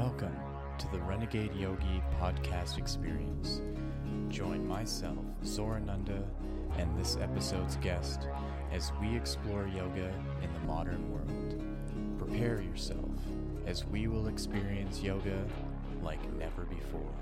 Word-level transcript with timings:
Welcome 0.00 0.34
to 0.78 0.90
the 0.92 0.98
Renegade 1.00 1.54
Yogi 1.54 2.02
podcast 2.18 2.78
experience. 2.78 3.60
Join 4.30 4.66
myself, 4.66 5.26
Zorananda, 5.44 6.24
and 6.78 6.98
this 6.98 7.18
episode's 7.18 7.76
guest 7.76 8.26
as 8.72 8.92
we 8.98 9.14
explore 9.14 9.68
yoga 9.68 10.10
in 10.42 10.50
the 10.54 10.60
modern 10.60 11.12
world. 11.12 11.62
Prepare 12.18 12.62
yourself 12.62 13.10
as 13.66 13.84
we 13.84 14.06
will 14.06 14.28
experience 14.28 15.02
yoga 15.02 15.44
like 16.02 16.32
never 16.32 16.62
before. 16.64 17.12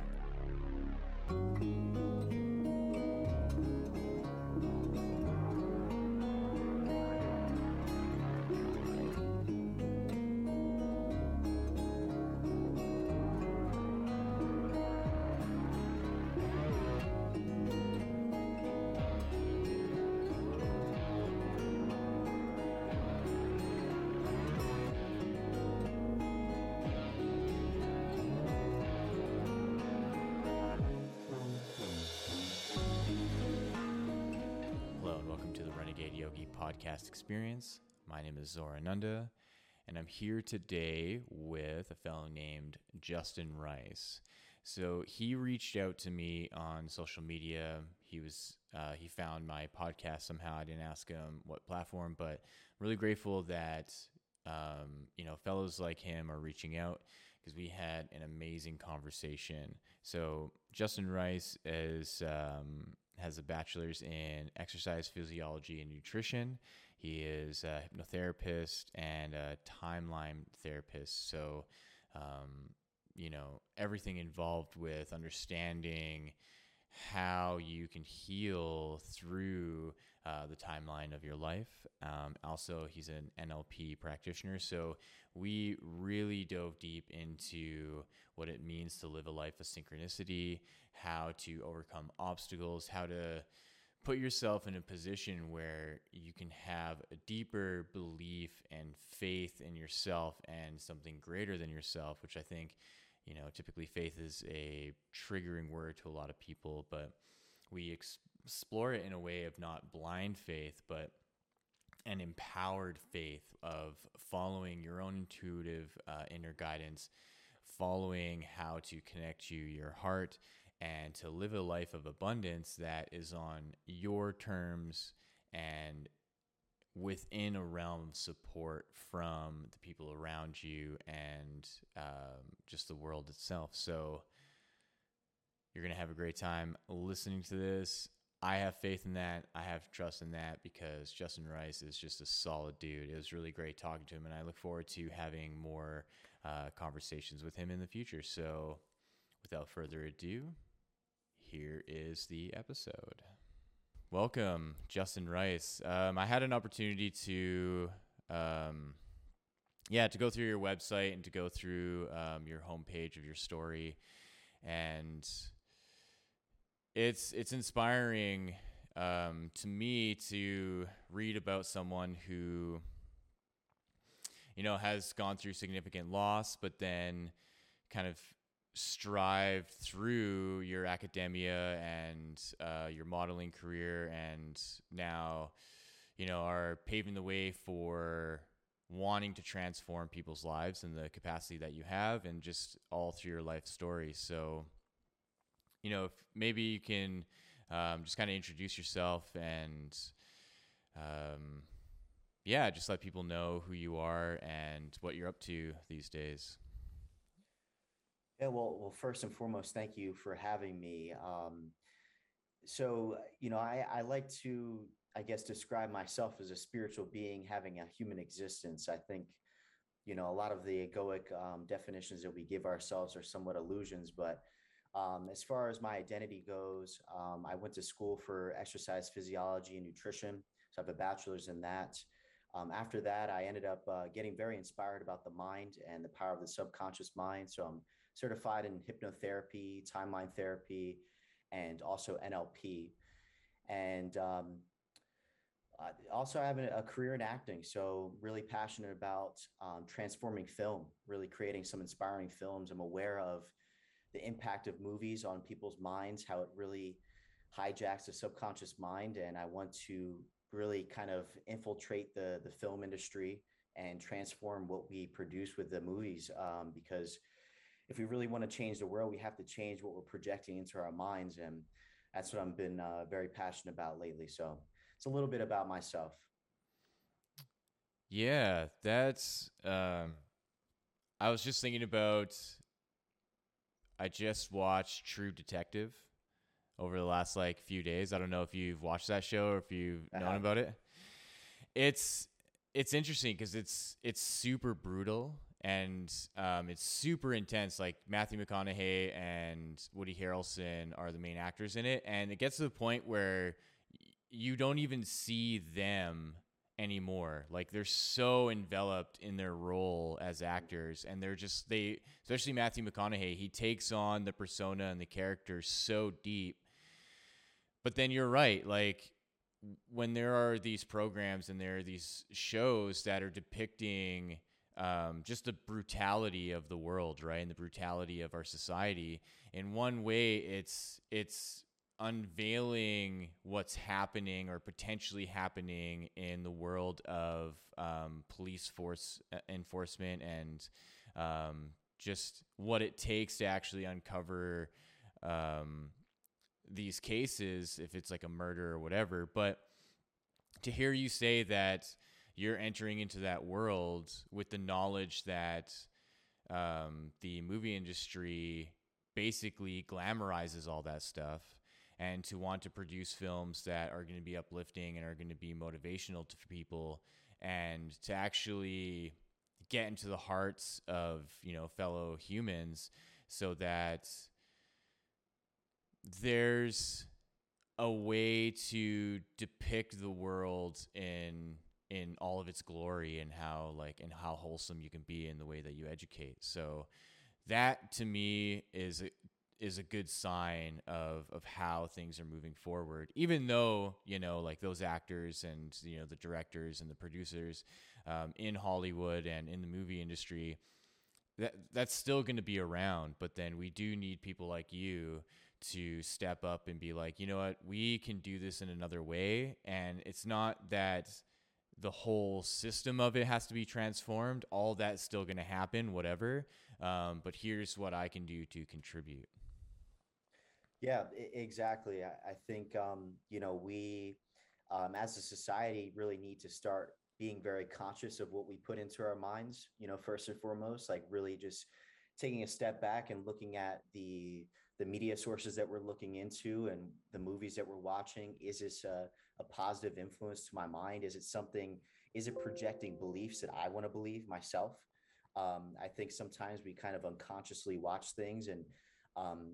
Is 38.48 38.56
Zorananda, 38.56 39.28
and 39.86 39.98
I'm 39.98 40.06
here 40.06 40.42
today 40.42 41.20
with 41.30 41.90
a 41.90 41.94
fellow 41.94 42.26
named 42.32 42.76
Justin 43.00 43.54
Rice. 43.54 44.20
So 44.62 45.02
he 45.06 45.34
reached 45.34 45.76
out 45.76 45.98
to 45.98 46.10
me 46.10 46.48
on 46.54 46.88
social 46.88 47.22
media. 47.22 47.80
He 48.06 48.20
was 48.20 48.56
uh, 48.76 48.92
he 48.92 49.08
found 49.08 49.46
my 49.46 49.68
podcast 49.78 50.22
somehow. 50.22 50.56
I 50.58 50.64
didn't 50.64 50.82
ask 50.82 51.08
him 51.08 51.40
what 51.44 51.66
platform, 51.66 52.14
but 52.18 52.42
really 52.80 52.96
grateful 52.96 53.42
that 53.44 53.92
um, 54.46 55.08
you 55.16 55.24
know 55.24 55.36
fellows 55.36 55.80
like 55.80 55.98
him 55.98 56.30
are 56.30 56.40
reaching 56.40 56.76
out 56.76 57.00
because 57.40 57.56
we 57.56 57.68
had 57.68 58.08
an 58.12 58.22
amazing 58.22 58.78
conversation. 58.78 59.74
So 60.02 60.52
Justin 60.72 61.10
Rice 61.10 61.56
is 61.64 62.22
um, 62.26 62.94
has 63.18 63.38
a 63.38 63.42
bachelor's 63.42 64.02
in 64.02 64.50
exercise 64.56 65.08
physiology 65.08 65.80
and 65.80 65.90
nutrition. 65.90 66.58
He 67.00 67.22
is 67.22 67.64
a 67.64 67.82
hypnotherapist 67.82 68.86
and 68.94 69.34
a 69.34 69.56
timeline 69.82 70.44
therapist. 70.62 71.30
So, 71.30 71.66
um, 72.14 72.70
you 73.14 73.30
know, 73.30 73.62
everything 73.76 74.16
involved 74.16 74.74
with 74.76 75.12
understanding 75.12 76.32
how 77.12 77.58
you 77.62 77.86
can 77.86 78.02
heal 78.02 79.00
through 79.12 79.94
uh, 80.26 80.46
the 80.46 80.56
timeline 80.56 81.14
of 81.14 81.22
your 81.22 81.36
life. 81.36 81.86
Um, 82.02 82.34
also, 82.42 82.88
he's 82.90 83.08
an 83.08 83.30
NLP 83.40 84.00
practitioner. 84.00 84.58
So, 84.58 84.96
we 85.34 85.76
really 85.80 86.44
dove 86.44 86.80
deep 86.80 87.04
into 87.10 88.04
what 88.34 88.48
it 88.48 88.64
means 88.64 88.98
to 88.98 89.06
live 89.06 89.28
a 89.28 89.30
life 89.30 89.60
of 89.60 89.66
synchronicity, 89.66 90.60
how 90.92 91.30
to 91.38 91.62
overcome 91.64 92.10
obstacles, 92.18 92.88
how 92.88 93.06
to 93.06 93.42
put 94.08 94.16
yourself 94.16 94.66
in 94.66 94.74
a 94.74 94.80
position 94.80 95.50
where 95.50 96.00
you 96.12 96.32
can 96.32 96.48
have 96.48 96.96
a 97.12 97.16
deeper 97.26 97.86
belief 97.92 98.48
and 98.72 98.94
faith 98.96 99.60
in 99.60 99.76
yourself 99.76 100.40
and 100.46 100.80
something 100.80 101.16
greater 101.20 101.58
than 101.58 101.68
yourself, 101.68 102.16
which 102.22 102.38
I 102.38 102.40
think 102.40 102.74
you 103.26 103.34
know, 103.34 103.42
typically 103.54 103.84
faith 103.84 104.18
is 104.18 104.42
a 104.48 104.92
triggering 105.14 105.68
word 105.68 105.98
to 105.98 106.08
a 106.08 106.16
lot 106.16 106.30
of 106.30 106.40
people, 106.40 106.86
but 106.90 107.12
we 107.70 107.92
ex- 107.92 108.16
explore 108.42 108.94
it 108.94 109.04
in 109.04 109.12
a 109.12 109.18
way 109.18 109.44
of 109.44 109.58
not 109.58 109.92
blind 109.92 110.38
faith, 110.38 110.80
but 110.88 111.10
an 112.06 112.22
empowered 112.22 112.98
faith 112.98 113.44
of 113.62 113.96
following 114.30 114.80
your 114.80 115.02
own 115.02 115.16
intuitive 115.16 115.98
uh, 116.08 116.22
inner 116.30 116.54
guidance, 116.56 117.10
following 117.76 118.42
how 118.56 118.78
to 118.84 119.02
connect 119.02 119.50
you 119.50 119.60
your 119.60 119.94
heart 120.00 120.38
and 120.80 121.14
to 121.14 121.28
live 121.28 121.54
a 121.54 121.60
life 121.60 121.94
of 121.94 122.06
abundance 122.06 122.76
that 122.76 123.08
is 123.12 123.32
on 123.32 123.74
your 123.86 124.32
terms 124.32 125.12
and 125.52 126.08
within 126.94 127.56
a 127.56 127.64
realm 127.64 128.08
of 128.08 128.16
support 128.16 128.86
from 129.10 129.66
the 129.70 129.78
people 129.78 130.12
around 130.12 130.62
you 130.62 130.96
and 131.06 131.68
um, 131.96 132.42
just 132.66 132.88
the 132.88 132.94
world 132.94 133.28
itself. 133.28 133.70
So 133.72 134.22
you're 135.74 135.84
going 135.84 135.94
to 135.94 136.00
have 136.00 136.10
a 136.10 136.14
great 136.14 136.36
time 136.36 136.76
listening 136.88 137.42
to 137.44 137.54
this. 137.54 138.08
I 138.40 138.56
have 138.56 138.76
faith 138.76 139.04
in 139.04 139.14
that. 139.14 139.46
I 139.54 139.62
have 139.62 139.90
trust 139.90 140.22
in 140.22 140.30
that 140.32 140.62
because 140.62 141.10
Justin 141.10 141.48
Rice 141.48 141.82
is 141.82 141.98
just 141.98 142.20
a 142.20 142.26
solid 142.26 142.78
dude. 142.78 143.10
It 143.10 143.16
was 143.16 143.32
really 143.32 143.50
great 143.50 143.76
talking 143.76 144.06
to 144.06 144.14
him, 144.14 144.26
and 144.26 144.34
I 144.34 144.42
look 144.42 144.56
forward 144.56 144.86
to 144.88 145.08
having 145.12 145.56
more 145.60 146.04
uh, 146.44 146.66
conversations 146.76 147.42
with 147.42 147.56
him 147.56 147.70
in 147.70 147.80
the 147.80 147.86
future. 147.86 148.22
So, 148.22 148.78
without 149.42 149.68
further 149.68 150.04
ado, 150.04 150.44
here 151.50 151.82
is 151.86 152.26
the 152.28 152.52
episode. 152.54 153.22
Welcome, 154.10 154.76
Justin 154.86 155.28
Rice. 155.28 155.80
Um, 155.84 156.18
I 156.18 156.26
had 156.26 156.42
an 156.42 156.52
opportunity 156.52 157.10
to, 157.24 157.88
um, 158.30 158.94
yeah, 159.88 160.08
to 160.08 160.18
go 160.18 160.28
through 160.28 160.46
your 160.46 160.58
website 160.58 161.14
and 161.14 161.24
to 161.24 161.30
go 161.30 161.48
through 161.48 162.08
um, 162.10 162.46
your 162.46 162.60
homepage 162.60 163.16
of 163.16 163.24
your 163.24 163.34
story, 163.34 163.96
and 164.62 165.26
it's 166.94 167.32
it's 167.32 167.52
inspiring 167.52 168.54
um, 168.96 169.50
to 169.54 169.68
me 169.68 170.16
to 170.28 170.86
read 171.10 171.36
about 171.36 171.64
someone 171.64 172.16
who, 172.26 172.80
you 174.54 174.62
know, 174.62 174.76
has 174.76 175.14
gone 175.14 175.38
through 175.38 175.54
significant 175.54 176.10
loss, 176.10 176.56
but 176.56 176.78
then 176.78 177.30
kind 177.90 178.06
of 178.06 178.18
strive 178.78 179.66
through 179.82 180.60
your 180.60 180.86
academia 180.86 181.78
and 181.78 182.40
uh, 182.60 182.86
your 182.88 183.04
modeling 183.04 183.50
career 183.50 184.06
and 184.08 184.60
now 184.92 185.50
you 186.16 186.26
know 186.26 186.40
are 186.40 186.78
paving 186.86 187.14
the 187.14 187.22
way 187.22 187.52
for 187.52 188.42
wanting 188.90 189.34
to 189.34 189.42
transform 189.42 190.08
people's 190.08 190.44
lives 190.44 190.82
and 190.82 190.96
the 190.96 191.08
capacity 191.10 191.58
that 191.58 191.74
you 191.74 191.84
have 191.84 192.24
and 192.24 192.40
just 192.40 192.78
all 192.90 193.12
through 193.12 193.32
your 193.32 193.42
life 193.42 193.66
story. 193.66 194.12
So 194.14 194.64
you 195.82 195.90
know 195.90 196.10
maybe 196.34 196.62
you 196.62 196.80
can 196.80 197.24
um, 197.70 198.04
just 198.04 198.16
kind 198.16 198.30
of 198.30 198.36
introduce 198.36 198.78
yourself 198.78 199.24
and 199.34 199.96
um, 200.96 201.62
yeah 202.44 202.70
just 202.70 202.88
let 202.88 203.00
people 203.00 203.22
know 203.22 203.62
who 203.66 203.74
you 203.74 203.98
are 203.98 204.38
and 204.42 204.96
what 205.00 205.14
you're 205.14 205.28
up 205.28 205.38
to 205.40 205.72
these 205.88 206.08
days 206.08 206.56
Yeah, 208.40 208.48
well, 208.48 208.76
well, 208.80 208.92
first 208.92 209.24
and 209.24 209.34
foremost, 209.34 209.74
thank 209.74 209.96
you 209.96 210.14
for 210.14 210.34
having 210.34 210.78
me. 210.78 211.12
Um, 211.24 211.72
so, 212.64 213.16
you 213.40 213.50
know, 213.50 213.58
I, 213.58 213.84
I 213.92 214.02
like 214.02 214.28
to, 214.42 214.80
I 215.16 215.22
guess, 215.22 215.42
describe 215.42 215.90
myself 215.90 216.34
as 216.40 216.50
a 216.52 216.56
spiritual 216.56 217.08
being 217.12 217.44
having 217.48 217.80
a 217.80 217.84
human 217.96 218.18
existence. 218.18 218.88
I 218.88 218.96
think, 218.96 219.24
you 220.06 220.14
know, 220.14 220.30
a 220.30 220.32
lot 220.32 220.52
of 220.52 220.64
the 220.64 220.88
egoic 220.88 221.32
um, 221.34 221.64
definitions 221.66 222.22
that 222.22 222.34
we 222.34 222.44
give 222.44 222.64
ourselves 222.64 223.16
are 223.16 223.24
somewhat 223.24 223.56
illusions. 223.56 224.12
But 224.16 224.42
um, 224.94 225.28
as 225.32 225.42
far 225.42 225.68
as 225.68 225.82
my 225.82 225.96
identity 225.96 226.44
goes, 226.46 227.00
um, 227.16 227.44
I 227.50 227.56
went 227.56 227.74
to 227.74 227.82
school 227.82 228.20
for 228.24 228.54
exercise 228.60 229.10
physiology 229.12 229.78
and 229.78 229.86
nutrition. 229.86 230.42
So 230.70 230.80
I 230.80 230.84
have 230.84 230.94
a 230.94 230.98
bachelor's 230.98 231.48
in 231.48 231.60
that. 231.62 231.98
Um, 232.54 232.70
after 232.70 233.00
that, 233.00 233.30
I 233.30 233.44
ended 233.44 233.64
up 233.64 233.82
uh, 233.90 234.04
getting 234.14 234.36
very 234.36 234.56
inspired 234.56 235.02
about 235.02 235.24
the 235.24 235.30
mind 235.30 235.74
and 235.92 236.04
the 236.04 236.08
power 236.08 236.32
of 236.32 236.40
the 236.40 236.46
subconscious 236.46 237.10
mind. 237.16 237.50
So 237.50 237.64
I'm 237.64 237.80
certified 238.18 238.64
in 238.64 238.80
hypnotherapy, 238.80 239.82
timeline 239.90 240.32
therapy, 240.34 240.98
and 241.52 241.82
also 241.82 242.18
NLP. 242.26 242.88
And 243.68 244.16
um, 244.16 244.46
also, 246.12 246.40
I 246.40 246.46
have 246.46 246.58
a, 246.58 246.68
a 246.78 246.82
career 246.82 247.14
in 247.14 247.20
acting. 247.20 247.62
So, 247.62 248.12
really 248.20 248.42
passionate 248.42 248.92
about 248.92 249.34
um, 249.60 249.84
transforming 249.86 250.46
film, 250.46 250.86
really 251.06 251.28
creating 251.28 251.64
some 251.64 251.80
inspiring 251.80 252.28
films. 252.28 252.70
I'm 252.70 252.80
aware 252.80 253.20
of 253.20 253.42
the 254.12 254.26
impact 254.26 254.66
of 254.66 254.80
movies 254.80 255.24
on 255.24 255.40
people's 255.40 255.76
minds, 255.80 256.24
how 256.26 256.40
it 256.40 256.48
really 256.56 256.96
hijacks 257.56 258.06
the 258.06 258.12
subconscious 258.12 258.74
mind. 258.78 259.16
And 259.16 259.36
I 259.36 259.44
want 259.44 259.72
to 259.86 260.14
really 260.52 260.88
kind 260.94 261.10
of 261.10 261.26
infiltrate 261.46 262.14
the, 262.14 262.40
the 262.42 262.50
film 262.50 262.82
industry 262.82 263.42
and 263.76 264.00
transform 264.00 264.66
what 264.66 264.90
we 264.90 265.06
produce 265.06 265.56
with 265.56 265.70
the 265.70 265.80
movies 265.80 266.30
um, 266.38 266.72
because 266.74 267.18
if 267.88 267.98
we 267.98 268.04
really 268.04 268.26
want 268.26 268.48
to 268.48 268.48
change 268.48 268.78
the 268.78 268.86
world, 268.86 269.10
we 269.10 269.18
have 269.18 269.36
to 269.36 269.44
change 269.44 269.82
what 269.82 269.94
we're 269.94 270.02
projecting 270.02 270.58
into 270.58 270.78
our 270.78 270.92
minds. 270.92 271.38
And 271.38 271.62
that's 272.14 272.32
what 272.32 272.42
I've 272.42 272.56
been 272.56 272.80
uh, 272.80 273.04
very 273.10 273.28
passionate 273.28 273.72
about 273.72 273.98
lately. 273.98 274.28
So 274.28 274.58
it's 274.96 275.06
a 275.06 275.10
little 275.10 275.28
bit 275.28 275.40
about 275.40 275.68
myself. 275.68 276.12
Yeah, 278.10 278.66
that's. 278.82 279.50
Um, 279.64 280.14
I 281.20 281.30
was 281.30 281.42
just 281.42 281.60
thinking 281.60 281.82
about 281.82 282.32
I 283.98 284.08
just 284.08 284.52
watched 284.52 285.04
True 285.04 285.32
Detective 285.32 285.92
over 286.78 286.96
the 286.96 287.04
last 287.04 287.36
like 287.36 287.58
few 287.66 287.82
days. 287.82 288.12
I 288.12 288.18
don't 288.18 288.30
know 288.30 288.42
if 288.42 288.54
you've 288.54 288.82
watched 288.82 289.08
that 289.08 289.24
show 289.24 289.48
or 289.48 289.58
if 289.58 289.72
you've 289.72 290.08
I 290.14 290.20
known 290.20 290.36
about 290.36 290.58
it. 290.58 290.72
It's 291.74 292.28
it's 292.74 292.94
interesting 292.94 293.34
because 293.34 293.54
it's 293.54 293.96
it's 294.02 294.20
super 294.20 294.74
brutal 294.74 295.40
and 295.68 296.10
um, 296.38 296.70
it's 296.70 296.82
super 296.82 297.34
intense. 297.34 297.78
Like 297.78 297.96
Matthew 298.08 298.42
McConaughey 298.42 299.14
and 299.14 299.78
Woody 299.92 300.14
Harrelson 300.14 300.92
are 300.96 301.12
the 301.12 301.18
main 301.18 301.36
actors 301.36 301.76
in 301.76 301.84
it, 301.84 302.02
and 302.06 302.32
it 302.32 302.38
gets 302.38 302.56
to 302.56 302.62
the 302.62 302.70
point 302.70 303.06
where 303.06 303.54
you 304.30 304.56
don't 304.56 304.78
even 304.78 305.04
see 305.04 305.58
them 305.58 306.36
anymore. 306.78 307.44
Like 307.50 307.70
they're 307.70 307.84
so 307.84 308.48
enveloped 308.48 309.18
in 309.20 309.36
their 309.36 309.54
role 309.54 310.18
as 310.22 310.40
actors, 310.40 311.04
and 311.06 311.22
they're 311.22 311.36
just 311.36 311.68
they, 311.68 311.98
especially 312.22 312.54
Matthew 312.54 312.82
McConaughey, 312.82 313.36
he 313.36 313.50
takes 313.50 313.92
on 313.92 314.24
the 314.24 314.32
persona 314.32 314.84
and 314.84 314.98
the 314.98 315.06
character 315.06 315.60
so 315.60 316.12
deep. 316.22 316.56
But 317.84 317.94
then 317.94 318.10
you're 318.10 318.28
right, 318.28 318.66
like 318.66 319.12
when 319.92 320.14
there 320.14 320.34
are 320.34 320.58
these 320.58 320.82
programs 320.82 321.50
and 321.50 321.60
there 321.60 321.76
are 321.76 321.82
these 321.82 322.24
shows 322.30 323.02
that 323.02 323.22
are 323.22 323.30
depicting 323.30 324.38
um, 324.78 325.22
just 325.24 325.44
the 325.44 325.52
brutality 325.52 326.52
of 326.52 326.68
the 326.68 326.76
world, 326.76 327.22
right, 327.22 327.40
and 327.40 327.50
the 327.50 327.54
brutality 327.54 328.22
of 328.22 328.32
our 328.32 328.44
society. 328.44 329.20
In 329.52 329.72
one 329.72 330.04
way, 330.04 330.36
it's 330.36 331.00
it's 331.10 331.64
unveiling 332.00 333.28
what's 333.42 333.74
happening 333.74 334.48
or 334.48 334.60
potentially 334.60 335.26
happening 335.26 336.08
in 336.16 336.44
the 336.44 336.50
world 336.50 337.00
of 337.06 337.56
um, 337.76 338.22
police 338.28 338.68
force 338.68 339.20
uh, 339.32 339.38
enforcement 339.48 340.22
and 340.22 340.68
um, 341.16 341.70
just 341.98 342.44
what 342.56 342.82
it 342.82 342.96
takes 342.96 343.38
to 343.38 343.44
actually 343.44 343.84
uncover 343.84 344.70
um, 345.24 345.90
these 346.70 347.00
cases 347.00 347.80
if 347.82 347.96
it's 347.96 348.12
like 348.12 348.22
a 348.22 348.28
murder 348.28 348.70
or 348.72 348.78
whatever 348.78 349.28
but 349.34 349.58
to 350.62 350.70
hear 350.70 350.92
you 350.92 351.08
say 351.08 351.42
that 351.42 351.84
you're 352.38 352.58
entering 352.58 353.00
into 353.00 353.18
that 353.20 353.44
world 353.44 354.12
with 354.30 354.50
the 354.50 354.58
knowledge 354.58 355.24
that 355.24 355.72
um, 356.50 357.10
the 357.20 357.40
movie 357.40 357.76
industry 357.76 358.70
basically 359.14 359.84
glamorizes 359.90 360.68
all 360.68 360.82
that 360.82 361.02
stuff 361.02 361.42
and 361.98 362.22
to 362.22 362.38
want 362.38 362.62
to 362.62 362.70
produce 362.70 363.12
films 363.12 363.64
that 363.64 363.90
are 363.90 364.04
going 364.04 364.16
to 364.16 364.24
be 364.24 364.36
uplifting 364.36 364.96
and 364.96 365.04
are 365.04 365.16
going 365.16 365.28
to 365.28 365.34
be 365.34 365.52
motivational 365.52 366.26
to 366.28 366.36
people 366.48 367.00
and 367.42 368.00
to 368.04 368.12
actually 368.12 369.14
get 369.68 369.88
into 369.88 370.06
the 370.06 370.16
hearts 370.16 370.80
of 370.86 371.22
you 371.42 371.52
know 371.52 371.66
fellow 371.66 372.16
humans 372.16 372.90
so 373.26 373.54
that 373.54 374.08
there's 376.22 377.04
a 377.78 377.90
way 377.90 378.50
to 378.50 379.20
depict 379.36 380.00
the 380.00 380.10
world 380.10 380.78
in 380.94 381.56
in 381.90 382.16
all 382.20 382.40
of 382.40 382.48
its 382.48 382.62
glory 382.62 383.18
and 383.18 383.32
how 383.32 383.72
like 383.76 384.00
and 384.02 384.12
how 384.12 384.34
wholesome 384.34 384.80
you 384.80 384.90
can 384.90 385.02
be 385.06 385.28
in 385.28 385.38
the 385.38 385.46
way 385.46 385.60
that 385.60 385.74
you 385.74 385.86
educate. 385.90 386.36
So 386.40 386.86
that 387.46 387.92
to 387.92 388.04
me 388.04 388.64
is 388.72 389.02
a, 389.02 389.10
is 389.60 389.78
a 389.78 389.82
good 389.82 390.08
sign 390.08 390.80
of 390.86 391.26
of 391.32 391.44
how 391.44 391.88
things 391.92 392.20
are 392.20 392.24
moving 392.24 392.54
forward. 392.54 393.10
Even 393.14 393.46
though 393.46 393.96
you 394.04 394.18
know 394.18 394.40
like 394.40 394.60
those 394.60 394.82
actors 394.82 395.44
and 395.44 395.76
you 395.82 395.98
know 395.98 396.06
the 396.06 396.16
directors 396.16 396.80
and 396.80 396.90
the 396.90 396.94
producers 396.94 397.64
um, 398.06 398.32
in 398.36 398.54
hollywood 398.54 399.26
and 399.26 399.48
in 399.48 399.60
the 399.60 399.66
movie 399.66 400.00
industry 400.00 400.58
that 401.38 401.54
that's 401.72 401.94
still 401.94 402.22
going 402.22 402.36
to 402.36 402.42
be 402.42 402.58
around. 402.58 403.14
But 403.18 403.34
then 403.36 403.58
we 403.58 403.70
do 403.70 403.96
need 403.96 404.22
people 404.22 404.48
like 404.48 404.72
you 404.72 405.22
to 405.70 406.02
step 406.02 406.44
up 406.44 406.68
and 406.68 406.78
be 406.78 406.92
like 406.92 407.18
you 407.18 407.26
know 407.26 407.38
what? 407.38 407.56
We 407.66 407.98
can 407.98 408.18
do 408.18 408.38
this 408.38 408.60
in 408.60 408.68
another 408.68 409.02
way. 409.02 409.56
And 409.64 410.02
it's 410.04 410.26
not 410.26 410.70
that 410.70 411.08
the 411.80 411.90
whole 411.90 412.42
system 412.42 413.00
of 413.00 413.16
it 413.16 413.26
has 413.26 413.46
to 413.46 413.54
be 413.54 413.64
transformed 413.64 414.44
all 414.50 414.74
that's 414.74 415.02
still 415.02 415.24
going 415.24 415.36
to 415.36 415.42
happen 415.42 415.92
whatever 415.92 416.46
um, 416.80 417.20
but 417.24 417.34
here's 417.36 417.76
what 417.76 417.94
i 417.94 418.08
can 418.08 418.24
do 418.26 418.44
to 418.44 418.64
contribute 418.66 419.28
Yeah, 420.80 421.02
exactly. 421.32 422.04
I, 422.04 422.30
I 422.30 422.34
think 422.46 422.76
um, 422.76 423.12
you 423.30 423.40
know 423.40 423.54
we, 423.54 424.16
um, 424.70 424.94
as 424.94 425.16
a 425.16 425.22
society, 425.22 425.92
really 425.94 426.16
need 426.16 426.40
to 426.40 426.48
start 426.48 426.90
being 427.18 427.40
very 427.42 427.64
conscious 427.64 428.20
of 428.20 428.32
what 428.32 428.48
we 428.48 428.56
put 428.56 428.78
into 428.78 429.02
our 429.02 429.16
minds. 429.16 429.68
You 429.78 429.88
know, 429.88 429.96
first 429.96 430.28
and 430.28 430.40
foremost, 430.40 430.88
like 430.88 431.04
really 431.10 431.36
just 431.36 431.66
taking 432.16 432.42
a 432.42 432.46
step 432.46 432.80
back 432.80 433.10
and 433.10 433.26
looking 433.26 433.56
at 433.56 433.82
the 433.92 434.46
the 434.78 434.84
media 434.84 435.16
sources 435.16 435.56
that 435.56 435.68
we're 435.68 435.80
looking 435.80 436.14
into 436.14 436.68
and 436.68 436.88
the 437.12 437.18
movies 437.18 437.56
that 437.56 437.66
we're 437.66 437.76
watching. 437.76 438.34
Is 438.40 438.60
this 438.60 438.84
a, 438.84 439.06
a 439.40 439.44
positive 439.44 439.98
influence 439.98 440.48
to 440.48 440.54
my 440.54 440.66
mind? 440.66 441.04
Is 441.04 441.16
it 441.16 441.22
something? 441.22 441.78
Is 442.14 442.28
it 442.28 442.40
projecting 442.42 442.98
beliefs 442.98 443.40
that 443.40 443.50
I 443.56 443.68
want 443.68 443.84
to 443.84 443.90
believe 443.90 444.28
myself? 444.28 444.72
Um, 445.36 445.74
I 445.82 445.88
think 445.88 446.10
sometimes 446.10 446.60
we 446.64 446.72
kind 446.72 446.96
of 446.96 447.04
unconsciously 447.04 447.78
watch 447.78 448.12
things 448.12 448.48
and 448.48 448.64
um, 449.16 449.52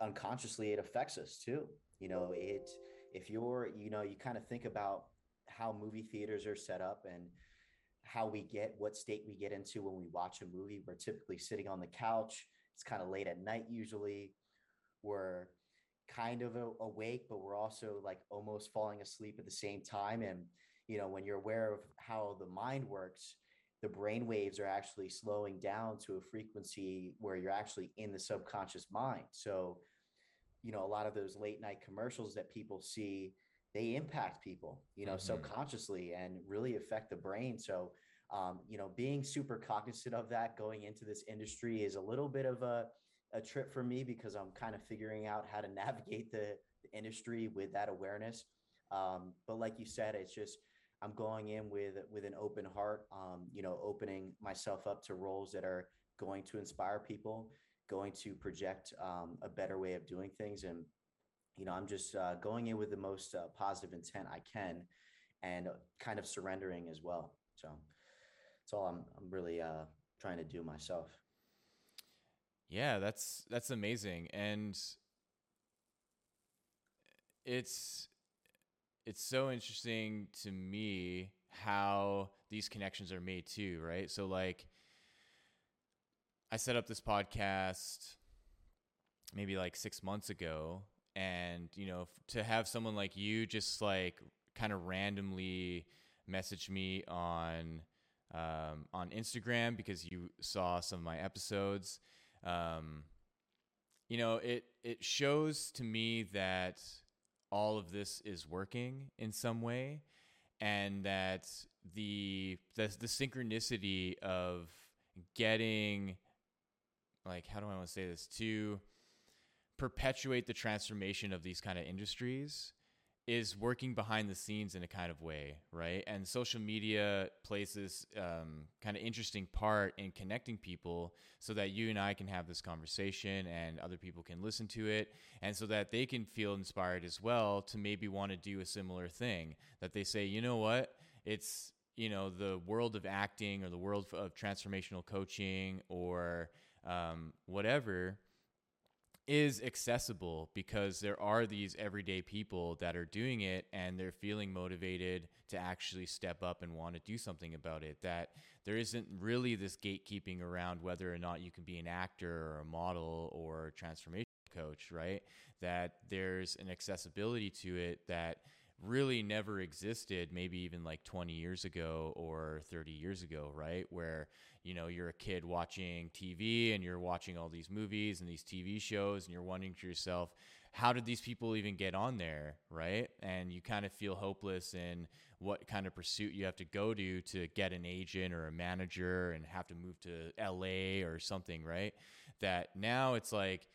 unconsciously 0.00 0.72
it 0.72 0.78
affects 0.78 1.18
us 1.18 1.38
too 1.44 1.66
you 2.00 2.08
know 2.08 2.32
it 2.34 2.68
if 3.12 3.30
you're 3.30 3.68
you 3.76 3.90
know 3.90 4.02
you 4.02 4.16
kind 4.16 4.36
of 4.36 4.46
think 4.48 4.64
about 4.64 5.04
how 5.46 5.76
movie 5.78 6.06
theaters 6.10 6.46
are 6.46 6.56
set 6.56 6.80
up 6.80 7.04
and 7.12 7.24
how 8.02 8.26
we 8.26 8.40
get 8.40 8.74
what 8.78 8.96
state 8.96 9.22
we 9.28 9.34
get 9.34 9.52
into 9.52 9.82
when 9.82 9.94
we 9.94 10.06
watch 10.10 10.40
a 10.40 10.56
movie 10.56 10.82
we're 10.86 10.94
typically 10.94 11.38
sitting 11.38 11.68
on 11.68 11.78
the 11.78 11.86
couch 11.86 12.46
it's 12.74 12.82
kind 12.82 13.02
of 13.02 13.08
late 13.08 13.26
at 13.26 13.42
night 13.44 13.64
usually 13.68 14.32
we're 15.02 15.44
kind 16.14 16.42
of 16.42 16.56
a- 16.56 16.72
awake 16.80 17.26
but 17.28 17.40
we're 17.40 17.56
also 17.56 18.00
like 18.04 18.20
almost 18.30 18.72
falling 18.72 19.00
asleep 19.00 19.36
at 19.38 19.44
the 19.44 19.50
same 19.50 19.80
time. 19.82 20.22
And 20.22 20.40
you 20.86 20.98
know 20.98 21.08
when 21.08 21.24
you're 21.24 21.36
aware 21.36 21.72
of 21.72 21.80
how 21.96 22.36
the 22.40 22.46
mind 22.46 22.84
works 22.88 23.36
the 23.82 23.88
brain 23.88 24.26
waves 24.26 24.60
are 24.60 24.66
actually 24.66 25.08
slowing 25.08 25.58
down 25.60 25.96
to 25.96 26.16
a 26.16 26.20
frequency 26.20 27.14
where 27.18 27.34
you're 27.36 27.50
actually 27.50 27.90
in 27.96 28.12
the 28.12 28.18
subconscious 28.18 28.86
mind. 28.92 29.24
So 29.30 29.78
you 30.62 30.72
know 30.72 30.84
a 30.84 30.92
lot 30.96 31.06
of 31.06 31.14
those 31.14 31.36
late 31.36 31.60
night 31.60 31.78
commercials 31.84 32.34
that 32.34 32.52
people 32.52 32.80
see 32.82 33.34
they 33.72 33.94
impact 33.94 34.42
people 34.44 34.82
you 34.96 35.06
know 35.06 35.14
Mhm. 35.14 35.20
subconsciously 35.20 36.12
and 36.12 36.40
really 36.46 36.76
affect 36.76 37.08
the 37.10 37.16
brain. 37.16 37.58
So 37.58 37.92
um, 38.30 38.60
you 38.68 38.76
know 38.78 38.90
being 38.96 39.22
super 39.24 39.56
cognizant 39.58 40.14
of 40.14 40.28
that 40.28 40.56
going 40.58 40.82
into 40.84 41.04
this 41.04 41.24
industry 41.26 41.82
is 41.82 41.94
a 41.94 42.00
little 42.00 42.28
bit 42.28 42.46
of 42.46 42.62
a, 42.62 42.88
a 43.32 43.40
trip 43.40 43.72
for 43.72 43.82
me 43.82 44.02
because 44.04 44.34
i'm 44.34 44.50
kind 44.58 44.74
of 44.74 44.82
figuring 44.82 45.26
out 45.26 45.46
how 45.50 45.60
to 45.60 45.72
navigate 45.74 46.30
the, 46.30 46.56
the 46.82 46.98
industry 46.98 47.48
with 47.54 47.72
that 47.72 47.88
awareness. 47.88 48.44
Um, 48.90 49.34
but 49.46 49.58
like 49.58 49.78
you 49.78 49.86
said 49.86 50.14
it's 50.14 50.34
just 50.34 50.58
i'm 51.02 51.12
going 51.14 51.48
in 51.48 51.70
with 51.70 51.94
with 52.12 52.24
an 52.24 52.34
open 52.38 52.66
heart 52.74 53.06
um, 53.12 53.42
you 53.52 53.62
know 53.62 53.78
opening 53.82 54.32
myself 54.42 54.86
up 54.86 55.04
to 55.04 55.14
roles 55.14 55.52
that 55.52 55.64
are 55.64 55.88
going 56.18 56.42
to 56.50 56.58
inspire 56.58 56.98
people 56.98 57.50
going 57.88 58.12
to 58.12 58.32
project 58.34 58.92
um, 59.02 59.38
a 59.42 59.48
better 59.48 59.78
way 59.78 59.94
of 59.94 60.06
doing 60.06 60.30
things. 60.38 60.64
And 60.64 60.84
you 61.56 61.64
know 61.64 61.72
i'm 61.72 61.86
just 61.86 62.16
uh, 62.16 62.34
going 62.36 62.68
in 62.68 62.78
with 62.78 62.90
the 62.90 62.96
most 62.96 63.34
uh, 63.34 63.48
positive 63.56 63.92
intent 63.92 64.26
i 64.32 64.40
can 64.52 64.82
and 65.42 65.68
uh, 65.68 65.72
kind 65.98 66.18
of 66.18 66.26
surrendering 66.26 66.88
as 66.90 67.02
well. 67.02 67.34
So 67.54 67.68
that's 68.62 68.72
all 68.72 68.86
i'm, 68.86 69.04
I'm 69.18 69.30
really 69.30 69.60
uh, 69.60 69.84
trying 70.20 70.38
to 70.38 70.44
do 70.44 70.62
myself 70.62 71.08
Yeah, 72.70 72.98
that's 73.00 73.44
that's 73.50 73.70
amazing, 73.70 74.28
and 74.32 74.78
it's 77.44 78.08
it's 79.06 79.22
so 79.22 79.50
interesting 79.50 80.28
to 80.42 80.50
me 80.50 81.30
how 81.50 82.30
these 82.50 82.68
connections 82.68 83.12
are 83.12 83.20
made 83.20 83.46
too, 83.46 83.80
right? 83.84 84.10
So 84.10 84.26
like, 84.26 84.66
I 86.52 86.56
set 86.56 86.76
up 86.76 86.86
this 86.86 87.00
podcast 87.00 88.16
maybe 89.34 89.56
like 89.56 89.76
six 89.76 90.02
months 90.02 90.30
ago, 90.30 90.82
and 91.16 91.68
you 91.74 91.86
know, 91.86 92.08
to 92.28 92.42
have 92.42 92.68
someone 92.68 92.94
like 92.96 93.16
you 93.16 93.46
just 93.46 93.80
like 93.82 94.20
kind 94.54 94.72
of 94.72 94.86
randomly 94.86 95.86
message 96.26 96.68
me 96.70 97.02
on 97.08 97.82
um, 98.34 98.86
on 98.92 99.10
Instagram 99.10 99.76
because 99.76 100.04
you 100.04 100.30
saw 100.40 100.80
some 100.80 100.98
of 101.00 101.04
my 101.04 101.18
episodes 101.18 102.00
um, 102.44 103.04
you 104.08 104.18
know 104.18 104.36
it 104.36 104.64
it 104.82 105.04
shows 105.04 105.70
to 105.72 105.84
me 105.84 106.24
that 106.32 106.80
all 107.50 107.78
of 107.78 107.90
this 107.90 108.22
is 108.24 108.48
working 108.48 109.10
in 109.18 109.32
some 109.32 109.60
way 109.60 110.02
and 110.60 111.04
that 111.04 111.48
the 111.94 112.58
the, 112.76 112.94
the 112.98 113.06
synchronicity 113.06 114.18
of 114.18 114.68
getting 115.34 116.16
like 117.26 117.46
how 117.46 117.60
do 117.60 117.66
i 117.66 117.74
want 117.74 117.86
to 117.86 117.92
say 117.92 118.06
this? 118.06 118.26
To 118.38 118.80
perpetuate 119.78 120.46
the 120.46 120.52
transformation 120.52 121.32
of 121.32 121.42
these 121.42 121.60
kind 121.60 121.78
of 121.78 121.84
industries 121.86 122.72
is 123.26 123.56
working 123.56 123.94
behind 123.94 124.28
the 124.28 124.34
scenes 124.34 124.74
in 124.74 124.82
a 124.82 124.86
kind 124.86 125.10
of 125.10 125.20
way, 125.20 125.54
right? 125.72 126.02
And 126.06 126.26
social 126.26 126.60
media 126.60 127.28
plays 127.44 127.74
this 127.74 128.06
um, 128.16 128.64
kind 128.82 128.96
of 128.96 129.02
interesting 129.02 129.46
part 129.52 129.94
in 129.98 130.10
connecting 130.10 130.56
people 130.56 131.14
so 131.38 131.54
that 131.54 131.70
you 131.70 131.90
and 131.90 131.98
I 131.98 132.14
can 132.14 132.26
have 132.26 132.46
this 132.46 132.60
conversation 132.60 133.46
and 133.46 133.78
other 133.78 133.96
people 133.96 134.22
can 134.22 134.42
listen 134.42 134.66
to 134.68 134.88
it 134.88 135.14
and 135.42 135.54
so 135.54 135.66
that 135.66 135.90
they 135.90 136.06
can 136.06 136.24
feel 136.24 136.54
inspired 136.54 137.04
as 137.04 137.20
well 137.22 137.62
to 137.62 137.78
maybe 137.78 138.08
want 138.08 138.32
to 138.32 138.36
do 138.36 138.60
a 138.60 138.66
similar 138.66 139.08
thing. 139.08 139.54
That 139.80 139.92
they 139.92 140.04
say, 140.04 140.24
you 140.24 140.42
know 140.42 140.56
what? 140.56 140.92
It's, 141.24 141.72
you 141.96 142.08
know, 142.08 142.30
the 142.30 142.60
world 142.66 142.96
of 142.96 143.06
acting 143.06 143.62
or 143.62 143.68
the 143.68 143.78
world 143.78 144.06
of 144.12 144.34
transformational 144.34 145.04
coaching 145.04 145.80
or 145.88 146.50
um, 146.86 147.32
whatever 147.46 148.18
is 149.30 149.62
accessible 149.62 150.50
because 150.54 150.98
there 150.98 151.18
are 151.22 151.46
these 151.46 151.76
everyday 151.78 152.20
people 152.20 152.74
that 152.80 152.96
are 152.96 153.04
doing 153.04 153.42
it 153.42 153.64
and 153.72 153.96
they're 153.96 154.10
feeling 154.10 154.52
motivated 154.52 155.28
to 155.48 155.56
actually 155.56 156.04
step 156.04 156.42
up 156.42 156.62
and 156.64 156.74
want 156.74 156.96
to 156.96 157.00
do 157.02 157.16
something 157.16 157.54
about 157.54 157.84
it. 157.84 157.96
That 158.02 158.30
there 158.64 158.76
isn't 158.76 159.06
really 159.20 159.54
this 159.54 159.76
gatekeeping 159.76 160.42
around 160.42 160.82
whether 160.82 161.14
or 161.14 161.18
not 161.18 161.42
you 161.42 161.52
can 161.52 161.62
be 161.62 161.78
an 161.78 161.86
actor 161.86 162.28
or 162.28 162.58
a 162.62 162.64
model 162.64 163.28
or 163.30 163.68
a 163.68 163.72
transformation 163.72 164.26
coach, 164.52 164.90
right? 164.90 165.22
That 165.60 165.92
there's 166.08 166.56
an 166.56 166.68
accessibility 166.68 167.50
to 167.62 167.76
it 167.76 168.00
that 168.08 168.38
really 168.82 169.22
never 169.22 169.60
existed 169.60 170.30
maybe 170.32 170.58
even 170.58 170.82
like 170.82 171.04
20 171.04 171.32
years 171.32 171.64
ago 171.64 172.12
or 172.16 172.62
30 172.70 172.90
years 172.90 173.22
ago 173.22 173.50
right 173.54 173.84
where 173.90 174.26
you 174.62 174.74
know 174.74 174.86
you're 174.86 175.08
a 175.08 175.14
kid 175.14 175.44
watching 175.44 176.10
TV 176.10 176.74
and 176.74 176.82
you're 176.84 176.98
watching 176.98 177.38
all 177.38 177.48
these 177.48 177.70
movies 177.70 178.20
and 178.20 178.28
these 178.28 178.42
TV 178.42 178.80
shows 178.80 179.24
and 179.24 179.32
you're 179.32 179.42
wondering 179.42 179.74
to 179.80 179.86
yourself 179.86 180.30
how 180.72 180.92
did 180.92 181.04
these 181.04 181.20
people 181.20 181.56
even 181.56 181.76
get 181.76 181.94
on 181.94 182.18
there 182.18 182.56
right? 182.70 183.08
And 183.22 183.52
you 183.52 183.60
kind 183.60 183.84
of 183.84 183.92
feel 183.92 184.14
hopeless 184.14 184.74
in 184.74 185.08
what 185.38 185.66
kind 185.66 185.86
of 185.86 185.94
pursuit 185.94 186.34
you 186.34 186.44
have 186.44 186.56
to 186.56 186.64
go 186.64 186.94
to 186.94 187.20
to 187.22 187.48
get 187.48 187.72
an 187.72 187.84
agent 187.84 188.32
or 188.34 188.46
a 188.46 188.52
manager 188.52 189.32
and 189.32 189.44
have 189.46 189.66
to 189.68 189.74
move 189.74 189.98
to 190.00 190.32
LA 190.38 191.06
or 191.06 191.18
something 191.18 191.64
right? 191.64 191.94
That 192.40 192.68
now 192.76 193.14
it's 193.14 193.32
like 193.32 193.66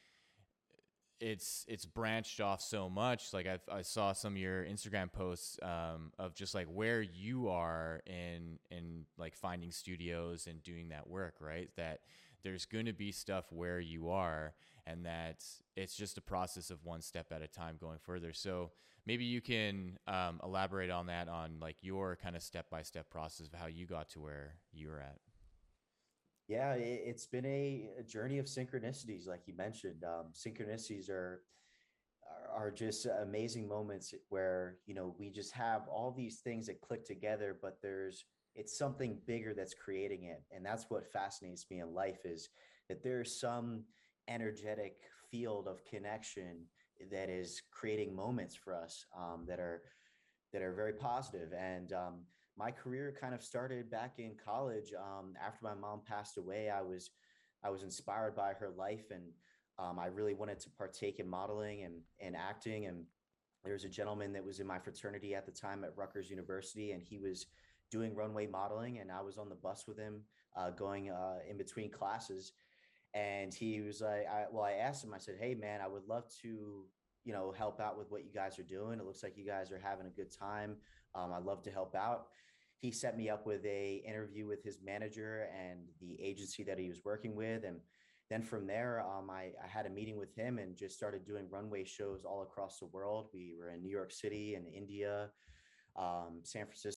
it's 1.20 1.66
it's 1.68 1.86
branched 1.86 2.42
off 2.42 2.62
so 2.62 2.90
much. 2.90 3.34
Like 3.34 3.48
I, 3.48 3.60
I 3.72 3.82
saw 3.82 4.14
some 4.14 4.34
of 4.34 4.38
your 4.38 4.64
Instagram 4.66 5.12
posts 5.12 5.58
um, 5.62 6.12
of 6.20 6.36
just 6.36 6.54
like 6.54 6.68
where 6.68 7.02
you 7.02 7.50
are 7.50 8.02
in 8.06 8.60
in 8.70 9.06
like 9.18 9.36
finding 9.36 9.72
studios 9.72 10.48
and 10.48 10.62
doing 10.64 10.90
that 10.90 11.08
work, 11.08 11.36
right? 11.40 11.70
That 11.78 12.02
there's 12.44 12.66
going 12.66 12.86
to 12.86 12.94
be 12.94 13.12
stuff 13.12 13.46
where 13.52 13.80
you 13.80 14.10
are, 14.10 14.54
and 14.86 15.06
that 15.06 15.44
it's 15.76 15.96
just 15.96 16.18
a 16.18 16.22
process 16.22 16.70
of 16.70 16.84
one 16.84 17.02
step 17.02 17.32
at 17.32 17.42
a 17.42 17.48
time 17.48 17.78
going 17.80 18.00
further. 18.00 18.34
So 18.34 18.72
maybe 19.06 19.26
you 19.26 19.42
can 19.42 19.98
um, 20.08 20.40
elaborate 20.44 20.90
on 20.90 21.08
that 21.08 21.28
on 21.28 21.60
like 21.62 21.78
your 21.82 22.18
kind 22.22 22.36
of 22.36 22.44
step 22.44 22.70
by 22.70 22.82
step 22.82 23.10
process 23.10 23.48
of 23.48 23.54
how 23.54 23.68
you 23.68 23.86
got 23.86 24.10
to 24.10 24.20
where 24.20 24.56
you're 24.74 25.00
at. 25.00 25.20
Yeah, 26.48 26.74
it, 26.74 27.08
has 27.08 27.26
been 27.26 27.46
a, 27.46 27.90
a, 28.00 28.04
journey 28.04 28.38
of 28.38 28.46
synchronicities, 28.46 29.28
like 29.28 29.42
you 29.48 29.56
mentioned. 29.56 30.04
Um, 30.04 30.28
synchronicities 30.34 31.10
are, 31.10 31.42
are 32.54 32.66
are 32.66 32.72
just 32.72 33.08
amazing 33.24 33.68
moments 33.68 34.14
where 34.30 34.78
you 34.86 34.94
know 34.94 35.16
we 35.18 35.32
just 35.32 35.52
have 35.54 35.88
all 35.88 36.12
these 36.12 36.42
things 36.42 36.68
that 36.68 36.82
click 36.82 37.04
together, 37.04 37.58
but 37.60 37.80
there's 37.82 38.26
it's 38.54 38.78
something 38.78 39.18
bigger 39.26 39.54
that's 39.56 39.74
creating 39.74 40.26
it, 40.26 40.44
and 40.56 40.64
that's 40.64 40.86
what 40.90 41.12
fascinates 41.12 41.66
me 41.72 41.80
in 41.80 41.94
life 41.94 42.20
is 42.26 42.50
that 42.90 43.04
there's 43.04 43.40
some 43.40 43.84
energetic 44.28 44.98
field 45.32 45.68
of 45.68 45.84
connection 45.86 46.66
that 47.12 47.30
is 47.30 47.62
creating 47.72 48.16
moments 48.16 48.56
for 48.56 48.74
us 48.74 49.06
um, 49.18 49.46
that 49.48 49.60
are 49.60 49.82
that 50.54 50.62
are 50.62 50.74
very 50.74 50.94
positive 50.94 51.52
and 51.54 51.92
um, 51.92 52.22
my 52.58 52.72
career 52.72 53.16
kind 53.20 53.34
of 53.34 53.44
started 53.44 53.90
back 53.90 54.16
in 54.18 54.36
college. 54.44 54.94
Um, 54.98 55.34
after 55.44 55.60
my 55.64 55.74
mom 55.74 56.02
passed 56.06 56.38
away, 56.38 56.70
I 56.70 56.82
was 56.82 57.12
I 57.64 57.70
was 57.70 57.84
inspired 57.84 58.36
by 58.36 58.54
her 58.54 58.70
life, 58.78 59.12
and 59.12 59.24
um, 59.80 60.00
I 60.00 60.08
really 60.08 60.34
wanted 60.34 60.60
to 60.62 60.70
partake 60.70 61.20
in 61.20 61.28
modeling 61.30 61.84
and 61.84 61.96
and 62.20 62.36
acting. 62.36 62.86
And 62.86 63.06
there 63.64 63.74
was 63.74 63.86
a 63.86 63.90
gentleman 63.90 64.34
that 64.34 64.46
was 64.46 64.60
in 64.60 64.68
my 64.68 64.80
fraternity 64.80 65.36
at 65.36 65.46
the 65.46 65.52
time 65.52 65.84
at 65.84 65.98
Rutgers 65.98 66.30
University, 66.30 66.92
and 66.92 67.02
he 67.02 67.18
was 67.18 67.48
doing 67.92 68.16
runway 68.16 68.48
modeling, 68.48 69.00
and 69.00 69.12
I 69.12 69.22
was 69.22 69.38
on 69.38 69.50
the 69.50 69.56
bus 69.56 69.86
with 69.88 69.98
him, 69.98 70.22
uh, 70.56 70.72
going 70.72 71.10
uh, 71.10 71.40
in 71.50 71.58
between 71.58 71.92
classes. 71.92 72.54
And 73.14 73.54
he 73.54 73.82
was 73.82 74.02
like, 74.02 74.28
I, 74.30 74.46
well, 74.52 74.66
I 74.66 74.74
asked 74.74 75.04
him, 75.04 75.14
I 75.14 75.20
said, 75.20 75.36
hey, 75.40 75.56
man, 75.56 75.80
I 75.82 75.88
would 75.88 76.06
love 76.06 76.26
to, 76.42 76.86
you 77.24 77.34
know, 77.34 77.54
help 77.58 77.80
out 77.80 77.98
with 77.98 78.12
what 78.12 78.26
you 78.26 78.32
guys 78.34 78.60
are 78.60 78.64
doing. 78.64 79.00
It 79.00 79.06
looks 79.06 79.24
like 79.24 79.38
you 79.38 79.46
guys 79.46 79.72
are 79.72 79.80
having 79.80 80.06
a 80.06 80.10
good 80.10 80.32
time. 80.38 80.76
Um, 81.16 81.34
I'd 81.34 81.44
love 81.44 81.64
to 81.64 81.72
help 81.72 81.96
out. 81.96 82.28
He 82.78 82.92
set 82.92 83.18
me 83.18 83.30
up 83.30 83.46
with 83.46 83.66
a 83.66 84.04
interview 84.08 84.46
with 84.46 84.64
his 84.64 84.80
manager 84.84 85.48
and 85.58 85.80
the 86.02 86.22
agency 86.22 86.64
that 86.64 86.78
he 86.78 86.90
was 86.90 87.04
working 87.04 87.36
with 87.36 87.64
and 87.64 87.80
then 88.30 88.42
from 88.42 88.68
there 88.68 89.02
um, 89.02 89.30
I, 89.30 89.52
I, 89.64 89.68
had 89.68 89.86
a 89.86 89.90
meeting 89.90 90.18
with 90.18 90.36
him 90.36 90.58
and 90.58 90.76
just 90.76 90.96
started 90.96 91.26
doing 91.26 91.46
runway 91.50 91.84
shows 91.84 92.26
all 92.26 92.42
across 92.42 92.80
the 92.80 92.88
world. 92.88 93.30
We 93.34 93.54
were 93.58 93.70
in 93.70 93.82
new 93.82 93.90
york 93.90 94.12
city 94.12 94.56
and 94.56 94.68
india 94.68 95.30
um, 95.96 96.42
san 96.44 96.66
francisco 96.66 96.98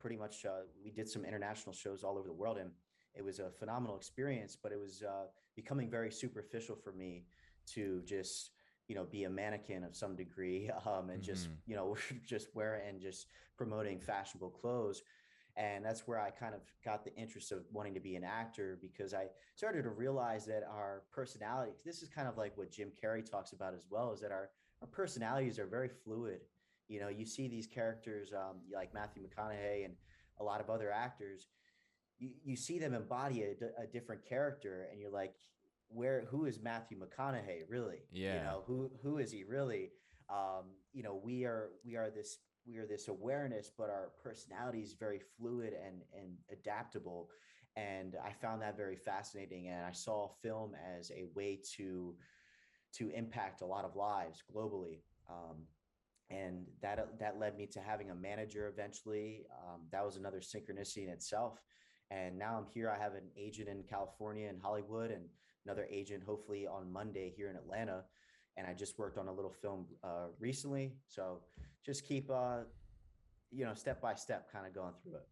pretty 0.00 0.16
much 0.16 0.44
uh, 0.44 0.62
we 0.84 0.90
did 0.90 1.08
some 1.08 1.24
international 1.24 1.72
shows 1.72 2.02
all 2.02 2.18
over 2.18 2.28
the 2.28 2.34
world 2.34 2.58
and 2.58 2.70
it 3.14 3.24
was 3.24 3.38
a 3.38 3.50
phenomenal 3.50 3.96
experience 3.96 4.56
but 4.60 4.72
it 4.72 4.78
was 4.78 5.02
uh, 5.02 5.26
becoming 5.54 5.90
very 5.90 6.10
superficial 6.10 6.76
for 6.76 6.92
me 6.92 7.24
to 7.66 8.02
just 8.04 8.50
you 8.88 8.94
know 8.94 9.04
be 9.04 9.24
a 9.24 9.30
mannequin 9.30 9.84
of 9.84 9.94
some 9.94 10.16
degree 10.16 10.70
um, 10.86 11.10
and 11.10 11.22
mm-hmm. 11.22 11.32
just 11.32 11.48
you 11.66 11.76
know 11.76 11.96
just 12.26 12.48
wear 12.54 12.82
and 12.86 13.00
just 13.00 13.26
promoting 13.56 14.00
fashionable 14.00 14.50
clothes 14.50 15.02
and 15.56 15.84
that's 15.84 16.06
where 16.08 16.18
i 16.18 16.30
kind 16.30 16.54
of 16.54 16.60
got 16.84 17.04
the 17.04 17.14
interest 17.14 17.52
of 17.52 17.64
wanting 17.72 17.94
to 17.94 18.00
be 18.00 18.16
an 18.16 18.24
actor 18.24 18.78
because 18.80 19.12
i 19.12 19.26
started 19.54 19.82
to 19.82 19.90
realize 19.90 20.46
that 20.46 20.62
our 20.70 21.02
personalities 21.12 21.74
this 21.84 22.02
is 22.02 22.08
kind 22.08 22.26
of 22.26 22.38
like 22.38 22.56
what 22.56 22.70
jim 22.70 22.90
carrey 23.02 23.28
talks 23.28 23.52
about 23.52 23.74
as 23.74 23.84
well 23.90 24.12
is 24.12 24.20
that 24.20 24.32
our 24.32 24.50
our 24.80 24.88
personalities 24.88 25.58
are 25.58 25.66
very 25.66 25.88
fluid 25.88 26.40
you 26.88 27.00
know 27.00 27.08
you 27.08 27.26
see 27.26 27.48
these 27.48 27.66
characters 27.66 28.32
um, 28.32 28.56
like 28.74 28.94
matthew 28.94 29.22
mcconaughey 29.22 29.84
and 29.84 29.94
a 30.40 30.44
lot 30.44 30.60
of 30.60 30.70
other 30.70 30.90
actors 30.90 31.48
you, 32.18 32.30
you 32.44 32.56
see 32.56 32.78
them 32.78 32.94
embody 32.94 33.42
a, 33.42 33.82
a 33.82 33.86
different 33.86 34.26
character 34.26 34.86
and 34.90 35.00
you're 35.00 35.10
like 35.10 35.34
where 35.94 36.24
who 36.30 36.46
is 36.46 36.60
Matthew 36.60 36.98
McConaughey 36.98 37.62
really? 37.68 38.02
Yeah. 38.12 38.34
You 38.34 38.44
know, 38.44 38.62
who 38.66 38.90
who 39.02 39.18
is 39.18 39.30
he 39.30 39.44
really? 39.44 39.90
Um, 40.30 40.70
you 40.92 41.02
know, 41.02 41.20
we 41.22 41.44
are 41.44 41.70
we 41.84 41.96
are 41.96 42.10
this 42.10 42.38
we 42.66 42.78
are 42.78 42.86
this 42.86 43.08
awareness, 43.08 43.70
but 43.76 43.90
our 43.90 44.10
personality 44.22 44.80
is 44.80 44.94
very 44.94 45.20
fluid 45.38 45.74
and 45.84 46.02
and 46.16 46.36
adaptable. 46.50 47.28
And 47.76 48.16
I 48.22 48.32
found 48.32 48.60
that 48.62 48.76
very 48.76 48.96
fascinating. 48.96 49.68
And 49.68 49.84
I 49.84 49.92
saw 49.92 50.28
film 50.42 50.72
as 50.98 51.10
a 51.10 51.24
way 51.34 51.60
to 51.76 52.14
to 52.94 53.10
impact 53.10 53.62
a 53.62 53.66
lot 53.66 53.84
of 53.84 53.96
lives 53.96 54.42
globally. 54.54 55.00
Um, 55.30 55.66
and 56.30 56.66
that 56.80 57.18
that 57.18 57.38
led 57.38 57.56
me 57.56 57.66
to 57.66 57.80
having 57.80 58.10
a 58.10 58.14
manager 58.14 58.68
eventually. 58.68 59.46
Um, 59.62 59.82
that 59.90 60.04
was 60.04 60.16
another 60.16 60.40
synchronicity 60.40 61.04
in 61.04 61.08
itself. 61.08 61.60
And 62.10 62.38
now 62.38 62.56
I'm 62.58 62.66
here. 62.66 62.90
I 62.90 63.02
have 63.02 63.14
an 63.14 63.30
agent 63.36 63.68
in 63.68 63.82
California 63.84 64.48
and 64.48 64.60
Hollywood, 64.60 65.10
and 65.10 65.24
another 65.64 65.86
agent 65.90 66.22
hopefully 66.24 66.66
on 66.66 66.90
Monday 66.92 67.32
here 67.36 67.48
in 67.48 67.56
Atlanta. 67.56 68.04
And 68.56 68.66
I 68.66 68.74
just 68.74 68.98
worked 68.98 69.18
on 69.18 69.28
a 69.28 69.32
little 69.32 69.50
film 69.50 69.86
uh, 70.04 70.26
recently. 70.38 70.92
So 71.08 71.40
just 71.84 72.06
keep, 72.06 72.30
uh, 72.30 72.60
you 73.50 73.64
know, 73.64 73.74
step 73.74 74.00
by 74.00 74.14
step 74.14 74.52
kind 74.52 74.66
of 74.66 74.74
going 74.74 74.92
through 75.02 75.14
it. 75.14 75.28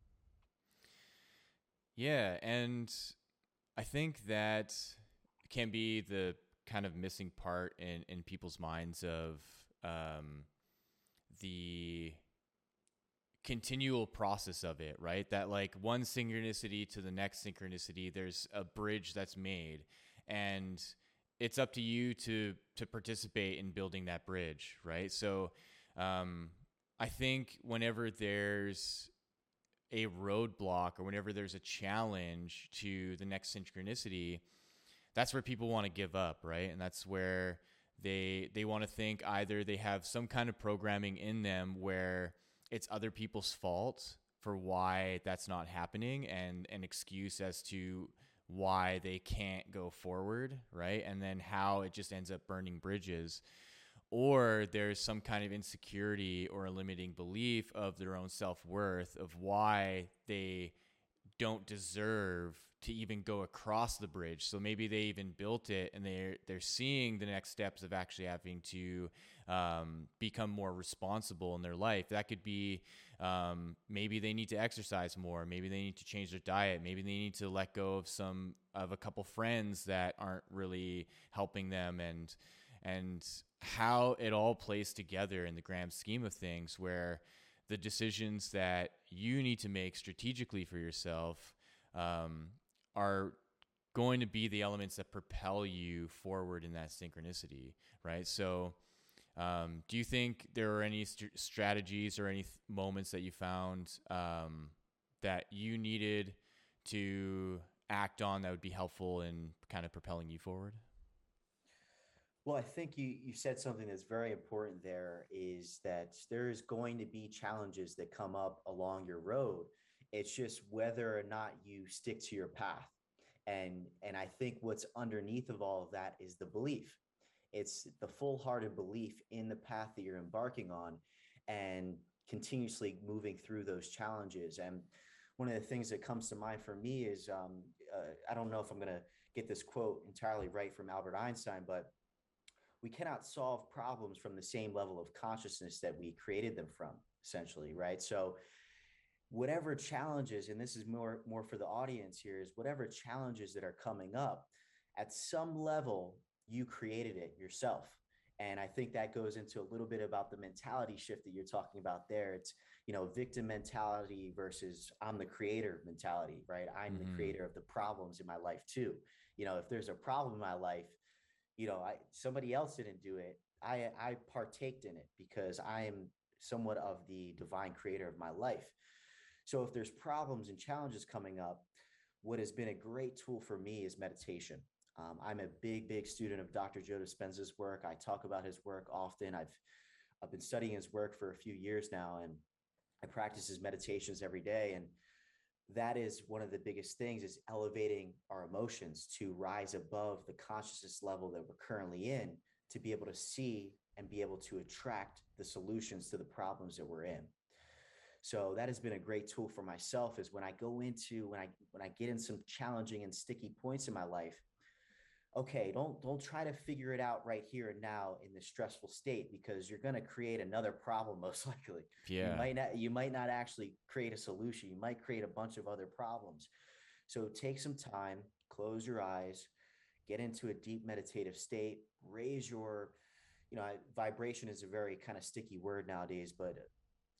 Yeah. 1.97 2.37
And 2.43 2.91
I 3.77 3.83
think 3.83 4.27
that 4.27 4.75
can 5.51 5.71
be 5.71 6.01
the 6.01 6.35
kind 6.67 6.87
of 6.87 6.97
missing 6.97 7.31
part 7.37 7.75
in, 7.79 8.05
in 8.09 8.23
people's 8.23 8.59
minds 8.59 9.03
of 9.03 9.41
um, 9.85 10.45
the 11.41 12.15
continual 13.45 14.07
process 14.07 14.65
of 14.65 14.81
it, 14.81 14.97
right? 14.99 15.29
That 15.31 15.49
like 15.49 15.75
one 15.81 16.03
synchronicity 16.03 16.89
to 16.91 17.01
the 17.01 17.11
next 17.11 17.45
synchronicity, 17.45 18.13
there's 18.13 18.47
a 18.53 18.65
bridge 18.65 19.15
that's 19.15 19.37
made 19.37 19.85
and 20.31 20.83
it's 21.41 21.59
up 21.59 21.73
to 21.75 21.81
you 21.81 22.15
to 22.15 22.55
to 22.77 22.87
participate 22.87 23.59
in 23.59 23.71
building 23.73 24.07
that 24.07 24.25
bridge, 24.25 24.77
right? 24.85 25.11
So, 25.11 25.51
um, 25.97 26.51
I 26.99 27.07
think 27.07 27.59
whenever 27.63 28.11
there's 28.11 29.11
a 29.93 30.07
roadblock 30.07 30.93
or 30.99 31.05
whenever 31.05 31.33
there's 31.33 31.55
a 31.55 31.61
challenge 31.61 32.71
to 32.75 33.17
the 33.17 33.25
next 33.25 33.57
synchronicity, 33.57 34.41
that's 35.15 35.35
where 35.35 35.43
people 35.43 35.69
want 35.69 35.85
to 35.85 35.91
give 35.91 36.15
up, 36.15 36.39
right? 36.43 36.71
And 36.71 36.81
that's 36.81 37.05
where 37.05 37.59
they 38.03 38.51
they 38.55 38.65
want 38.65 38.83
to 38.83 38.89
think 38.89 39.23
either 39.27 39.65
they 39.65 39.77
have 39.77 40.07
some 40.07 40.27
kind 40.27 40.49
of 40.49 40.59
programming 40.59 41.17
in 41.17 41.43
them 41.43 41.75
where 41.79 42.35
it's 42.71 42.89
other 42.91 43.11
people's 43.11 43.53
fault 43.53 44.17
for 44.41 44.57
why 44.57 45.21
that's 45.25 45.49
not 45.49 45.67
happening 45.67 46.27
and 46.27 46.67
an 46.71 46.85
excuse 46.85 47.41
as 47.41 47.63
to 47.63 48.09
why 48.55 49.01
they 49.03 49.19
can't 49.19 49.71
go 49.71 49.91
forward, 49.91 50.59
right? 50.73 51.05
And 51.07 51.23
then 51.23 51.39
how 51.41 51.83
it 51.83 51.93
just 51.93 52.13
ends 52.13 52.31
up 52.31 52.47
burning 52.47 52.79
bridges. 52.79 53.43
or 54.11 54.67
there's 54.73 55.01
some 55.01 55.21
kind 55.21 55.45
of 55.45 55.53
insecurity 55.53 56.49
or 56.49 56.65
a 56.67 56.71
limiting 56.71 57.13
belief 57.13 57.71
of 57.75 57.99
their 57.99 58.17
own 58.17 58.29
self-worth 58.29 59.17
of 59.17 59.37
why 59.37 60.09
they 60.27 60.73
don't 61.39 61.67
deserve 61.67 62.61
to 62.83 62.93
even 62.93 63.23
go 63.23 63.43
across 63.43 63.99
the 63.99 64.09
bridge. 64.09 64.47
So 64.47 64.59
maybe 64.59 64.89
they 64.89 65.03
even 65.03 65.33
built 65.37 65.71
it 65.71 65.91
and 65.95 66.05
they're 66.05 66.37
they're 66.47 66.61
seeing 66.61 67.19
the 67.19 67.27
next 67.27 67.51
steps 67.51 67.83
of 67.83 67.93
actually 67.93 68.27
having 68.27 68.63
to 68.71 69.11
um, 69.49 70.09
become 70.19 70.51
more 70.51 70.73
responsible 70.73 71.55
in 71.57 71.63
their 71.63 71.77
life. 71.77 72.09
That 72.11 72.29
could 72.29 72.43
be 72.43 72.83
um, 73.21 73.77
maybe 73.89 74.19
they 74.19 74.33
need 74.33 74.49
to 74.49 74.57
exercise 74.57 75.17
more. 75.17 75.45
Maybe 75.45 75.69
they 75.69 75.81
need 75.81 75.97
to 75.99 76.05
change 76.05 76.31
their 76.31 76.41
diet. 76.41 76.81
Maybe 76.83 77.03
they 77.03 77.09
need 77.09 77.35
to 77.35 77.49
let 77.49 77.75
go 77.75 77.97
of 77.97 78.09
some 78.09 78.55
of 78.75 78.93
a 78.93 78.97
couple 78.97 79.23
friends 79.25 79.85
that 79.85 80.15
aren't 80.19 80.45
really 80.51 81.07
helping 81.31 81.71
them 81.71 82.01
and 82.01 82.35
and 82.83 83.23
how 83.61 84.17
it 84.19 84.33
all 84.33 84.55
plays 84.55 84.95
together 84.95 85.45
in 85.45 85.55
the 85.55 85.61
grand 85.61 85.93
scheme 85.93 86.25
of 86.25 86.33
things 86.33 86.79
where 86.79 87.21
the 87.69 87.77
decisions 87.77 88.51
that 88.53 88.93
you 89.11 89.43
need 89.43 89.59
to 89.61 89.69
make 89.69 89.97
strategically 89.97 90.65
for 90.65 90.79
yourself 90.79 91.39
um, 91.95 92.49
are 92.97 93.35
going 93.95 94.21
to 94.21 94.27
be 94.27 94.49
the 94.49 94.63
elements 94.63 94.97
that 94.97 95.11
propel 95.13 95.67
you 95.67 96.09
forward 96.09 96.65
in 96.65 96.73
that 96.73 96.89
synchronicity, 96.89 97.75
right? 98.05 98.27
So, 98.27 98.75
um, 99.37 99.83
do 99.89 99.97
you 99.97 100.05
think 100.05 100.47
there 100.55 100.73
are 100.77 100.83
any 100.83 101.05
st- 101.05 101.39
strategies 101.39 102.19
or 102.19 102.27
any 102.27 102.43
th- 102.43 102.55
moments 102.69 103.11
that 103.13 103.21
you 103.21 103.31
found 103.31 103.91
um, 104.11 104.71
that 105.23 105.45
you 105.51 105.79
needed 105.79 106.35
to 106.87 107.61
act 107.89 108.23
on 108.23 108.43
that 108.43 108.51
would 108.51 108.61
be 108.61 108.71
helpful 108.71 109.23
in 109.23 109.51
kind 109.69 109.85
of 109.85 109.93
propelling 109.93 110.29
you 110.29 110.39
forward? 110.39 110.73
Well, 112.45 112.57
I 112.57 112.63
think 112.63 112.97
you 112.97 113.15
you 113.23 113.35
said 113.35 113.61
something 113.61 113.87
that's 113.87 114.03
very 114.03 114.33
important 114.33 114.83
there 114.83 115.27
is 115.31 115.81
that 115.85 116.17
there 116.31 116.49
is 116.49 116.63
going 116.63 116.99
to 116.99 117.05
be 117.05 117.29
challenges 117.29 117.95
that 117.97 118.17
come 118.17 118.35
up 118.35 118.63
along 118.67 119.07
your 119.07 119.21
road. 119.21 119.67
It's 120.13 120.35
just 120.35 120.63
whether 120.71 121.19
or 121.19 121.23
not 121.23 121.53
you 121.65 121.87
stick 121.87 122.21
to 122.25 122.37
your 122.37 122.49
path. 122.49 122.89
And 123.47 123.87
and 124.03 124.17
I 124.17 124.27
think 124.39 124.57
what's 124.63 124.87
underneath 124.97 125.51
of 125.51 125.61
all 125.61 125.83
of 125.83 125.91
that 125.93 126.17
is 126.19 126.37
the 126.37 126.47
belief. 126.47 126.97
It's 127.53 127.87
the 128.01 128.07
full-hearted 128.07 128.77
belief 128.77 129.23
in 129.31 129.49
the 129.49 129.57
path 129.57 129.89
that 129.97 130.03
you're 130.03 130.19
embarking 130.19 130.71
on 130.71 130.95
and 131.49 131.97
continuously 132.29 132.99
moving 133.07 133.37
through 133.45 133.65
those 133.65 133.89
challenges. 133.89 134.59
And 134.59 134.81
one 135.37 135.49
of 135.49 135.55
the 135.55 135.67
things 135.67 135.91
that 135.91 136.03
comes 136.03 136.29
to 136.29 136.37
mind 136.37 136.63
for 136.65 136.77
me 136.77 137.05
is 137.05 137.29
um, 137.29 137.63
uh, 137.97 138.13
I 138.31 138.35
don't 138.35 138.51
know 138.51 138.61
if 138.61 138.71
I'm 138.71 138.79
going 138.79 138.89
to 138.89 139.01
get 139.35 139.49
this 139.49 139.63
quote 139.63 140.03
entirely 140.07 140.49
right 140.49 140.75
from 140.77 140.91
Albert 140.91 141.17
Einstein, 141.17 141.63
but 141.67 141.93
we 142.83 142.89
cannot 142.89 143.27
solve 143.27 143.71
problems 143.71 144.17
from 144.17 144.37
the 144.37 144.43
same 144.43 144.75
level 144.75 145.01
of 145.01 145.09
consciousness 145.21 145.81
that 145.81 145.97
we 145.99 146.13
created 146.13 146.57
them 146.57 146.67
from 146.77 146.91
essentially 147.23 147.75
right 147.75 148.01
so 148.01 148.37
whatever 149.31 149.75
challenges 149.75 150.49
and 150.49 150.61
this 150.61 150.77
is 150.77 150.87
more 150.87 151.21
more 151.29 151.43
for 151.43 151.57
the 151.57 151.67
audience 151.67 152.19
here 152.19 152.41
is 152.41 152.53
whatever 152.57 152.87
challenges 152.87 153.53
that 153.53 153.65
are 153.65 153.77
coming 153.83 154.15
up 154.15 154.47
at 154.99 155.13
some 155.13 155.59
level 155.59 156.17
you 156.51 156.65
created 156.65 157.17
it 157.17 157.35
yourself 157.39 157.87
and 158.39 158.59
i 158.61 158.67
think 158.67 158.93
that 158.93 159.15
goes 159.15 159.37
into 159.37 159.61
a 159.61 159.71
little 159.71 159.87
bit 159.87 160.03
about 160.03 160.31
the 160.31 160.37
mentality 160.37 160.97
shift 160.97 161.25
that 161.25 161.33
you're 161.33 161.45
talking 161.45 161.81
about 161.81 162.09
there 162.09 162.35
it's 162.35 162.55
you 162.87 162.93
know 162.93 163.07
victim 163.07 163.47
mentality 163.47 164.33
versus 164.35 164.91
i'm 165.01 165.17
the 165.17 165.25
creator 165.25 165.81
mentality 165.87 166.43
right 166.49 166.67
i'm 166.77 166.95
mm-hmm. 166.95 167.11
the 167.11 167.17
creator 167.17 167.45
of 167.45 167.55
the 167.55 167.61
problems 167.61 168.21
in 168.21 168.27
my 168.27 168.37
life 168.37 168.61
too 168.67 168.95
you 169.37 169.45
know 169.45 169.57
if 169.57 169.69
there's 169.69 169.89
a 169.89 169.95
problem 169.95 170.35
in 170.35 170.41
my 170.41 170.55
life 170.55 170.87
you 171.61 171.67
know, 171.67 171.83
I 171.85 171.97
somebody 172.11 172.55
else 172.55 172.77
didn't 172.77 173.03
do 173.03 173.19
it. 173.19 173.39
I 173.63 173.91
I 174.01 174.17
partaked 174.33 174.87
in 174.87 174.97
it 174.97 175.07
because 175.19 175.61
I 175.61 175.83
am 175.83 176.07
somewhat 176.39 176.79
of 176.79 177.01
the 177.07 177.35
divine 177.37 177.75
creator 177.75 178.09
of 178.09 178.19
my 178.19 178.31
life. 178.31 178.65
So 179.45 179.63
if 179.63 179.75
there's 179.75 179.91
problems 179.91 180.49
and 180.49 180.59
challenges 180.59 181.05
coming 181.05 181.39
up, 181.39 181.65
what 182.23 182.39
has 182.39 182.51
been 182.51 182.69
a 182.69 182.75
great 182.75 183.19
tool 183.19 183.41
for 183.41 183.59
me 183.59 183.85
is 183.85 183.99
meditation. 183.99 184.57
Um, 185.01 185.19
I'm 185.25 185.41
a 185.41 185.47
big, 185.63 185.89
big 185.89 186.07
student 186.07 186.41
of 186.41 186.53
Dr. 186.53 186.81
Joe 186.81 186.99
Dispenza's 186.99 187.55
work. 187.59 187.85
I 187.89 187.95
talk 187.95 188.25
about 188.25 188.45
his 188.45 188.61
work 188.65 188.89
often. 188.93 189.35
I've 189.35 189.57
I've 190.23 190.31
been 190.31 190.41
studying 190.41 190.75
his 190.75 190.93
work 190.93 191.19
for 191.19 191.31
a 191.31 191.35
few 191.35 191.55
years 191.55 191.89
now, 191.91 192.21
and 192.23 192.35
I 193.03 193.07
practice 193.07 193.49
his 193.49 193.63
meditations 193.63 194.23
every 194.23 194.41
day. 194.41 194.75
And 194.77 194.85
that 195.75 195.97
is 195.97 196.25
one 196.27 196.43
of 196.43 196.51
the 196.51 196.59
biggest 196.59 196.99
things 196.99 197.23
is 197.23 197.39
elevating 197.49 198.13
our 198.29 198.45
emotions 198.45 199.09
to 199.19 199.33
rise 199.33 199.73
above 199.73 200.27
the 200.27 200.35
consciousness 200.35 201.03
level 201.03 201.31
that 201.31 201.43
we're 201.49 201.55
currently 201.67 202.11
in 202.11 202.33
to 202.71 202.79
be 202.79 202.93
able 202.93 203.07
to 203.07 203.15
see 203.15 203.73
and 203.97 204.11
be 204.11 204.21
able 204.21 204.37
to 204.37 204.59
attract 204.59 205.21
the 205.39 205.45
solutions 205.45 206.11
to 206.11 206.19
the 206.19 206.25
problems 206.25 206.77
that 206.77 206.87
we're 206.87 207.05
in 207.05 207.21
so 208.23 208.53
that 208.57 208.69
has 208.69 208.79
been 208.79 208.93
a 208.93 208.99
great 208.99 209.29
tool 209.29 209.49
for 209.49 209.63
myself 209.63 210.19
is 210.19 210.33
when 210.33 210.45
i 210.45 210.53
go 210.61 210.81
into 210.81 211.29
when 211.29 211.41
i 211.41 211.49
when 211.73 211.83
i 211.83 211.91
get 211.99 212.09
in 212.09 212.19
some 212.19 212.39
challenging 212.47 213.03
and 213.03 213.15
sticky 213.15 213.51
points 213.63 213.89
in 213.89 213.95
my 213.95 214.05
life 214.05 214.43
okay 215.37 215.71
don't 215.73 216.03
don't 216.03 216.23
try 216.23 216.43
to 216.43 216.53
figure 216.53 216.93
it 216.93 217.01
out 217.01 217.25
right 217.25 217.45
here 217.51 217.71
and 217.71 217.81
now 217.81 218.17
in 218.27 218.35
this 218.35 218.47
stressful 218.47 218.89
state 218.89 219.31
because 219.31 219.71
you're 219.71 219.79
going 219.79 219.95
to 219.95 220.01
create 220.01 220.41
another 220.41 220.73
problem 220.73 221.21
most 221.29 221.47
likely. 221.47 221.83
Yeah. 222.09 222.33
you 222.33 222.39
might 222.39 222.55
not 222.57 222.79
you 222.79 222.91
might 222.91 223.13
not 223.13 223.29
actually 223.29 223.73
create 223.87 224.13
a 224.13 224.17
solution. 224.17 224.71
You 224.71 224.79
might 224.81 225.03
create 225.03 225.25
a 225.25 225.29
bunch 225.29 225.57
of 225.57 225.69
other 225.69 225.87
problems. 225.87 226.49
So 227.07 227.29
take 227.35 227.59
some 227.59 227.75
time 227.75 228.19
close 228.49 228.87
your 228.87 229.01
eyes 229.01 229.49
get 230.09 230.21
into 230.21 230.49
a 230.49 230.55
deep 230.55 230.85
meditative 230.85 231.37
state 231.37 231.79
raise 232.11 232.51
your 232.51 232.91
you 233.51 233.57
know 233.57 233.65
vibration 233.95 234.49
is 234.49 234.63
a 234.65 234.67
very 234.67 234.97
kind 234.97 235.17
of 235.17 235.23
sticky 235.25 235.57
word 235.57 235.87
nowadays 235.87 236.33
but 236.37 236.57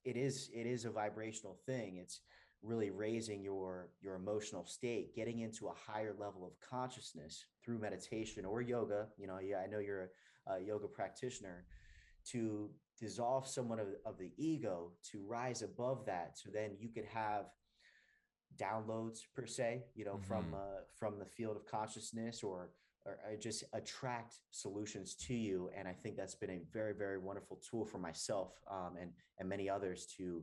it 0.05 0.17
is 0.17 0.51
it 0.55 0.67
is 0.67 0.85
a 0.85 0.91
vibrational 0.91 1.59
thing. 1.67 1.99
It's 1.99 2.21
really 2.63 2.91
raising 2.91 3.43
your 3.43 3.89
your 4.03 4.17
emotional 4.17 4.65
state 4.65 5.15
getting 5.15 5.41
into 5.41 5.69
a 5.69 5.75
higher 5.75 6.15
level 6.19 6.45
of 6.45 6.53
consciousness 6.61 7.47
through 7.65 7.79
meditation 7.79 8.45
or 8.45 8.61
yoga 8.61 9.07
you 9.17 9.27
know 9.27 9.39
yeah 9.39 9.59
i 9.59 9.67
know 9.67 9.79
you're 9.79 10.11
a, 10.47 10.53
a 10.53 10.61
yoga 10.61 10.87
practitioner 10.87 11.65
to 12.25 12.69
dissolve 12.99 13.47
someone 13.47 13.81
of, 13.81 13.89
of 14.05 14.19
the 14.19 14.33
ego 14.37 14.93
to 15.11 15.25
rise 15.27 15.63
above 15.63 16.05
that 16.05 16.37
so 16.37 16.51
then 16.53 16.73
you 16.79 16.91
could 16.91 17.07
have 17.07 17.47
downloads 18.59 19.21
per 19.35 19.47
se 19.47 19.83
you 19.95 20.05
know 20.05 20.15
mm-hmm. 20.15 20.25
from 20.25 20.55
uh, 20.55 20.83
from 20.99 21.19
the 21.19 21.25
field 21.25 21.57
of 21.57 21.67
consciousness 21.67 22.43
or, 22.43 22.71
or 23.07 23.19
or 23.27 23.37
just 23.37 23.65
attract 23.73 24.35
solutions 24.51 25.15
to 25.15 25.35
you 25.35 25.71
and 25.75 25.89
i 25.89 25.93
think 25.93 26.15
that's 26.15 26.35
been 26.35 26.51
a 26.51 26.61
very 26.71 26.93
very 26.93 27.17
wonderful 27.17 27.59
tool 27.69 27.87
for 27.87 27.97
myself 27.97 28.61
um, 28.71 28.97
and 29.01 29.13
and 29.39 29.49
many 29.49 29.71
others 29.71 30.07
to 30.19 30.43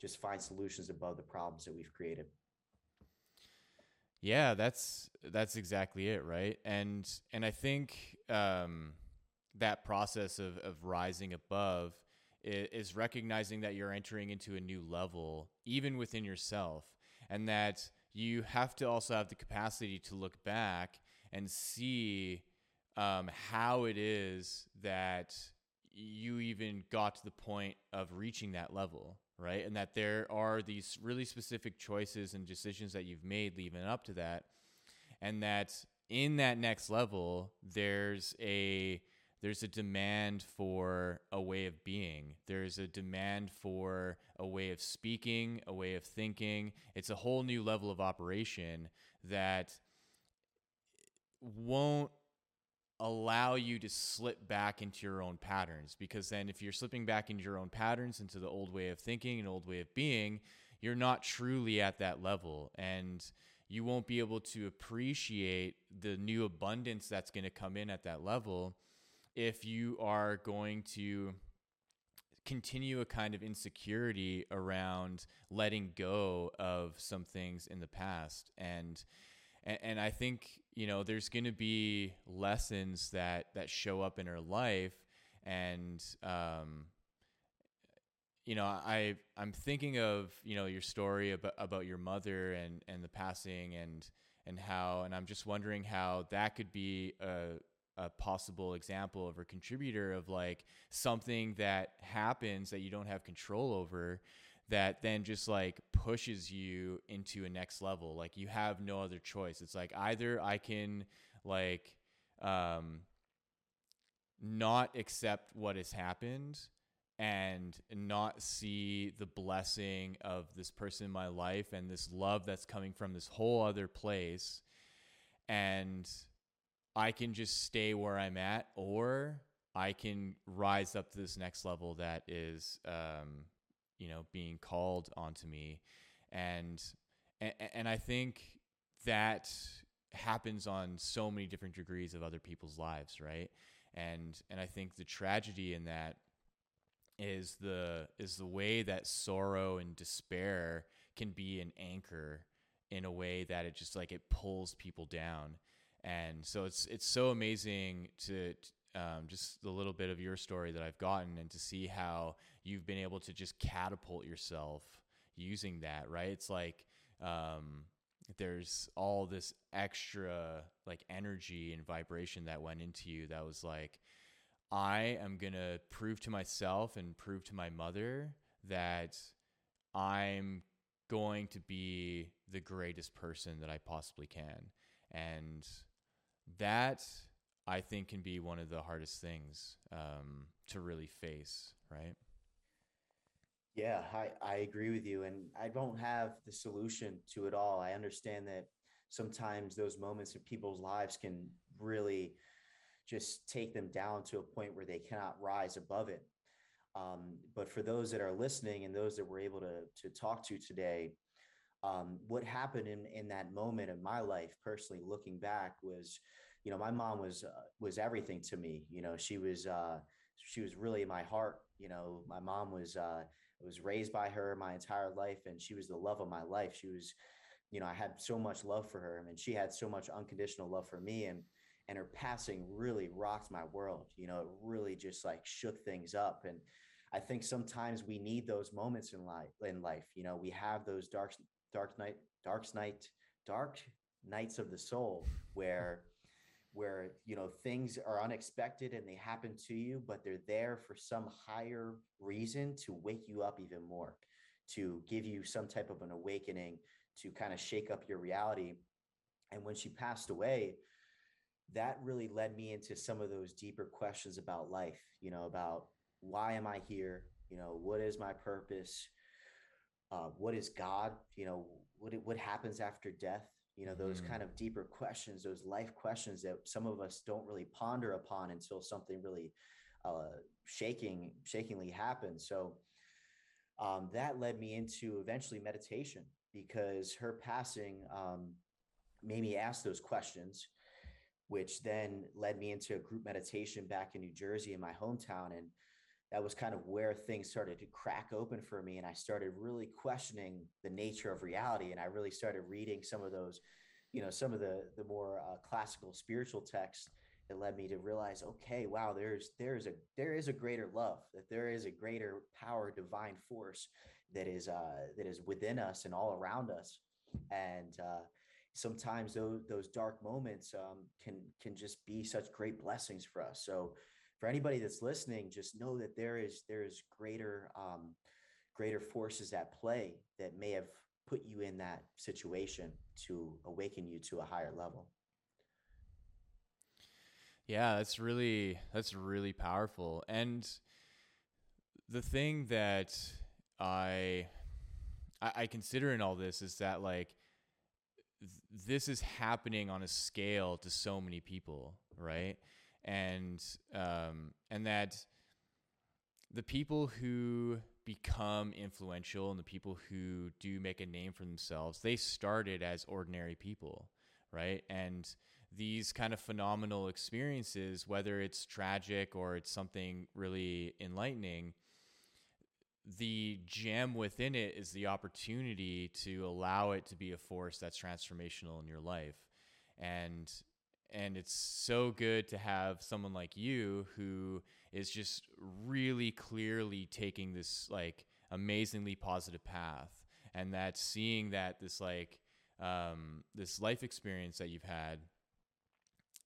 just 0.00 0.20
find 0.20 0.40
solutions 0.40 0.88
above 0.88 1.16
the 1.16 1.22
problems 1.22 1.64
that 1.64 1.74
we've 1.74 1.92
created. 1.92 2.26
Yeah, 4.22 4.54
that's 4.54 5.10
that's 5.24 5.56
exactly 5.56 6.08
it, 6.08 6.24
right? 6.24 6.58
And 6.64 7.08
and 7.32 7.44
I 7.44 7.50
think 7.50 8.16
um, 8.28 8.92
that 9.58 9.84
process 9.84 10.38
of 10.38 10.58
of 10.58 10.84
rising 10.84 11.32
above 11.32 11.94
is, 12.42 12.96
recognizing 12.96 13.60
that 13.62 13.74
you're 13.74 13.92
entering 13.92 14.30
into 14.30 14.56
a 14.56 14.60
new 14.60 14.82
level, 14.86 15.50
even 15.66 15.98
within 15.98 16.24
yourself, 16.24 16.84
and 17.28 17.48
that 17.48 17.90
you 18.14 18.42
have 18.42 18.74
to 18.76 18.88
also 18.88 19.14
have 19.14 19.28
the 19.28 19.34
capacity 19.34 19.98
to 19.98 20.14
look 20.14 20.42
back 20.44 21.00
and 21.32 21.50
see 21.50 22.42
um, 22.96 23.30
how 23.50 23.84
it 23.84 23.96
is 23.96 24.66
that 24.82 25.34
you 25.92 26.40
even 26.40 26.84
got 26.90 27.14
to 27.16 27.24
the 27.24 27.30
point 27.30 27.76
of 27.92 28.08
reaching 28.12 28.52
that 28.52 28.72
level 28.72 29.18
right? 29.40 29.64
And 29.64 29.76
that 29.76 29.94
there 29.94 30.26
are 30.30 30.62
these 30.62 30.98
really 31.02 31.24
specific 31.24 31.78
choices 31.78 32.34
and 32.34 32.46
decisions 32.46 32.92
that 32.92 33.04
you've 33.04 33.24
made 33.24 33.56
leading 33.56 33.82
up 33.82 34.04
to 34.04 34.12
that. 34.14 34.44
And 35.22 35.42
that 35.42 35.74
in 36.08 36.36
that 36.36 36.58
next 36.58 36.90
level, 36.90 37.52
there's 37.62 38.34
a 38.40 39.00
there's 39.42 39.62
a 39.62 39.68
demand 39.68 40.44
for 40.56 41.20
a 41.32 41.40
way 41.40 41.64
of 41.64 41.82
being. 41.82 42.34
There's 42.46 42.78
a 42.78 42.86
demand 42.86 43.50
for 43.50 44.18
a 44.38 44.46
way 44.46 44.70
of 44.70 44.82
speaking, 44.82 45.62
a 45.66 45.72
way 45.72 45.94
of 45.94 46.04
thinking. 46.04 46.72
It's 46.94 47.08
a 47.08 47.14
whole 47.14 47.42
new 47.42 47.62
level 47.62 47.90
of 47.90 48.00
operation 48.00 48.90
that 49.24 49.72
won't 51.40 52.10
allow 53.00 53.54
you 53.54 53.78
to 53.78 53.88
slip 53.88 54.46
back 54.46 54.82
into 54.82 55.06
your 55.06 55.22
own 55.22 55.38
patterns 55.38 55.96
because 55.98 56.28
then 56.28 56.48
if 56.48 56.62
you're 56.62 56.72
slipping 56.72 57.06
back 57.06 57.30
into 57.30 57.42
your 57.42 57.58
own 57.58 57.68
patterns 57.68 58.20
into 58.20 58.38
the 58.38 58.48
old 58.48 58.72
way 58.72 58.90
of 58.90 58.98
thinking 58.98 59.38
and 59.38 59.48
old 59.48 59.66
way 59.66 59.80
of 59.80 59.92
being 59.94 60.38
you're 60.80 60.94
not 60.94 61.22
truly 61.22 61.80
at 61.80 61.98
that 61.98 62.22
level 62.22 62.70
and 62.76 63.32
you 63.68 63.84
won't 63.84 64.06
be 64.06 64.18
able 64.18 64.40
to 64.40 64.66
appreciate 64.66 65.76
the 66.00 66.16
new 66.16 66.44
abundance 66.44 67.08
that's 67.08 67.30
going 67.30 67.44
to 67.44 67.50
come 67.50 67.76
in 67.76 67.88
at 67.88 68.04
that 68.04 68.22
level 68.22 68.76
if 69.34 69.64
you 69.64 69.96
are 70.00 70.36
going 70.38 70.82
to 70.82 71.32
continue 72.44 73.00
a 73.00 73.04
kind 73.04 73.34
of 73.34 73.42
insecurity 73.42 74.44
around 74.50 75.26
letting 75.50 75.92
go 75.96 76.50
of 76.58 76.94
some 76.96 77.24
things 77.24 77.66
in 77.66 77.80
the 77.80 77.86
past. 77.86 78.50
And 78.58 79.02
and, 79.64 79.78
and 79.82 80.00
I 80.00 80.10
think 80.10 80.46
you 80.74 80.86
know 80.86 81.02
there's 81.02 81.28
going 81.28 81.44
to 81.44 81.52
be 81.52 82.14
lessons 82.26 83.10
that 83.10 83.46
that 83.54 83.70
show 83.70 84.00
up 84.02 84.18
in 84.18 84.26
her 84.26 84.40
life 84.40 84.94
and 85.44 86.02
um, 86.22 86.86
you 88.44 88.54
know, 88.54 88.64
I 88.64 89.16
I'm 89.36 89.52
thinking 89.52 89.98
of 89.98 90.32
you 90.42 90.56
know 90.56 90.66
your 90.66 90.80
story 90.80 91.32
about 91.32 91.52
about 91.58 91.86
your 91.86 91.98
mother 91.98 92.52
and 92.54 92.82
and 92.88 93.04
the 93.04 93.08
passing 93.08 93.74
and 93.74 94.04
and 94.46 94.58
how 94.58 95.02
and 95.04 95.14
I'm 95.14 95.26
just 95.26 95.46
wondering 95.46 95.84
how 95.84 96.26
that 96.30 96.56
could 96.56 96.72
be 96.72 97.14
a 97.20 97.58
a 97.96 98.08
possible 98.08 98.74
example 98.74 99.28
of 99.28 99.38
a 99.38 99.44
contributor 99.44 100.12
of 100.12 100.28
like 100.28 100.64
something 100.88 101.54
that 101.58 101.92
happens 102.00 102.70
that 102.70 102.80
you 102.80 102.90
don't 102.90 103.06
have 103.06 103.22
control 103.22 103.74
over 103.74 104.20
that 104.70 105.02
then 105.02 105.22
just 105.22 105.48
like 105.48 105.80
pushes 105.92 106.50
you 106.50 107.00
into 107.08 107.44
a 107.44 107.48
next 107.48 107.82
level. 107.82 108.16
Like 108.16 108.36
you 108.36 108.48
have 108.48 108.80
no 108.80 109.02
other 109.02 109.18
choice. 109.18 109.60
It's 109.60 109.74
like 109.74 109.92
either 109.96 110.40
i 110.40 110.58
can 110.58 111.04
like 111.44 111.94
um 112.42 113.00
not 114.42 114.90
accept 114.96 115.50
what 115.54 115.76
has 115.76 115.92
happened 115.92 116.58
and 117.18 117.76
not 117.94 118.40
see 118.42 119.12
the 119.18 119.26
blessing 119.26 120.16
of 120.22 120.46
this 120.56 120.70
person 120.70 121.04
in 121.04 121.12
my 121.12 121.26
life 121.26 121.74
and 121.74 121.90
this 121.90 122.08
love 122.10 122.46
that's 122.46 122.64
coming 122.64 122.94
from 122.94 123.12
this 123.12 123.28
whole 123.28 123.62
other 123.62 123.86
place 123.86 124.62
and 125.48 126.08
I 126.96 127.12
can 127.12 127.34
just 127.34 127.64
stay 127.64 127.92
where 127.92 128.18
I'm 128.18 128.38
at 128.38 128.68
or 128.74 129.42
I 129.74 129.92
can 129.92 130.34
rise 130.46 130.96
up 130.96 131.10
to 131.12 131.18
this 131.18 131.36
next 131.36 131.64
level 131.66 131.94
that 131.96 132.22
is 132.26 132.80
um, 132.86 133.44
you 134.00 134.08
know 134.08 134.26
being 134.32 134.58
called 134.60 135.08
onto 135.16 135.46
me. 135.46 135.78
And 136.32 136.82
and, 137.40 137.52
and 137.74 137.88
I 137.88 137.96
think 137.96 138.42
that 139.06 139.48
happens 140.12 140.66
on 140.66 140.94
so 140.98 141.30
many 141.30 141.46
different 141.46 141.76
degrees 141.76 142.14
of 142.14 142.22
other 142.24 142.40
people's 142.40 142.78
lives 142.78 143.20
right? 143.20 143.50
And 143.94 144.36
and 144.50 144.58
I 144.58 144.66
think 144.66 144.96
the 144.96 145.04
tragedy 145.04 145.74
in 145.74 145.84
that 145.84 146.16
is 147.18 147.56
the 147.60 148.08
is 148.18 148.36
the 148.36 148.46
way 148.46 148.82
that 148.82 149.06
sorrow 149.06 149.78
and 149.78 149.94
despair 149.94 150.86
can 151.16 151.30
be 151.30 151.60
an 151.60 151.72
anchor 151.78 152.40
in 152.90 153.04
a 153.04 153.12
way 153.12 153.44
that 153.44 153.66
it 153.66 153.74
just 153.74 153.94
like 153.94 154.10
it 154.10 154.22
pulls 154.30 154.74
people 154.74 155.06
down. 155.06 155.56
And 156.02 156.44
so 156.46 156.64
it's 156.64 156.86
it's 156.86 157.06
so 157.06 157.28
amazing 157.28 158.08
to 158.26 158.54
um, 158.94 159.26
just 159.26 159.62
the 159.62 159.70
little 159.70 159.92
bit 159.92 160.10
of 160.10 160.20
your 160.20 160.36
story 160.36 160.72
that 160.72 160.82
I've 160.82 160.98
gotten 160.98 161.38
and 161.38 161.50
to 161.50 161.58
see 161.58 161.86
how 161.86 162.36
you've 162.64 162.86
been 162.86 162.98
able 162.98 163.20
to 163.20 163.32
just 163.32 163.58
catapult 163.58 164.24
yourself 164.24 164.84
using 165.36 165.80
that 165.80 166.10
right 166.10 166.28
it's 166.28 166.50
like 166.50 166.84
um, 167.22 167.84
there's 168.36 168.88
all 168.96 169.26
this 169.26 169.54
extra 169.72 170.62
like 170.86 171.04
energy 171.08 171.72
and 171.72 171.86
vibration 171.86 172.46
that 172.46 172.62
went 172.62 172.82
into 172.82 173.08
you 173.08 173.26
that 173.28 173.46
was 173.46 173.64
like 173.64 173.98
I 174.72 175.18
am 175.20 175.36
going 175.36 175.54
to 175.54 175.80
prove 175.90 176.20
to 176.20 176.30
myself 176.30 176.96
and 176.96 177.16
prove 177.16 177.42
to 177.44 177.54
my 177.54 177.70
mother 177.70 178.30
that 178.68 179.16
I'm 179.94 180.62
going 181.08 181.48
to 181.48 181.60
be 181.60 182.28
the 182.50 182.60
greatest 182.60 183.14
person 183.14 183.60
that 183.60 183.70
I 183.70 183.78
possibly 183.78 184.26
can. 184.26 184.70
And 185.10 185.66
that 186.58 187.02
I 187.66 187.80
think 187.80 188.08
can 188.08 188.20
be 188.20 188.40
one 188.40 188.58
of 188.58 188.70
the 188.70 188.82
hardest 188.82 189.20
things 189.20 189.76
um, 189.92 190.46
to 190.68 190.80
really 190.80 191.06
face, 191.06 191.74
right? 191.90 192.16
Yeah, 193.76 194.00
I, 194.12 194.30
I 194.42 194.54
agree 194.56 194.90
with 194.90 195.06
you. 195.06 195.22
And 195.24 195.46
I 195.60 195.68
don't 195.68 195.98
have 195.98 196.32
the 196.46 196.52
solution 196.52 197.18
to 197.34 197.46
it 197.46 197.54
all. 197.54 197.80
I 197.80 197.92
understand 197.92 198.46
that 198.48 198.66
sometimes 199.08 199.76
those 199.76 199.98
moments 199.98 200.34
in 200.34 200.40
people's 200.40 200.80
lives 200.80 201.16
can 201.16 201.46
really 201.78 202.32
just 203.08 203.48
take 203.48 203.72
them 203.72 203.88
down 203.94 204.22
to 204.24 204.38
a 204.38 204.42
point 204.42 204.74
where 204.74 204.84
they 204.84 204.98
cannot 204.98 205.36
rise 205.40 205.76
above 205.76 206.08
it. 206.08 206.22
Um, 206.96 207.38
but 207.54 207.70
for 207.70 207.82
those 207.82 208.10
that 208.10 208.20
are 208.20 208.32
listening 208.32 208.84
and 208.84 208.94
those 208.94 209.16
that 209.16 209.24
we're 209.24 209.40
able 209.40 209.60
to, 209.60 209.82
to 210.02 210.10
talk 210.10 210.46
to 210.48 210.58
today, 210.58 211.12
um, 211.82 212.18
what 212.26 212.44
happened 212.44 212.88
in, 212.88 213.06
in 213.14 213.28
that 213.28 213.54
moment 213.54 213.90
of 213.90 214.02
my 214.02 214.20
life, 214.20 214.50
personally 214.62 215.02
looking 215.06 215.38
back, 215.38 215.76
was, 215.82 216.20
you 216.64 216.70
know, 216.70 216.78
my 216.78 216.90
mom 216.90 217.18
was 217.18 217.44
uh, 217.44 217.62
was 217.80 217.98
everything 217.98 218.40
to 218.42 218.56
me. 218.56 218.84
You 218.90 219.02
know, 219.02 219.16
she 219.16 219.38
was 219.38 219.66
uh, 219.66 219.98
she 220.36 220.60
was 220.60 220.76
really 220.76 221.04
my 221.04 221.22
heart. 221.22 221.60
You 221.78 221.88
know, 221.88 222.22
my 222.28 222.40
mom 222.40 222.70
was 222.70 222.96
uh, 222.96 223.22
was 223.60 223.80
raised 223.80 224.12
by 224.12 224.28
her 224.28 224.56
my 224.56 224.74
entire 224.74 225.12
life, 225.16 225.46
and 225.46 225.60
she 225.60 225.74
was 225.74 225.88
the 225.88 225.96
love 225.96 226.20
of 226.20 226.28
my 226.28 226.42
life. 226.42 226.76
She 226.78 226.88
was, 226.88 227.14
you 227.70 227.80
know, 227.80 227.86
I 227.86 227.94
had 227.94 228.12
so 228.18 228.38
much 228.38 228.64
love 228.64 228.90
for 228.90 229.00
her, 229.00 229.24
and 229.26 229.38
she 229.38 229.52
had 229.52 229.72
so 229.72 229.88
much 229.88 230.08
unconditional 230.08 230.68
love 230.68 230.88
for 230.88 231.00
me, 231.00 231.24
and 231.24 231.42
and 231.88 231.98
her 231.98 232.08
passing 232.14 232.64
really 232.70 233.08
rocked 233.08 233.50
my 233.50 233.64
world. 233.72 234.06
You 234.16 234.28
know, 234.28 234.38
it 234.38 234.46
really 234.62 234.94
just 234.94 235.24
like 235.24 235.40
shook 235.44 235.84
things 235.84 236.14
up. 236.14 236.44
And 236.46 236.58
I 237.12 237.18
think 237.18 237.42
sometimes 237.42 238.04
we 238.06 238.18
need 238.18 238.46
those 238.46 238.72
moments 238.72 239.12
in 239.12 239.24
life. 239.24 239.48
In 239.66 239.82
life, 239.82 240.04
you 240.14 240.22
know, 240.22 240.36
we 240.36 240.50
have 240.50 240.84
those 240.84 241.08
dark, 241.08 241.32
dark 241.72 241.98
night, 241.98 242.16
dark 242.44 242.72
night, 242.74 243.08
dark 243.44 243.80
nights 244.28 244.58
of 244.60 244.70
the 244.70 244.78
soul 244.78 245.26
where 245.54 246.02
where 246.72 247.10
you 247.26 247.34
know 247.34 247.48
things 247.62 247.98
are 248.06 248.22
unexpected 248.22 248.92
and 248.92 249.06
they 249.06 249.14
happen 249.14 249.54
to 249.66 249.74
you 249.74 250.02
but 250.06 250.22
they're 250.22 250.40
there 250.46 250.78
for 250.86 250.94
some 250.94 251.28
higher 251.46 251.94
reason 252.20 252.74
to 252.76 252.92
wake 253.02 253.24
you 253.26 253.42
up 253.42 253.58
even 253.60 253.86
more 253.88 254.14
to 254.68 255.02
give 255.08 255.24
you 255.24 255.42
some 255.42 255.66
type 255.66 255.90
of 255.90 256.00
an 256.02 256.10
awakening 256.12 256.78
to 257.20 257.30
kind 257.30 257.52
of 257.52 257.58
shake 257.58 257.90
up 257.90 258.04
your 258.08 258.18
reality 258.18 258.74
and 259.50 259.64
when 259.64 259.74
she 259.74 259.88
passed 259.88 260.30
away 260.30 260.74
that 261.74 261.98
really 262.02 262.28
led 262.28 262.56
me 262.56 262.72
into 262.72 262.96
some 262.96 263.20
of 263.20 263.30
those 263.30 263.52
deeper 263.52 263.84
questions 263.84 264.38
about 264.38 264.70
life, 264.70 264.98
you 265.20 265.30
know, 265.30 265.44
about 265.44 265.86
why 266.20 266.52
am 266.52 266.66
I 266.66 266.80
here? 266.88 267.22
You 267.48 267.56
know, 267.56 267.78
what 267.80 268.00
is 268.00 268.18
my 268.18 268.32
purpose? 268.32 269.08
Uh, 270.10 270.30
what 270.36 270.54
is 270.54 270.68
God? 270.68 271.12
You 271.36 271.46
know, 271.46 271.66
what 271.98 272.14
what 272.24 272.36
happens 272.36 272.80
after 272.80 273.10
death? 273.10 273.46
You 273.80 273.86
know, 273.86 273.94
those 273.94 274.20
mm. 274.20 274.28
kind 274.28 274.42
of 274.42 274.54
deeper 274.56 274.84
questions, 274.84 275.42
those 275.42 275.64
life 275.64 275.94
questions 275.94 276.42
that 276.42 276.58
some 276.64 276.86
of 276.86 277.00
us 277.00 277.22
don't 277.26 277.46
really 277.46 277.66
ponder 277.72 278.12
upon 278.12 278.50
until 278.50 278.82
something 278.82 279.22
really 279.22 279.52
uh, 280.04 280.36
shaking, 280.66 281.30
shakingly 281.44 281.90
happens. 281.90 282.46
So 282.46 282.74
um, 283.78 284.10
that 284.12 284.38
led 284.38 284.60
me 284.60 284.74
into 284.74 285.18
eventually 285.20 285.60
meditation 285.60 286.22
because 286.52 287.14
her 287.14 287.38
passing 287.42 288.04
um, 288.14 288.50
made 289.22 289.40
me 289.40 289.56
ask 289.56 289.82
those 289.82 290.00
questions 290.00 290.68
which 291.50 291.82
then 291.82 292.22
led 292.36 292.58
me 292.60 292.70
into 292.70 292.94
a 292.94 292.98
group 293.00 293.24
meditation 293.24 293.84
back 293.84 294.12
in 294.14 294.20
New 294.20 294.32
Jersey 294.32 294.72
in 294.72 294.80
my 294.80 294.92
hometown. 295.02 295.46
And 295.46 295.66
that 296.32 296.42
was 296.42 296.54
kind 296.54 296.74
of 296.74 296.86
where 296.86 297.12
things 297.12 297.50
started 297.50 297.78
to 297.80 297.86
crack 297.86 298.28
open 298.32 298.60
for 298.62 298.82
me. 298.82 298.98
And 298.98 299.06
I 299.06 299.12
started 299.12 299.52
really 299.58 299.88
questioning 299.96 300.60
the 300.84 300.90
nature 300.90 301.32
of 301.32 301.42
reality. 301.42 301.90
And 301.90 302.00
I 302.00 302.04
really 302.04 302.30
started 302.30 302.62
reading 302.68 303.02
some 303.02 303.22
of 303.22 303.32
those, 303.32 303.60
you 304.12 304.22
know, 304.22 304.30
some 304.30 304.54
of 304.54 304.60
the, 304.60 304.84
the 304.96 305.04
more 305.04 305.38
uh, 305.38 305.56
classical 305.68 306.12
spiritual 306.12 306.60
texts 306.60 307.10
that 307.48 307.58
led 307.58 307.76
me 307.76 307.88
to 307.88 307.96
realize, 307.96 308.44
okay, 308.46 308.86
wow, 308.86 309.12
there's, 309.12 309.50
there's 309.58 309.86
a, 309.86 309.92
there 310.16 310.36
is 310.36 310.46
a 310.46 310.52
greater 310.52 310.88
love, 310.94 311.18
that 311.34 311.50
there 311.50 311.68
is 311.68 311.84
a 311.84 311.90
greater 311.90 312.36
power, 312.60 312.92
divine 312.94 313.34
force 313.48 313.88
that 314.32 314.46
is, 314.46 314.68
uh, 314.68 315.08
that 315.16 315.26
is 315.26 315.40
within 315.46 315.80
us 315.80 316.04
and 316.04 316.14
all 316.14 316.38
around 316.40 316.70
us. 316.70 316.98
And, 317.50 317.98
uh, 317.98 318.22
sometimes 318.72 319.34
those 319.34 319.62
those 319.68 319.88
dark 319.88 320.22
moments 320.22 320.74
um, 320.74 320.98
can 321.22 321.34
can 321.60 321.76
just 321.76 322.06
be 322.06 322.22
such 322.22 322.52
great 322.52 322.80
blessings 322.80 323.24
for 323.24 323.42
us. 323.42 323.62
So 323.64 323.92
for 324.40 324.48
anybody 324.48 324.78
that's 324.78 325.02
listening, 325.02 325.50
just 325.50 325.78
know 325.78 325.98
that 325.98 326.16
there 326.16 326.38
is 326.38 326.64
there 326.66 326.82
is 326.82 327.02
greater 327.18 327.70
um, 327.76 328.14
greater 328.74 328.98
forces 328.98 329.52
at 329.52 329.78
play 329.78 330.14
that 330.38 330.58
may 330.58 330.70
have 330.70 330.86
put 331.28 331.42
you 331.44 331.60
in 331.60 331.76
that 331.78 332.02
situation 332.16 332.90
to 333.26 333.52
awaken 333.66 334.08
you 334.08 334.18
to 334.18 334.38
a 334.40 334.44
higher 334.44 334.72
level. 334.76 335.06
Yeah, 337.66 337.98
that's 337.98 338.18
really 338.18 338.78
that's 338.92 339.14
really 339.14 339.52
powerful. 339.52 340.24
And 340.28 340.66
the 342.08 342.22
thing 342.22 342.66
that 342.70 343.12
I 343.78 344.46
I, 345.42 345.52
I 345.54 345.66
consider 345.66 346.12
in 346.12 346.22
all 346.22 346.34
this 346.34 346.62
is 346.62 346.76
that 346.78 347.02
like 347.02 347.34
this 348.86 349.06
is 349.06 349.20
happening 349.20 349.90
on 349.90 350.02
a 350.02 350.08
scale 350.08 350.78
to 350.78 350.88
so 350.88 351.20
many 351.20 351.40
people, 351.40 351.94
right? 352.16 352.56
And 353.04 353.62
um, 353.94 354.52
and 354.70 354.86
that 354.86 355.16
the 356.52 356.62
people 356.62 357.06
who 357.06 357.78
become 358.04 358.72
influential 358.72 359.50
and 359.50 359.58
the 359.58 359.64
people 359.64 359.98
who 360.08 360.50
do 360.58 360.80
make 360.80 361.00
a 361.00 361.06
name 361.06 361.32
for 361.32 361.44
themselves, 361.44 362.00
they 362.00 362.16
started 362.16 362.82
as 362.82 363.04
ordinary 363.08 363.54
people, 363.54 364.08
right? 364.52 364.82
And 364.90 365.28
these 365.76 366.12
kind 366.12 366.32
of 366.32 366.40
phenomenal 366.40 367.08
experiences, 367.08 368.06
whether 368.06 368.40
it's 368.40 368.66
tragic 368.66 369.36
or 369.36 369.56
it's 369.56 369.70
something 369.70 370.26
really 370.34 370.94
enlightening, 371.00 371.74
the 373.18 373.60
gem 373.66 374.14
within 374.14 374.54
it 374.54 374.74
is 374.76 374.90
the 374.90 375.06
opportunity 375.06 376.08
to 376.22 376.44
allow 376.46 376.90
it 376.92 377.06
to 377.06 377.14
be 377.14 377.32
a 377.32 377.38
force 377.38 377.78
that's 377.78 377.98
transformational 377.98 378.80
in 378.80 378.86
your 378.86 379.00
life 379.00 379.36
and 379.98 380.50
and 381.12 381.36
it's 381.36 381.52
so 381.52 382.12
good 382.12 382.48
to 382.48 382.58
have 382.58 383.02
someone 383.02 383.32
like 383.32 383.56
you 383.56 384.06
who 384.16 384.62
is 384.92 385.10
just 385.10 385.46
really 385.86 386.30
clearly 386.30 387.08
taking 387.10 387.54
this 387.54 387.88
like 387.90 388.26
amazingly 388.50 389.14
positive 389.14 389.64
path. 389.64 390.10
And 390.54 390.74
that 390.74 390.98
seeing 390.98 391.50
that 391.50 391.80
this 391.80 392.00
like 392.00 392.38
um, 392.80 393.44
this 393.54 393.80
life 393.80 394.02
experience 394.02 394.58
that 394.58 394.68
you've 394.68 394.82
had 394.82 395.20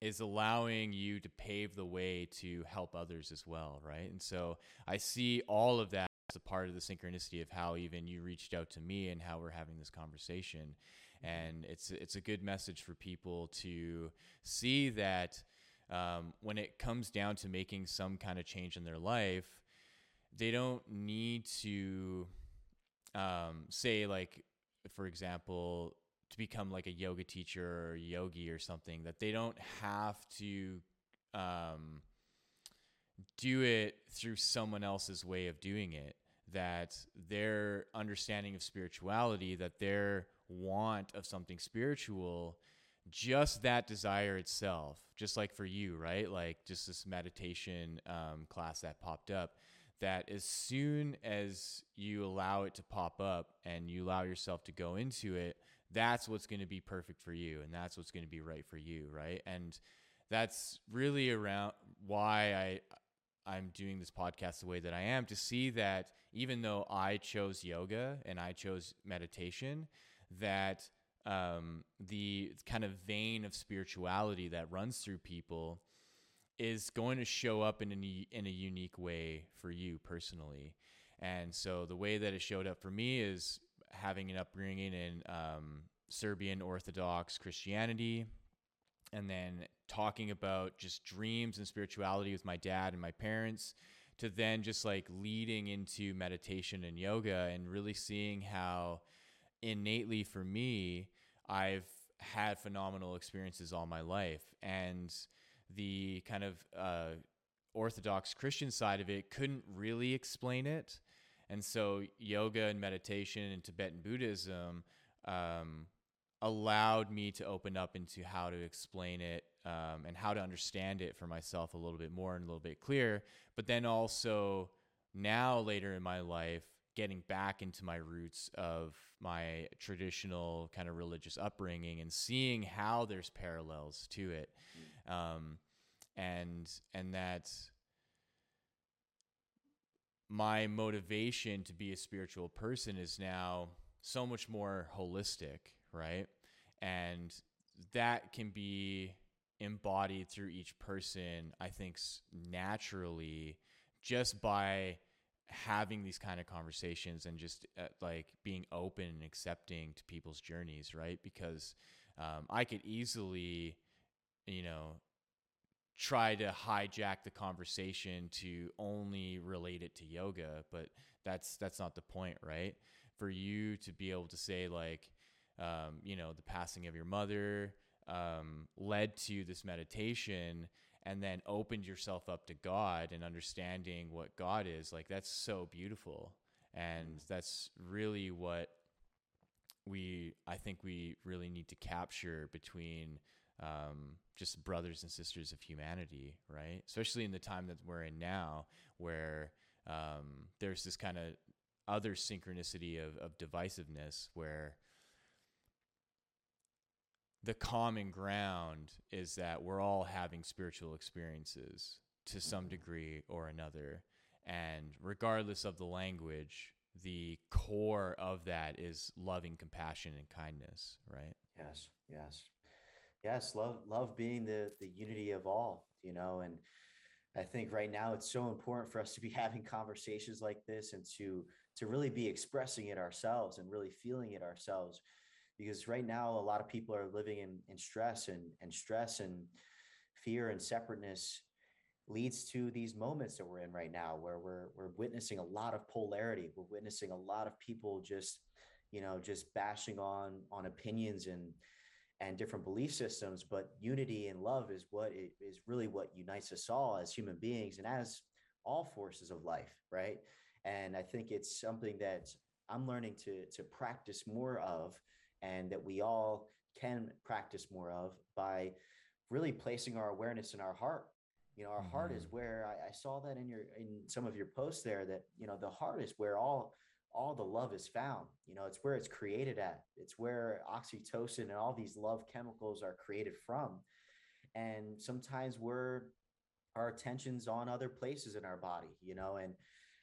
is 0.01 0.21
allowing 0.21 0.93
you 0.93 1.21
to 1.21 1.29
pave 1.31 1.75
the 1.75 1.85
way 1.85 2.29
to 2.41 2.65
help 2.69 2.95
others 2.95 3.31
as 3.33 3.47
well 3.47 3.81
right? 3.83 4.11
And 4.11 4.21
so 4.21 4.59
i 4.87 4.97
see 4.99 5.41
all 5.47 5.81
of 5.81 5.91
that 5.93 6.09
as 6.31 6.37
a 6.37 6.41
part 6.41 6.69
of 6.69 6.75
the 6.75 6.81
synchronicity 6.81 7.41
of 7.43 7.51
how 7.51 7.77
even 7.77 8.07
you 8.07 8.23
reached 8.23 8.55
out 8.55 8.71
to 8.71 8.81
me 8.81 9.09
and 9.09 9.23
how 9.23 9.39
we're 9.39 9.51
having 9.51 9.79
this 9.79 9.91
conversation 9.91 10.75
and 11.25 11.65
it's 11.65 11.91
it's 11.91 12.17
a 12.17 12.21
good 12.21 12.43
message 12.43 12.83
for 12.83 12.95
people 12.95 13.49
to 13.49 14.11
see 14.43 14.91
that 14.91 15.43
um, 15.91 16.35
when 16.41 16.59
it 16.59 16.79
comes 16.79 17.11
down 17.11 17.37
to 17.37 17.49
making 17.49 17.87
some 17.87 18.17
kind 18.17 18.39
of 18.39 18.45
change 18.45 18.77
in 18.77 18.85
their 18.85 18.99
life, 18.99 19.45
they 20.37 20.51
don't 20.51 20.83
need 20.91 21.47
to 21.63 22.27
um, 23.15 23.67
say 23.71 24.07
like, 24.07 24.43
for 24.95 25.07
example, 25.07 25.97
to 26.31 26.39
become 26.39 26.71
like 26.71 26.87
a 26.87 26.93
yoga 26.93 27.25
teacher 27.25 27.91
or 27.91 27.97
yogi 27.97 28.51
or 28.51 28.59
something. 28.59 29.05
That 29.05 29.21
they 29.21 29.33
don't 29.33 29.59
have 29.81 30.17
to 30.39 30.81
um, 31.33 32.03
do 33.39 33.63
it 33.63 33.97
through 34.11 34.37
someone 34.37 34.85
else's 34.85 35.25
way 35.25 35.47
of 35.47 35.61
doing 35.61 35.93
it. 35.93 36.17
That 36.53 36.97
their 37.29 37.87
understanding 37.95 38.55
of 38.55 38.63
spirituality, 38.63 39.55
that 39.57 39.79
their 39.81 40.27
want 40.55 41.15
of 41.15 41.27
something 41.27 41.59
spiritual 41.59 42.59
just 43.11 43.63
that 43.63 43.87
desire 43.87 44.39
itself 44.39 44.99
just 45.17 45.37
like 45.37 45.53
for 45.53 45.65
you 45.65 45.97
right? 45.97 46.31
Like 46.31 46.59
just 46.67 46.87
this 46.87 47.07
meditation 47.07 48.01
um, 48.07 48.47
class 48.49 48.81
that 48.81 49.01
popped 49.01 49.31
up 49.31 49.53
that 50.01 50.29
as 50.31 50.45
soon 50.45 51.17
as 51.23 51.83
you 51.97 52.25
allow 52.25 52.65
it 52.65 52.75
to 52.75 52.83
pop 52.83 53.21
up 53.21 53.53
and 53.65 53.89
you 53.89 54.05
allow 54.05 54.23
yourself 54.23 54.65
to 54.65 54.73
go 54.73 54.97
into 54.97 55.37
it 55.37 55.57
that's 55.93 56.29
what's 56.29 56.47
going 56.47 56.61
to 56.61 56.67
be 56.67 56.81
perfect 56.81 57.23
for 57.23 57.33
you 57.33 57.61
and 57.63 57.73
that's 57.73 57.97
what's 57.97 58.11
going 58.11 58.25
to 58.25 58.29
be 58.29 58.41
right 58.41 58.65
for 58.69 58.77
you 58.77 59.07
right? 59.13 59.43
And 59.47 59.79
that's 60.31 60.81
really 60.91 61.31
around 61.31 61.73
why 62.07 62.55
i 62.55 62.81
i'm 63.47 63.71
doing 63.75 63.99
this 63.99 64.11
podcast 64.11 64.61
the 64.61 64.67
way 64.67 64.81
that 64.81 64.93
i 64.95 65.01
am 65.01 65.25
to 65.25 65.37
see 65.37 65.71
that 65.71 66.09
even 66.33 66.63
though 66.63 66.87
i 66.91 67.17
chose 67.17 67.63
yoga 67.63 68.19
and 68.25 68.41
i 68.41 68.53
chose 68.53 68.95
meditation 69.05 69.87
that 70.41 70.89
um, 71.27 71.85
the 72.01 72.53
kind 72.67 72.85
of 72.85 72.93
vein 73.07 73.45
of 73.45 73.55
spirituality 73.55 74.49
that 74.49 74.71
runs 74.71 74.99
through 74.99 75.19
people 75.19 75.81
is 76.59 76.91
going 76.91 77.19
to 77.19 77.25
show 77.25 77.63
up 77.63 77.83
in 77.83 77.93
a, 77.93 78.27
in 78.31 78.47
a 78.47 78.51
unique 78.51 78.99
way 78.99 79.45
for 79.61 79.71
you 79.71 79.99
personally. 80.05 80.75
And 81.21 81.55
so 81.55 81.87
the 81.87 81.97
way 81.97 82.19
that 82.19 82.35
it 82.35 82.43
showed 82.43 82.67
up 82.67 82.81
for 82.81 82.91
me 82.91 83.21
is 83.21 83.61
having 83.91 84.31
an 84.31 84.37
upbringing 84.37 84.93
in 84.93 85.23
um, 85.29 85.83
Serbian 86.09 86.61
Orthodox 86.61 87.39
Christianity, 87.39 88.27
and 89.13 89.31
then 89.31 89.67
talking 89.89 90.31
about 90.31 90.77
just 90.77 91.05
dreams 91.05 91.59
and 91.59 91.67
spirituality 91.67 92.33
with 92.33 92.45
my 92.45 92.57
dad 92.57 92.93
and 92.93 93.01
my 93.01 93.13
parents, 93.13 93.75
to 94.19 94.29
then 94.29 94.63
just 94.63 94.85
like 94.85 95.07
leading 95.09 95.69
into 95.69 96.15
meditation 96.15 96.85
and 96.85 96.99
yoga 96.99 97.51
and 97.53 97.69
really 97.69 97.95
seeing 97.95 98.43
how 98.43 99.01
innately 99.65 100.23
for 100.23 100.45
me, 100.45 101.09
I've 101.49 101.89
had 102.19 102.59
phenomenal 102.59 103.17
experiences 103.17 103.73
all 103.73 103.87
my 103.87 104.01
life. 104.01 104.43
And 104.63 105.13
the 105.75 106.23
kind 106.29 106.45
of 106.45 106.55
uh, 106.79 107.15
Orthodox 107.73 108.35
Christian 108.35 108.71
side 108.71 109.01
of 109.01 109.11
it 109.11 109.31
couldn't 109.31 109.65
really 109.75 110.15
explain 110.15 110.67
it. 110.67 111.01
And 111.51 111.65
so 111.65 112.03
yoga 112.19 112.65
and 112.65 112.81
meditation 112.81 113.51
and 113.53 113.63
Tibetan 113.63 114.01
Buddhism 114.03 114.85
um, 115.27 115.87
allowed 116.41 117.11
me 117.11 117.33
to 117.33 117.45
open 117.45 117.77
up 117.77 117.97
into 117.97 118.25
how 118.25 118.51
to 118.51 118.63
explain 118.63 119.21
it 119.21 119.45
um, 119.67 120.05
and 120.07 120.17
how 120.17 120.35
to 120.35 120.41
understand 120.41 121.01
it 121.01 121.17
for 121.17 121.27
myself 121.27 121.75
a 121.75 121.79
little 121.79 121.99
bit 121.99 122.13
more 122.13 122.37
and 122.37 122.45
a 122.45 122.47
little 122.47 122.61
bit 122.61 122.81
clearer. 122.81 123.23
But 123.57 123.67
then 123.67 123.85
also 123.85 124.71
now 125.15 125.61
later 125.61 125.95
in 125.95 126.03
my 126.03 126.21
life, 126.21 126.65
getting 126.95 127.23
back 127.29 127.63
into 127.63 127.85
my 127.85 127.97
roots 127.97 128.51
of 128.55 128.95
my 129.21 129.69
traditional 129.79 130.71
kind 130.75 130.89
of 130.89 130.97
religious 130.97 131.39
upbringing 131.39 132.01
and 132.01 132.13
seeing 132.13 132.63
how 132.63 133.05
there's 133.05 133.31
parallels 133.31 134.07
to 134.13 134.31
it. 134.31 134.51
Um, 135.09 135.59
and 136.17 136.71
and 136.95 137.15
that 137.15 137.51
my 140.29 140.67
motivation 140.67 141.65
to 141.65 141.73
be 141.73 141.93
a 141.93 141.97
spiritual 141.97 142.49
person 142.49 142.97
is 142.97 143.19
now 143.19 143.69
so 144.01 144.27
much 144.27 144.49
more 144.49 144.89
holistic 144.97 145.59
right? 145.93 146.27
And 146.83 147.33
that 147.93 148.33
can 148.33 148.51
be 148.51 149.15
embodied 149.61 150.29
through 150.29 150.49
each 150.49 150.77
person 150.81 151.55
i 151.61 151.69
think 151.69 151.97
naturally 152.33 153.57
just 154.03 154.43
by 154.43 154.97
having 155.49 156.03
these 156.03 156.19
kind 156.19 156.41
of 156.41 156.47
conversations 156.47 157.27
and 157.27 157.39
just 157.39 157.67
uh, 157.79 157.85
like 158.01 158.27
being 158.43 158.65
open 158.73 159.05
and 159.05 159.23
accepting 159.23 159.93
to 159.95 160.05
people's 160.05 160.41
journeys, 160.41 160.95
right? 160.95 161.19
Because 161.23 161.75
um, 162.19 162.47
I 162.51 162.65
could 162.65 162.83
easily, 162.85 163.77
you 164.47 164.63
know, 164.63 165.01
try 165.97 166.35
to 166.35 166.53
hijack 166.67 167.19
the 167.25 167.31
conversation 167.31 168.29
to 168.33 168.71
only 168.79 169.39
relate 169.39 169.83
it 169.83 169.95
to 169.97 170.05
yoga, 170.05 170.65
but 170.73 170.87
that's 171.25 171.57
that's 171.57 171.79
not 171.79 171.95
the 171.95 172.03
point, 172.03 172.39
right? 172.43 172.75
For 173.19 173.31
you 173.31 173.77
to 173.79 173.93
be 173.93 174.11
able 174.11 174.29
to 174.29 174.37
say 174.37 174.69
like, 174.69 175.09
um, 175.59 176.01
you 176.03 176.17
know, 176.17 176.33
the 176.33 176.43
passing 176.43 176.87
of 176.87 176.95
your 176.95 177.05
mother 177.05 177.75
um, 178.09 178.69
led 178.77 179.17
to 179.17 179.45
this 179.45 179.65
meditation 179.65 180.69
and 181.07 181.23
then 181.23 181.43
opened 181.47 181.87
yourself 181.87 182.29
up 182.29 182.47
to 182.47 182.55
God 182.55 183.11
and 183.13 183.23
understanding 183.23 184.09
what 184.11 184.37
God 184.37 184.67
is, 184.69 184.93
like 184.93 185.09
that's 185.09 185.31
so 185.31 185.69
beautiful. 185.71 186.33
And 186.73 187.21
that's 187.29 187.71
really 187.79 188.31
what 188.31 188.69
we, 189.87 190.33
I 190.47 190.57
think 190.57 190.79
we 190.83 191.17
really 191.25 191.49
need 191.49 191.69
to 191.69 191.77
capture 191.77 192.49
between 192.53 193.19
um, 193.63 194.17
just 194.37 194.65
brothers 194.65 195.03
and 195.03 195.13
sisters 195.13 195.53
of 195.53 195.61
humanity, 195.61 196.35
right? 196.49 196.83
Especially 196.87 197.25
in 197.25 197.33
the 197.33 197.39
time 197.39 197.67
that 197.69 197.79
we're 197.87 198.03
in 198.03 198.19
now, 198.19 198.67
where 198.97 199.53
um, 199.87 200.49
there's 200.59 200.85
this 200.85 200.97
kind 200.97 201.19
of 201.19 201.35
other 201.87 202.15
synchronicity 202.15 202.99
of, 202.99 203.17
of 203.19 203.37
divisiveness 203.39 204.29
where 204.35 204.75
the 207.45 207.55
common 207.55 208.11
ground 208.11 208.93
is 209.13 209.35
that 209.35 209.63
we're 209.63 209.81
all 209.81 210.05
having 210.05 210.43
spiritual 210.43 210.95
experiences 210.95 211.99
to 212.27 212.41
some 212.41 212.65
mm-hmm. 212.65 212.71
degree 212.71 213.23
or 213.29 213.49
another. 213.49 214.03
And 214.47 214.93
regardless 215.03 215.65
of 215.65 215.77
the 215.77 215.85
language, 215.85 216.73
the 217.03 217.39
core 217.51 218.15
of 218.19 218.45
that 218.47 218.79
is 218.79 219.13
loving 219.17 219.57
compassion 219.57 220.15
and 220.17 220.29
kindness, 220.29 220.97
right? 221.11 221.35
Yes, 221.59 221.89
yes. 222.11 222.45
Yes, 223.23 223.55
love 223.55 223.77
love 223.89 224.17
being 224.17 224.45
the 224.45 224.71
the 224.81 224.91
unity 224.95 225.31
of 225.31 225.47
all, 225.47 225.87
you 226.03 226.13
know, 226.13 226.41
and 226.41 226.57
I 227.37 227.43
think 227.43 227.73
right 227.73 227.91
now 227.91 228.13
it's 228.13 228.31
so 228.31 228.49
important 228.49 228.93
for 228.93 229.01
us 229.01 229.15
to 229.15 229.21
be 229.21 229.31
having 229.37 229.65
conversations 229.65 230.41
like 230.41 230.65
this 230.67 230.93
and 230.93 231.05
to 231.19 231.45
to 231.77 231.87
really 231.87 232.11
be 232.11 232.27
expressing 232.27 232.89
it 232.89 232.99
ourselves 232.99 233.59
and 233.59 233.71
really 233.71 233.91
feeling 234.03 234.33
it 234.33 234.43
ourselves 234.43 235.01
because 235.59 235.89
right 235.89 236.07
now 236.07 236.31
a 236.31 236.41
lot 236.41 236.61
of 236.61 236.69
people 236.69 236.95
are 236.95 237.09
living 237.13 237.39
in, 237.39 237.59
in 237.69 237.79
stress 237.79 238.29
and, 238.29 238.43
and 238.63 238.73
stress 238.73 239.21
and 239.21 239.45
fear 240.25 240.51
and 240.51 240.61
separateness 240.61 241.43
leads 242.09 242.45
to 242.45 242.71
these 242.71 242.95
moments 242.95 243.37
that 243.39 243.47
we're 243.47 243.61
in 243.61 243.73
right 243.73 243.93
now 243.93 244.17
where 244.21 244.39
we're 244.39 244.69
we're 244.77 244.91
witnessing 244.97 245.39
a 245.39 245.45
lot 245.45 245.75
of 245.75 245.89
polarity. 245.89 246.51
We're 246.55 246.65
witnessing 246.71 247.11
a 247.11 247.17
lot 247.17 247.47
of 247.47 247.59
people 247.59 248.03
just 248.07 248.41
you 248.91 249.01
know 249.01 249.19
just 249.23 249.53
bashing 249.55 249.99
on 249.99 250.41
on 250.53 250.67
opinions 250.67 251.27
and 251.27 251.53
and 252.21 252.39
different 252.39 252.65
belief 252.65 252.93
systems 252.93 253.43
but 253.43 253.75
unity 253.81 254.29
and 254.29 254.41
love 254.41 254.71
is 254.71 254.87
what 254.91 255.11
it 255.13 255.33
is 255.41 255.61
really 255.67 255.89
what 255.89 256.13
unites 256.15 256.53
us 256.53 256.71
all 256.71 256.97
as 257.01 257.13
human 257.13 257.37
beings 257.37 257.79
and 257.79 257.87
as 257.87 258.23
all 258.65 258.93
forces 258.95 259.31
of 259.31 259.43
life 259.43 259.75
right? 259.91 260.19
And 260.65 260.97
i 260.97 261.03
think 261.03 261.31
it's 261.31 261.61
something 261.61 261.97
that 261.99 262.29
i'm 262.71 262.87
learning 262.87 263.17
to 263.25 263.45
to 263.57 263.65
practice 263.65 264.25
more 264.27 264.61
of 264.61 264.95
and 265.43 265.71
that 265.71 265.85
we 265.85 266.01
all 266.01 266.51
can 266.81 267.11
practice 267.25 267.69
more 267.73 267.93
of 267.93 268.13
by 268.37 268.73
really 269.31 269.53
placing 269.53 269.97
our 269.97 270.09
awareness 270.09 270.55
in 270.55 270.61
our 270.61 270.75
heart 270.75 271.07
you 271.57 271.65
know 271.65 271.71
our 271.71 271.81
mm-hmm. 271.81 271.91
heart 271.91 272.13
is 272.13 272.25
mm-hmm. 272.25 272.37
where 272.37 272.67
I, 272.69 272.89
I, 272.89 272.93
saw 272.93 273.21
that 273.21 273.37
in 273.37 273.49
your 273.49 273.61
in 273.77 274.01
some 274.07 274.27
of 274.27 274.37
your 274.37 274.47
posts 274.47 274.83
there 274.83 275.05
that 275.05 275.23
you 275.39 275.47
know 275.47 275.57
the 275.61 275.71
heart 275.71 276.03
is 276.03 276.15
where 276.17 276.37
all 276.37 276.75
all 277.13 277.35
the 277.35 277.45
love 277.45 277.73
is 277.73 277.87
found 277.87 278.27
you 278.47 278.55
know 278.55 278.65
it's 278.67 278.79
where 278.83 278.95
it's 278.95 279.09
created 279.09 279.59
at 279.59 279.85
it's 279.97 280.19
where 280.19 280.61
oxytocin 280.73 281.41
and 281.41 281.53
all 281.53 281.73
these 281.73 281.97
love 281.97 282.25
chemicals 282.33 282.83
are 282.83 282.95
created 282.95 283.35
from 283.47 283.71
and 284.55 285.01
sometimes 285.01 285.59
we're 285.59 286.03
our 286.77 286.89
attention's 286.89 287.47
on 287.47 287.69
other 287.69 287.89
places 287.89 288.35
in 288.35 288.45
our 288.45 288.57
body 288.57 288.97
you 289.03 289.15
know 289.15 289.37
and 289.37 289.55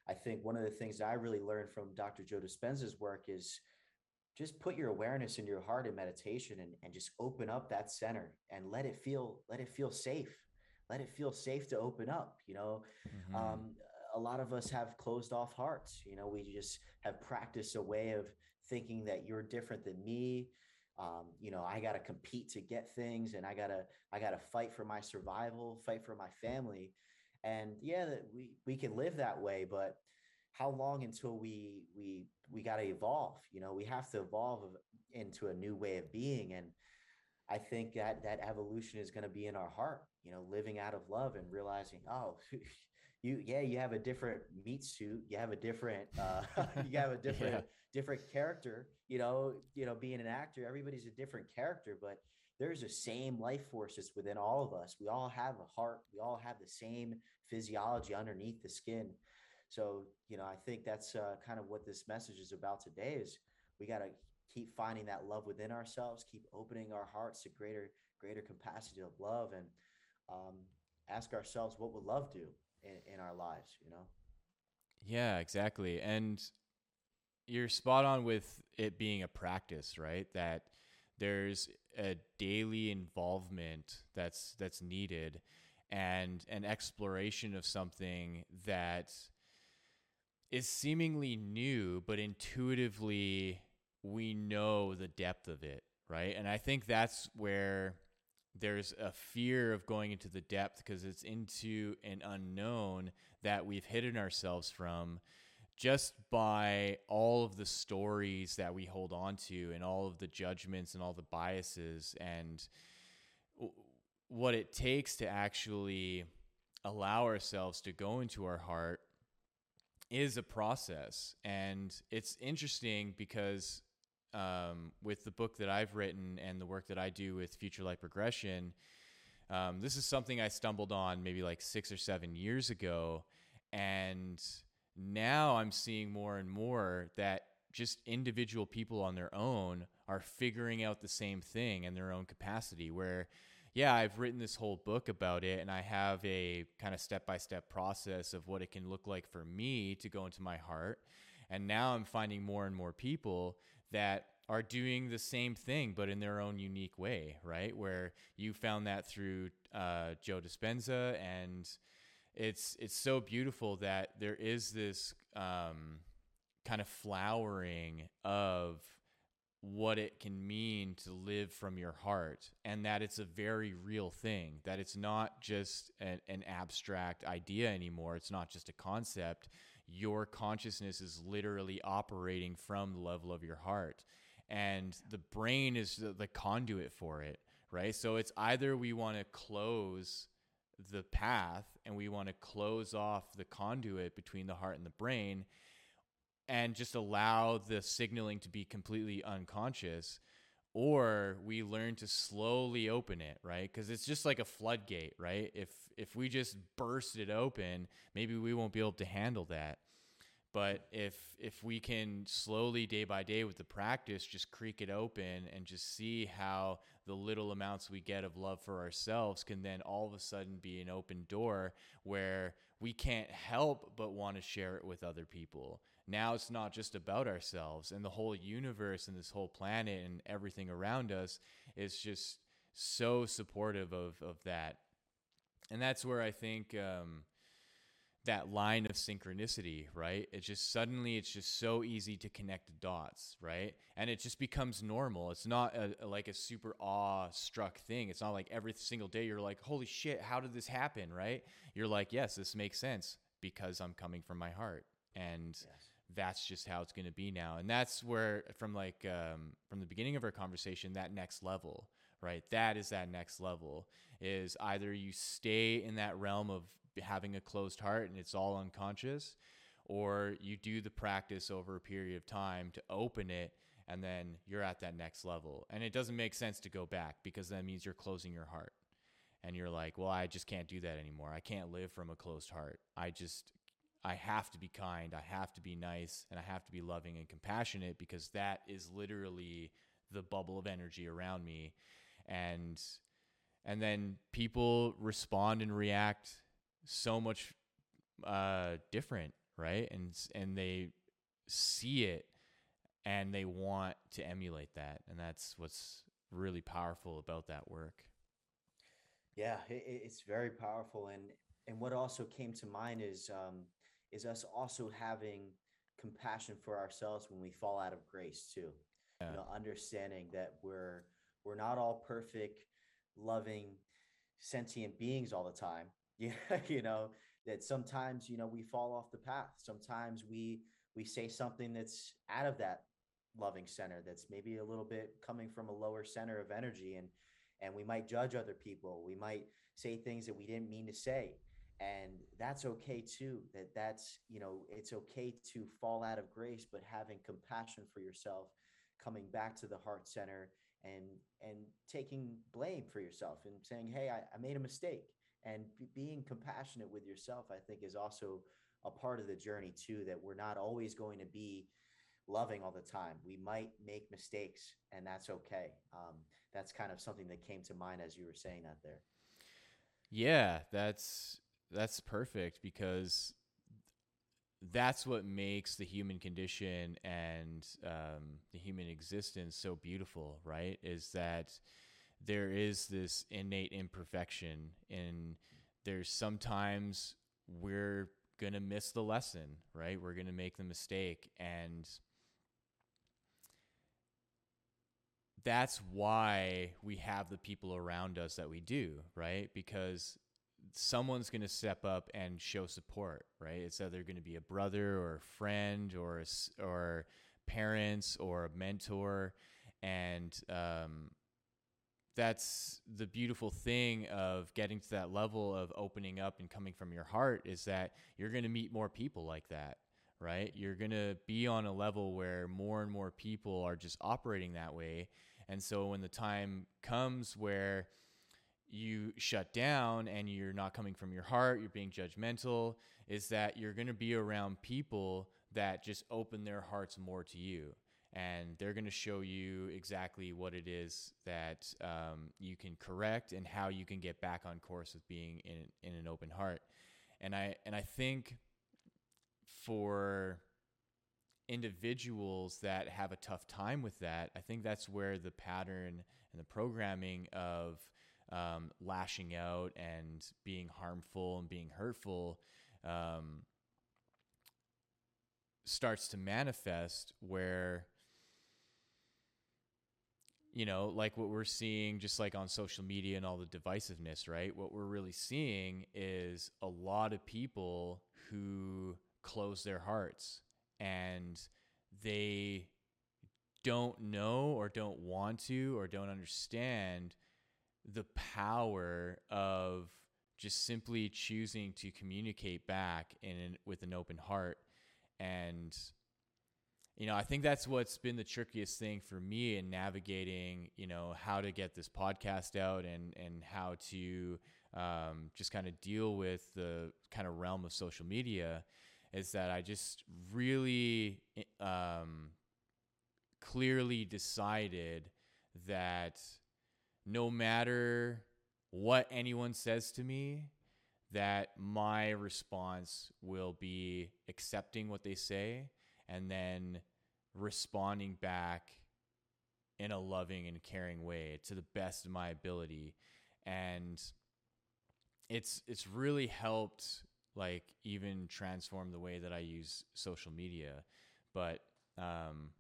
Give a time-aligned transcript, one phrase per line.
[0.08, 3.24] i think one of the things that i really learned from dr joe dispenza's work
[3.28, 3.60] is
[4.38, 7.92] just put your awareness in your heart in meditation and, and just open up that
[7.92, 10.36] center and let it feel let it feel safe.
[10.90, 12.84] Let it feel safe to open up you know?
[13.08, 13.36] Mm-hmm.
[13.36, 13.60] um,
[14.14, 16.28] a lot of us have closed off hearts you know?
[16.28, 18.26] We just have practiced a way of
[18.70, 20.50] thinking that you're different than me.
[21.00, 23.80] Um, you know i got to compete to get things and i got to
[24.14, 26.92] i got to fight for my survival fight for my family.
[27.44, 29.98] And yeah we we can live that way but
[30.52, 34.62] how long until we we we got to evolve you know we have to evolve
[35.14, 36.68] into a new way of being and
[37.50, 40.80] i think that that evolution is going to be in our heart you know living
[40.80, 42.36] out of love and realizing oh
[43.22, 46.42] you yeah you have a different meat suit you have a different uh
[46.90, 47.62] you have a different yeah.
[47.94, 52.20] different character you know you know being an actor everybody's a different character but
[52.60, 56.20] there's the same life forces within all of us we all have a heart we
[56.20, 57.16] all have the same
[57.50, 59.10] physiology underneath the skin
[59.72, 63.18] so, you know, I think that's uh, kind of what this message is about today
[63.22, 63.40] is
[63.80, 64.10] we got to
[64.54, 69.18] keep finding that love within ourselves, keep opening our hearts to greater, greater capacity of
[69.18, 69.66] love and
[70.30, 70.56] um,
[71.10, 72.44] ask ourselves, what would love do
[72.84, 74.04] in, in our lives, you know?
[75.08, 76.02] Yeah, exactly.
[76.02, 76.44] And
[77.48, 80.28] you're spot on with it being a practice, right?
[80.34, 80.64] That
[81.18, 85.40] there's a daily involvement that's that's needed
[85.92, 89.12] and an exploration of something that
[90.52, 93.62] is seemingly new, but intuitively
[94.04, 96.36] we know the depth of it, right?
[96.38, 97.96] And I think that's where
[98.60, 103.12] there's a fear of going into the depth because it's into an unknown
[103.44, 105.20] that we've hidden ourselves from
[105.78, 110.28] just by all of the stories that we hold on to and all of the
[110.28, 112.68] judgments and all the biases and
[114.28, 116.26] what it takes to actually
[116.84, 119.00] allow ourselves to go into our heart
[120.12, 121.36] is a process.
[121.44, 123.82] And it's interesting because
[124.34, 127.84] um, with the book that I've written and the work that I do with Future
[127.84, 128.74] Life Progression,
[129.50, 133.24] um, this is something I stumbled on maybe like six or seven years ago.
[133.74, 134.42] And
[134.98, 140.84] now I'm seeing more and more that just individual people on their own are figuring
[140.84, 143.30] out the same thing in their own capacity where
[143.74, 147.26] yeah, I've written this whole book about it and I have a kind of step
[147.26, 150.58] by step process of what it can look like for me to go into my
[150.58, 151.00] heart.
[151.50, 153.58] And now I'm finding more and more people
[153.92, 157.76] that are doing the same thing, but in their own unique way, right?
[157.76, 161.70] Where you found that through uh, Joe Dispenza, and
[162.34, 166.00] it's it's so beautiful that there is this um,
[166.66, 168.82] kind of flowering of
[169.62, 174.10] what it can mean to live from your heart and that it's a very real
[174.10, 179.50] thing that it's not just an, an, abstract idea anymore it's not just a concept.
[179.88, 184.04] Your consciousness is literally operating from the level of your heart
[184.50, 187.40] and the brain is the, the conduit for it
[187.72, 187.96] right?
[187.96, 190.28] So it's either we want to close
[190.92, 194.92] the path and we want to close off the conduit between the heart and the
[194.92, 195.46] brain
[196.52, 200.20] and just allow the signaling to be completely unconscious
[200.74, 203.72] or we learn to slowly open it right?
[203.74, 205.50] Because it's just like a floodgate right?
[205.56, 209.78] If if we just burst it open maybe we won't be able to handle that.
[210.54, 214.90] But if if we can slowly day by day with the practice just creak it
[214.90, 219.64] open and just see how the little amounts we get of love for ourselves can
[219.64, 221.72] then all of a sudden be an open door
[222.04, 226.74] where we can't help but want to share it with other people now it's not
[226.74, 231.40] just about ourselves and the whole universe and this whole planet and everything around us
[231.76, 232.40] is just
[232.74, 234.78] so supportive of of that.
[235.70, 237.24] And that's where i think um,
[238.26, 240.28] that line of synchronicity right?
[240.32, 243.74] It just suddenly it's just so easy to connect dots right?
[243.96, 245.32] And it just becomes normal.
[245.32, 248.10] It's not a, a, like a super awe-struck thing.
[248.10, 251.14] It's not like every single day you're like holy shit how did this happen?
[251.14, 251.44] Right?
[251.74, 254.86] You're like yes this makes sense because i'm coming from my heart.
[255.16, 257.58] And yes that's just how it's going to be now.
[257.58, 261.88] And that's where from like um, from the beginning of our conversation that next level
[262.22, 262.44] right?
[262.52, 263.88] That is that next level
[264.20, 266.64] is either you stay in that realm of
[267.02, 269.36] having a closed heart and it's all unconscious
[269.86, 273.54] or you do the practice over a period of time to open it
[273.88, 275.66] and then you're at that next level.
[275.70, 278.74] And it doesn't make sense to go back because that means you're closing your heart.
[279.44, 281.32] And you're like well i just can't do that anymore.
[281.36, 282.80] I can't live from a closed heart.
[282.96, 283.52] I just
[284.04, 286.82] I have to be kind, I have to be nice, and I have to be
[286.82, 289.72] loving and compassionate because that is literally
[290.12, 291.74] the bubble of energy around me.
[292.28, 292.82] And
[293.64, 296.38] and then people respond and react
[296.84, 297.54] so much
[298.26, 299.88] uh, different, right?
[299.92, 300.90] And and they
[301.48, 302.26] see it
[303.06, 308.06] and they want to emulate that, and that's what's really powerful about that work.
[309.36, 311.24] Yeah, it, it's very powerful, and
[311.68, 313.62] and what also came to mind is um,
[314.12, 315.48] is us also having
[316.00, 318.70] compassion for ourselves when we fall out of grace too.
[319.20, 319.32] Yeah.
[319.32, 321.04] You know, understanding that we're
[321.44, 322.66] we're not all perfect,
[323.18, 323.66] loving,
[324.40, 325.88] sentient beings all the time.
[326.20, 327.10] Yeah, you know
[327.48, 329.54] that sometimes you know we fall off the path.
[329.58, 330.62] Sometimes we
[330.96, 332.82] we say something that's out of that
[333.40, 337.08] loving center that's maybe a little bit coming from a lower center of energy and
[337.62, 340.94] and we might judge other people we might say things that we didn't mean to
[340.94, 341.32] say
[341.82, 346.66] and that's okay too that that's you know it's okay to fall out of grace
[346.72, 348.48] but having compassion for yourself
[349.04, 350.50] coming back to the heart center
[350.84, 351.04] and
[351.42, 351.58] and
[351.92, 355.04] taking blame for yourself and saying hey i, I made a mistake.
[355.44, 358.42] And b- being compassionate with yourself i think is also
[358.86, 361.68] a part of the journey too that we're not always going to be
[362.28, 363.16] loving all the time.
[363.26, 365.74] We might make mistakes and that's okay.
[365.94, 366.16] Um,
[366.54, 369.00] that's kind of something that came to mind as you were saying that there.
[370.10, 371.40] Yeah that's
[371.72, 373.34] that's perfect because
[374.72, 380.78] that's what makes the human condition and um, the human existence so beautiful, right?
[380.84, 381.52] Is that
[382.24, 385.36] there is this innate imperfection, and
[385.84, 387.16] there's sometimes
[387.48, 388.10] we're
[388.40, 390.00] going to miss the lesson, right?
[390.02, 391.32] We're going to make the mistake.
[391.40, 391.88] And
[395.44, 399.50] that's why we have the people around us that we do, right?
[399.54, 400.18] Because
[400.74, 403.62] someone's going to step up and show support, right?
[403.62, 407.06] It's either going to be a brother or a friend or a, or
[407.48, 409.34] parents or a mentor,
[409.84, 411.12] and um,
[412.16, 416.92] that's the beautiful thing of getting to that level of opening up and coming from
[416.92, 419.78] your heart is that you're going to meet more people like that
[420.22, 420.52] right?
[420.56, 424.54] You're going to be on a level where more and more people are just operating
[424.54, 425.10] that way.
[425.50, 427.88] And so when the time comes where
[428.72, 432.76] you shut down and you're not coming from your heart, you're being judgmental,
[433.08, 437.38] is that you're going to be around people that just open their hearts more to
[437.38, 437.76] you.
[438.14, 443.32] And they're going to show you exactly what it is that um, you can correct
[443.32, 446.62] and how you can get back on course with being in, in an open heart.
[447.22, 448.38] And I, and I think
[449.64, 450.40] for
[451.48, 456.04] individuals that have a tough time with that, I think that's where the pattern
[456.34, 457.80] and the programming of
[458.32, 462.40] um, lashing out and being harmful and being hurtful
[462.86, 463.42] um,
[465.66, 467.86] starts to manifest where
[470.54, 474.28] you know like what we're seeing just like on social media and all the divisiveness
[474.28, 474.56] right?
[474.56, 480.42] What we're really seeing is a lot of people who close their hearts
[480.80, 481.40] and
[482.04, 482.68] they
[483.64, 487.16] don't know or don't want to or don't understand
[487.92, 489.90] the power of
[490.38, 494.58] just simply choosing to communicate back in with an open heart.
[495.20, 495.76] And
[496.98, 500.86] you know i think that's what's been the trickiest thing for me in navigating you
[500.86, 504.40] know how to get this podcast out and and how to
[504.74, 508.64] um, just kind of deal with the kind of realm of social media
[509.14, 511.20] is that i just really
[511.60, 512.30] um,
[513.42, 515.10] clearly decided
[515.68, 516.22] that
[517.06, 518.24] no matter
[518.72, 520.44] what anyone says to me,
[521.12, 525.66] that my response will be accepting what they say
[526.08, 526.80] and then
[527.36, 528.68] responding back
[529.80, 532.94] in a loving and caring way to the best of my ability.
[533.46, 534.02] And
[535.30, 537.04] it's it's really helped
[537.36, 540.84] like even transform the way that I use social media.
[541.34, 541.60] But
[541.98, 542.52] um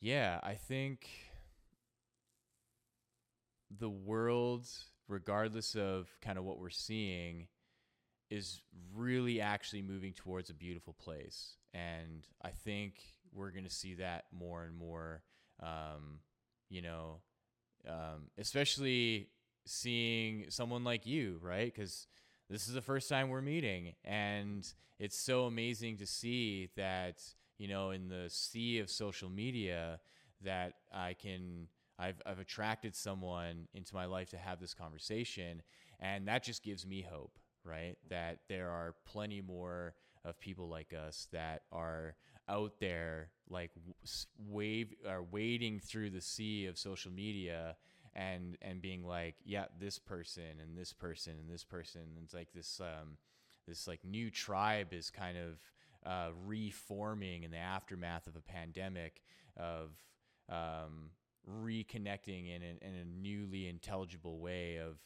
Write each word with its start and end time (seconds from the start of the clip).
yeah 0.00 0.40
I 0.42 0.54
think 0.54 1.08
the 3.78 3.90
world, 3.90 4.66
regardless 5.08 5.74
of 5.74 6.08
kind 6.20 6.38
of 6.38 6.44
what 6.44 6.58
we're 6.58 6.70
seeing, 6.70 7.48
is 8.30 8.62
really 8.94 9.40
actually 9.40 9.82
moving 9.82 10.12
towards 10.12 10.50
a 10.50 10.54
beautiful 10.54 10.94
place. 10.94 11.56
And 11.74 12.26
I 12.42 12.50
think 12.50 12.94
we're 13.32 13.50
going 13.50 13.64
to 13.64 13.70
see 13.70 13.94
that 13.94 14.24
more 14.32 14.64
and 14.64 14.76
more, 14.76 15.22
um, 15.62 16.20
you 16.68 16.82
know, 16.82 17.20
um, 17.88 18.30
especially 18.38 19.28
seeing 19.64 20.46
someone 20.48 20.84
like 20.84 21.06
you, 21.06 21.38
right? 21.42 21.72
Because 21.72 22.06
this 22.48 22.68
is 22.68 22.74
the 22.74 22.82
first 22.82 23.08
time 23.08 23.28
we're 23.28 23.42
meeting. 23.42 23.94
And 24.04 24.66
it's 24.98 25.18
so 25.18 25.44
amazing 25.44 25.98
to 25.98 26.06
see 26.06 26.70
that, 26.76 27.22
you 27.58 27.68
know, 27.68 27.90
in 27.90 28.08
the 28.08 28.28
sea 28.28 28.78
of 28.78 28.90
social 28.90 29.28
media, 29.28 30.00
that 30.42 30.74
I 30.92 31.14
can 31.14 31.68
I've, 31.98 32.20
I've 32.26 32.38
attracted 32.38 32.94
someone 32.94 33.68
into 33.74 33.94
my 33.94 34.06
life 34.06 34.30
to 34.30 34.36
have 34.36 34.60
this 34.60 34.74
conversation. 34.74 35.62
And 36.00 36.26
that 36.28 36.42
just 36.42 36.62
gives 36.62 36.86
me 36.86 37.06
hope, 37.08 37.38
right? 37.64 37.96
That 38.08 38.40
there 38.48 38.70
are 38.70 38.94
plenty 39.06 39.40
more 39.40 39.94
of 40.24 40.38
people 40.40 40.68
like 40.68 40.92
us 40.92 41.28
that 41.32 41.62
are 41.70 42.16
out 42.48 42.74
there, 42.80 43.30
like 43.48 43.70
wave, 44.48 44.94
are 45.08 45.22
wading 45.22 45.80
through 45.80 46.10
the 46.10 46.20
sea 46.20 46.66
of 46.66 46.78
social 46.78 47.12
media 47.12 47.76
and 48.14 48.58
and 48.60 48.82
being 48.82 49.06
like 49.06 49.36
yeah 49.42 49.64
this 49.80 49.98
person 49.98 50.60
and 50.60 50.76
this 50.76 50.92
person 50.92 51.32
and 51.40 51.48
this 51.48 51.64
person 51.64 52.02
and 52.02 52.22
it's 52.22 52.34
like 52.34 52.52
this 52.54 52.78
um 52.78 53.16
this 53.66 53.88
like 53.88 54.04
new 54.04 54.30
tribe 54.30 54.92
is 54.92 55.08
kind 55.08 55.38
of 55.38 55.58
uh, 56.04 56.30
reforming 56.46 57.44
in 57.44 57.50
the 57.50 57.56
aftermath 57.56 58.26
of 58.26 58.36
a 58.36 58.40
pandemic 58.40 59.22
of 59.56 59.90
um, 60.48 61.10
reconnecting 61.48 62.54
in, 62.54 62.62
in, 62.62 62.78
in 62.80 62.94
a 62.94 63.04
newly 63.04 63.68
intelligible 63.68 64.38
way 64.38 64.76
of 64.76 64.96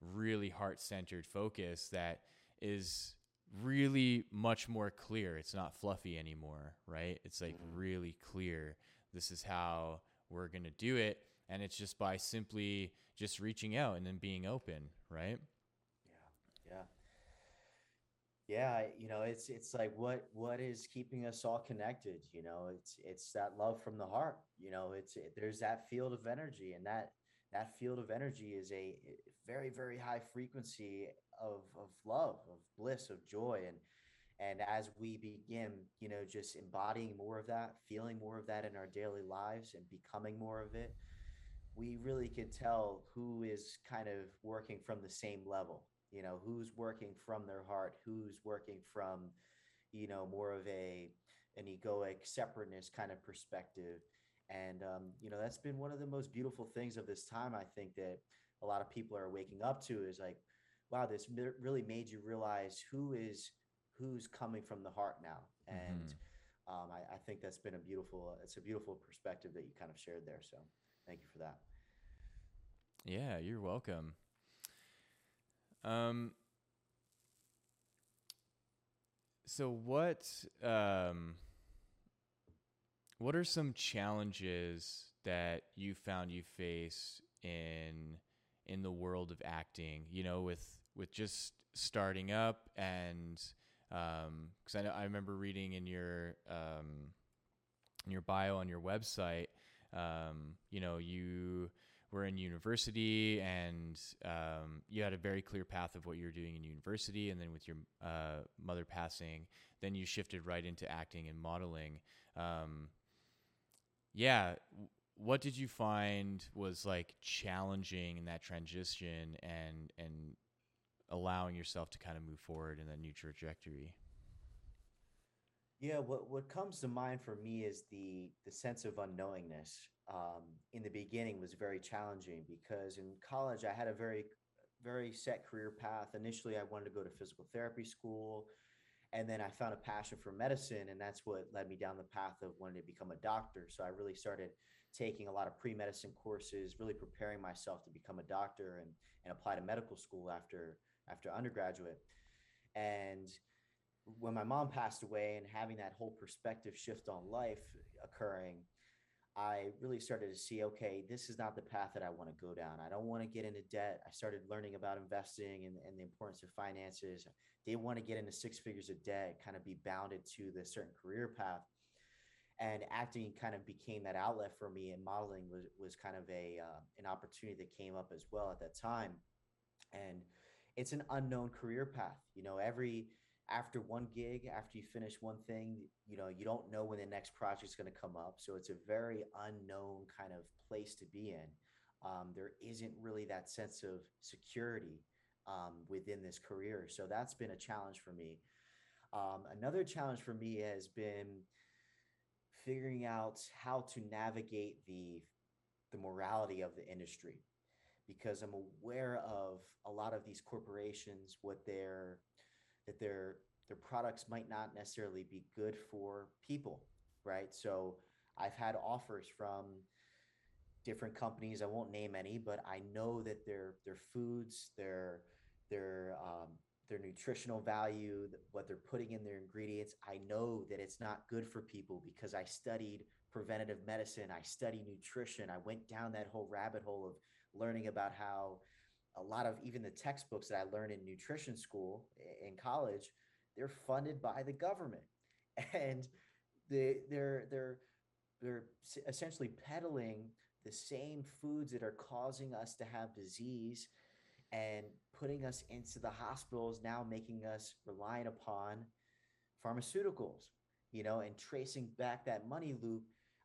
really 0.00 0.50
heart-centered 0.50 1.26
focus 1.26 1.88
that 1.92 2.20
is 2.60 3.14
really 3.58 4.24
much 4.30 4.68
more 4.68 4.90
clear. 4.90 5.38
It's 5.38 5.54
not 5.54 5.74
fluffy 5.74 6.18
anymore 6.18 6.74
right? 6.86 7.18
It's 7.24 7.40
like 7.40 7.54
Mhm. 7.54 7.70
really 7.72 8.12
clear. 8.12 8.76
This 9.14 9.30
is 9.30 9.42
how 9.42 10.00
we're 10.28 10.48
going 10.48 10.64
to 10.64 10.70
do 10.70 10.96
it 10.96 11.18
and 11.48 11.62
it's 11.62 11.76
just 11.76 11.98
by 11.98 12.16
simply 12.16 12.92
just 13.16 13.38
reaching 13.40 13.76
out 13.76 13.96
and 13.96 14.06
then 14.06 14.18
being 14.18 14.44
open 14.44 14.90
right 15.08 15.38
yeah. 18.48 18.82
You 18.98 19.08
know, 19.08 19.22
it's 19.22 19.48
it's 19.48 19.74
like 19.74 19.92
what 19.96 20.28
what 20.32 20.60
is 20.60 20.86
keeping 20.86 21.26
us 21.26 21.44
all 21.44 21.58
connected. 21.58 22.20
You 22.32 22.42
know, 22.42 22.68
it's 22.72 22.96
it's 23.04 23.32
that 23.32 23.54
love 23.58 23.82
from 23.82 23.98
the 23.98 24.06
heart. 24.06 24.38
You 24.58 24.70
know, 24.70 24.92
it's 24.96 25.16
it, 25.16 25.32
there's 25.36 25.60
that 25.60 25.88
field 25.88 26.12
of 26.12 26.26
energy, 26.26 26.72
and 26.74 26.86
that 26.86 27.12
that 27.52 27.76
field 27.78 27.98
of 27.98 28.10
energy 28.10 28.50
is 28.50 28.70
a 28.70 28.96
eh, 29.06 29.12
very 29.46 29.70
very 29.70 29.98
high 29.98 30.20
frequency 30.32 31.06
of 31.42 31.62
of 31.76 31.88
love, 32.04 32.36
of 32.48 32.58
bliss, 32.78 33.10
of 33.10 33.26
joy, 33.26 33.62
and 33.66 33.76
and 34.38 34.60
as 34.68 34.90
we 34.98 35.16
begin, 35.16 35.70
you 36.00 36.08
know, 36.08 36.22
just 36.30 36.56
embodying 36.56 37.16
more 37.16 37.38
of 37.38 37.46
that, 37.46 37.76
feeling 37.88 38.18
more 38.18 38.38
of 38.38 38.46
that 38.46 38.64
in 38.64 38.76
our 38.76 38.86
daily 38.86 39.22
lives, 39.22 39.74
and 39.74 39.82
becoming 39.90 40.38
more 40.38 40.60
of 40.60 40.74
it, 40.74 40.94
we 41.74 41.98
really 42.02 42.28
could 42.28 42.52
tell 42.52 43.02
who 43.14 43.42
is 43.42 43.78
kind 43.88 44.08
of 44.08 44.26
working 44.42 44.78
from 44.84 44.98
the 45.02 45.10
same 45.10 45.40
level 45.46 45.82
you 46.12 46.22
know 46.22 46.38
who's 46.44 46.70
working 46.76 47.10
from 47.24 47.46
their 47.46 47.62
heart 47.68 47.94
who's 48.04 48.36
working 48.44 48.76
from 48.92 49.30
you 49.92 50.06
know 50.06 50.28
more 50.30 50.52
of 50.52 50.66
a 50.66 51.10
an 51.56 51.64
egoic 51.64 52.16
separateness 52.22 52.90
kind 52.94 53.10
of 53.10 53.24
perspective. 53.24 54.00
And 54.50 54.82
um, 54.82 55.02
you 55.20 55.30
know 55.30 55.40
that's 55.40 55.58
been 55.58 55.78
one 55.78 55.90
of 55.90 55.98
the 55.98 56.06
most 56.06 56.32
beautiful 56.32 56.70
things 56.72 56.96
of 56.96 57.04
this 57.04 57.24
time 57.24 57.52
i 57.52 57.64
think 57.74 57.96
that 57.96 58.18
a 58.62 58.66
lot 58.66 58.80
of 58.80 58.88
people 58.88 59.16
are 59.16 59.28
waking 59.28 59.60
up 59.62 59.84
to 59.86 60.04
is 60.04 60.20
like 60.20 60.36
wow 60.88 61.04
this 61.04 61.26
really 61.60 61.82
made 61.82 62.08
you 62.08 62.20
realize 62.24 62.84
who 62.92 63.12
is 63.12 63.50
who's 63.98 64.26
coming 64.26 64.62
from 64.62 64.82
the 64.82 64.90
heart 64.90 65.16
now. 65.22 65.38
And 65.68 66.14
um, 66.68 66.90
I, 66.92 67.14
I 67.14 67.18
think 67.26 67.40
that's 67.40 67.58
been 67.58 67.74
a 67.74 67.78
beautiful 67.78 68.36
it's 68.42 68.56
a 68.56 68.60
beautiful 68.60 68.98
perspective 69.06 69.52
that 69.54 69.64
you 69.64 69.70
kind 69.78 69.90
of 69.90 69.98
shared 69.98 70.22
there. 70.26 70.40
So 70.48 70.56
thank 71.06 71.20
you 71.22 71.28
for 71.32 71.38
that. 71.38 71.56
Yeah, 73.04 73.38
you're 73.38 73.60
welcome. 73.60 74.14
Um 75.86 76.32
so 79.46 79.70
what 79.70 80.26
um 80.62 81.36
what 83.18 83.36
are 83.36 83.44
some 83.44 83.72
challenges 83.72 85.04
that 85.24 85.62
you 85.76 85.94
found 85.94 86.30
you 86.32 86.42
face 86.56 87.22
in 87.42 88.18
in 88.66 88.82
the 88.82 88.90
world 88.90 89.30
of 89.30 89.40
acting, 89.44 90.02
you 90.10 90.24
know, 90.24 90.42
with 90.42 90.66
with 90.96 91.12
just 91.12 91.52
starting 91.74 92.32
up 92.32 92.68
and 92.76 93.40
um 93.92 94.48
cuz 94.64 94.74
I 94.74 94.82
know 94.82 94.90
I 94.90 95.04
remember 95.04 95.36
reading 95.36 95.74
in 95.74 95.86
your 95.86 96.34
um 96.50 97.12
in 98.04 98.10
your 98.12 98.22
bio 98.22 98.56
on 98.58 98.68
your 98.68 98.80
website 98.80 99.46
um 99.92 100.54
you 100.70 100.80
know, 100.80 100.96
you 100.98 101.70
were 102.12 102.24
in 102.24 102.38
university 102.38 103.40
and 103.40 104.00
um, 104.24 104.82
you 104.88 105.02
had 105.02 105.12
a 105.12 105.18
very 105.18 105.42
clear 105.42 105.64
path 105.64 105.94
of 105.94 106.06
what 106.06 106.16
you 106.16 106.26
were 106.26 106.32
doing 106.32 106.56
in 106.56 106.62
university. 106.62 107.30
And 107.30 107.40
then 107.40 107.52
with 107.52 107.66
your 107.66 107.76
uh, 108.04 108.42
mother 108.64 108.84
passing 108.84 109.46
then 109.82 109.94
you 109.94 110.06
shifted 110.06 110.46
right 110.46 110.64
into 110.64 110.90
acting 110.90 111.28
and 111.28 111.40
modeling. 111.40 112.00
Um, 112.36 112.88
yeah 114.14 114.54
what 115.16 115.40
did 115.40 115.56
you 115.56 115.68
find 115.68 116.44
was 116.54 116.84
like 116.84 117.14
challenging 117.20 118.18
in 118.18 118.26
that 118.26 118.42
transition 118.42 119.36
and 119.42 119.90
and 119.98 120.36
allowing 121.10 121.54
yourself 121.54 121.90
to 121.90 121.98
kind 121.98 122.16
of 122.16 122.22
move 122.22 122.40
forward 122.40 122.78
in 122.78 122.86
that 122.88 123.00
new 123.00 123.12
trajectory? 123.12 123.94
Yeah, 125.80 125.98
what 125.98 126.28
what 126.30 126.48
comes 126.48 126.80
to 126.80 126.88
mind 126.88 127.20
for 127.22 127.36
me 127.36 127.64
is 127.64 127.84
the 127.90 128.30
the 128.44 128.52
sense 128.52 128.84
of 128.84 128.94
unknowingness. 128.94 129.80
Um, 130.12 130.42
in 130.72 130.82
the 130.82 130.90
beginning 130.90 131.40
was 131.40 131.54
very 131.54 131.80
challenging 131.80 132.44
because 132.46 132.98
in 132.98 133.14
college 133.28 133.64
I 133.64 133.72
had 133.72 133.88
a 133.88 133.92
very 133.92 134.26
very 134.84 135.12
set 135.12 135.44
career 135.46 135.70
path. 135.70 136.14
Initially, 136.14 136.56
I 136.56 136.62
wanted 136.70 136.84
to 136.86 136.90
go 136.90 137.02
to 137.02 137.10
physical 137.10 137.46
therapy 137.52 137.84
school, 137.84 138.44
and 139.12 139.28
then 139.28 139.40
I 139.40 139.48
found 139.48 139.72
a 139.72 139.76
passion 139.76 140.18
for 140.22 140.30
medicine, 140.32 140.88
and 140.90 141.00
that's 141.00 141.22
what 141.24 141.48
led 141.52 141.68
me 141.68 141.76
down 141.76 141.96
the 141.96 142.04
path 142.04 142.42
of 142.42 142.50
wanting 142.58 142.80
to 142.80 142.86
become 142.86 143.10
a 143.10 143.16
doctor. 143.16 143.66
So 143.68 143.82
I 143.82 143.88
really 143.88 144.14
started 144.14 144.50
taking 144.96 145.28
a 145.28 145.32
lot 145.32 145.46
of 145.46 145.58
pre-medicine 145.58 146.12
courses, 146.22 146.76
really 146.78 146.94
preparing 146.94 147.40
myself 147.40 147.82
to 147.84 147.90
become 147.90 148.18
a 148.18 148.22
doctor 148.22 148.78
and 148.82 148.90
and 149.24 149.32
apply 149.32 149.56
to 149.56 149.60
medical 149.60 149.96
school 149.96 150.30
after 150.30 150.78
after 151.10 151.30
undergraduate. 151.32 151.98
And 152.74 153.28
when 154.20 154.34
my 154.34 154.44
mom 154.44 154.68
passed 154.68 155.02
away 155.02 155.36
and 155.36 155.46
having 155.52 155.76
that 155.78 155.94
whole 155.98 156.10
perspective 156.10 156.76
shift 156.76 157.08
on 157.08 157.30
life 157.30 157.64
occurring, 158.04 158.56
I 159.36 159.66
really 159.80 160.00
started 160.00 160.32
to 160.32 160.38
see 160.38 160.64
okay, 160.64 161.04
this 161.10 161.28
is 161.28 161.38
not 161.38 161.54
the 161.54 161.62
path 161.62 161.90
that 161.92 162.02
I 162.02 162.08
want 162.08 162.30
to 162.30 162.44
go 162.44 162.54
down. 162.54 162.78
I 162.84 162.88
don't 162.88 163.04
want 163.04 163.22
to 163.22 163.28
get 163.28 163.44
into 163.44 163.60
debt. 163.70 164.00
I 164.06 164.10
started 164.10 164.40
learning 164.48 164.74
about 164.74 164.96
investing 164.96 165.66
and, 165.66 165.76
and 165.86 165.98
the 165.98 166.02
importance 166.02 166.42
of 166.42 166.48
finances. 166.56 167.26
Didn't 167.66 167.82
want 167.82 167.98
to 167.98 168.04
get 168.04 168.16
into 168.16 168.32
six 168.32 168.58
figures 168.58 168.88
of 168.88 169.04
debt, 169.04 169.40
kind 169.44 169.56
of 169.56 169.64
be 169.64 169.76
bounded 169.84 170.20
to 170.36 170.50
the 170.56 170.64
certain 170.64 170.92
career 171.02 171.30
path. 171.36 171.60
And 172.58 172.84
acting 172.90 173.32
kind 173.38 173.54
of 173.54 173.66
became 173.66 174.04
that 174.04 174.16
outlet 174.16 174.52
for 174.58 174.70
me, 174.70 174.92
and 174.92 175.04
modeling 175.04 175.42
was, 175.50 175.64
was 175.78 175.94
kind 175.94 176.16
of 176.16 176.22
a 176.30 176.58
uh, 176.62 176.80
an 176.98 177.04
opportunity 177.04 177.58
that 177.58 177.76
came 177.76 177.94
up 177.94 178.12
as 178.14 178.24
well 178.32 178.50
at 178.50 178.58
that 178.60 178.74
time. 178.74 179.12
And 179.92 180.22
it's 180.78 180.92
an 180.92 181.02
unknown 181.10 181.50
career 181.50 181.84
path. 181.84 182.16
You 182.34 182.42
know, 182.42 182.56
every 182.56 183.08
after 183.50 183.80
one 183.80 184.08
gig, 184.14 184.42
after 184.54 184.78
you 184.78 184.84
finish 184.92 185.14
one 185.20 185.36
thing, 185.46 185.76
you 186.06 186.16
know, 186.16 186.28
you 186.28 186.44
don't 186.44 186.70
know 186.70 186.84
when 186.84 186.98
the 186.98 187.06
next 187.06 187.34
project's 187.34 187.74
going 187.74 187.90
to 187.90 187.98
come 187.98 188.16
up. 188.16 188.36
So 188.38 188.54
it's 188.56 188.70
a 188.70 188.74
very 188.86 189.22
unknown 189.46 190.02
kind 190.18 190.32
of 190.32 190.40
place 190.68 190.94
to 190.96 191.04
be 191.04 191.30
in. 191.30 191.48
Um, 192.04 192.28
there 192.34 192.52
isn't 192.60 192.92
really 193.00 193.24
that 193.26 193.48
sense 193.48 193.82
of 193.82 194.00
security 194.20 195.00
um, 195.46 195.74
within 195.88 196.22
this 196.22 196.38
career. 196.38 196.86
So 196.88 197.04
that's 197.08 197.34
been 197.34 197.50
a 197.50 197.56
challenge 197.56 198.00
for 198.04 198.12
me. 198.12 198.38
Um, 199.12 199.42
another 199.56 199.84
challenge 199.84 200.20
for 200.20 200.34
me 200.34 200.60
has 200.60 200.88
been 200.88 201.42
figuring 202.64 203.06
out 203.06 203.40
how 203.62 203.84
to 203.94 204.00
navigate 204.10 204.84
the 204.86 205.22
the 205.92 205.98
morality 205.98 206.62
of 206.62 206.74
the 206.74 206.84
industry 206.90 207.44
because 208.08 208.42
I'm 208.42 208.54
aware 208.82 209.22
of 209.24 209.60
a 209.86 209.90
lot 209.90 210.14
of 210.14 210.24
these 210.24 210.40
corporations, 210.40 211.38
what 211.42 211.64
they're 211.64 212.18
that 212.86 212.98
their 213.00 213.36
their 213.68 213.76
products 213.76 214.26
might 214.28 214.48
not 214.48 214.74
necessarily 214.74 215.24
be 215.28 215.42
good 215.56 215.74
for 215.90 216.28
people, 216.46 216.82
right? 217.24 217.52
So 217.52 217.96
I've 218.38 218.54
had 218.54 218.76
offers 218.76 219.26
from 219.36 219.64
different 220.84 221.14
companies. 221.14 221.62
I 221.62 221.66
won't 221.66 221.90
name 221.90 222.14
any, 222.14 222.38
but 222.38 222.60
I 222.64 222.82
know 222.94 223.22
that 223.22 223.44
their 223.44 223.74
their 223.84 223.98
foods, 224.12 224.70
their 224.76 225.20
their 225.68 226.16
um, 226.22 226.48
their 226.88 227.00
nutritional 227.00 227.60
value, 227.60 228.28
what 228.52 228.68
they're 228.68 228.76
putting 228.76 229.12
in 229.12 229.24
their 229.24 229.38
ingredients. 229.38 229.94
I 230.06 230.20
know 230.28 230.64
that 230.70 230.78
it's 230.78 231.00
not 231.00 231.22
good 231.28 231.48
for 231.48 231.60
people 231.60 232.02
because 232.06 232.34
I 232.34 232.44
studied 232.44 233.00
preventative 233.32 233.78
medicine. 233.86 234.28
I 234.30 234.42
studied 234.42 234.86
nutrition. 234.86 235.50
I 235.50 235.58
went 235.64 235.88
down 235.90 236.12
that 236.12 236.28
whole 236.32 236.48
rabbit 236.50 236.82
hole 236.84 237.06
of 237.06 237.14
learning 237.60 237.88
about 237.88 238.12
how 238.16 238.58
a 239.16 239.22
lot 239.22 239.46
of 239.46 239.54
even 239.62 239.82
the 239.82 239.90
textbooks 239.90 240.48
that 240.48 240.58
I 240.58 240.76
learned 240.76 240.92
in 240.92 241.04
nutrition 241.04 241.56
school 241.56 242.04
in 242.46 242.54
college, 242.62 243.10
they're 243.56 243.68
funded 243.68 244.20
by 244.20 244.42
the 244.44 244.52
government, 244.52 245.02
and 245.72 246.06
they 246.70 246.98
they're 247.10 247.46
they're 247.50 247.78
they're 248.42 248.64
essentially 249.08 249.50
peddling 249.66 250.26
the 250.64 250.72
same 250.72 251.24
foods 251.40 251.70
that 251.72 251.82
are 251.82 251.94
causing 251.96 252.52
us 252.52 252.74
to 252.74 252.84
have 252.84 253.14
disease 253.14 253.88
and 254.52 254.84
putting 255.18 255.44
us 255.44 255.64
into 255.70 255.98
the 255.98 256.10
hospitals 256.10 256.80
now 256.82 257.06
making 257.08 257.44
us 257.44 257.74
reliant 257.86 258.28
upon 258.28 258.84
pharmaceuticals 259.64 260.48
you 260.92 261.02
know 261.02 261.20
and 261.20 261.36
tracing 261.38 261.88
back 261.98 262.24
that 262.24 262.48
money 262.48 262.74
loop. 262.82 263.02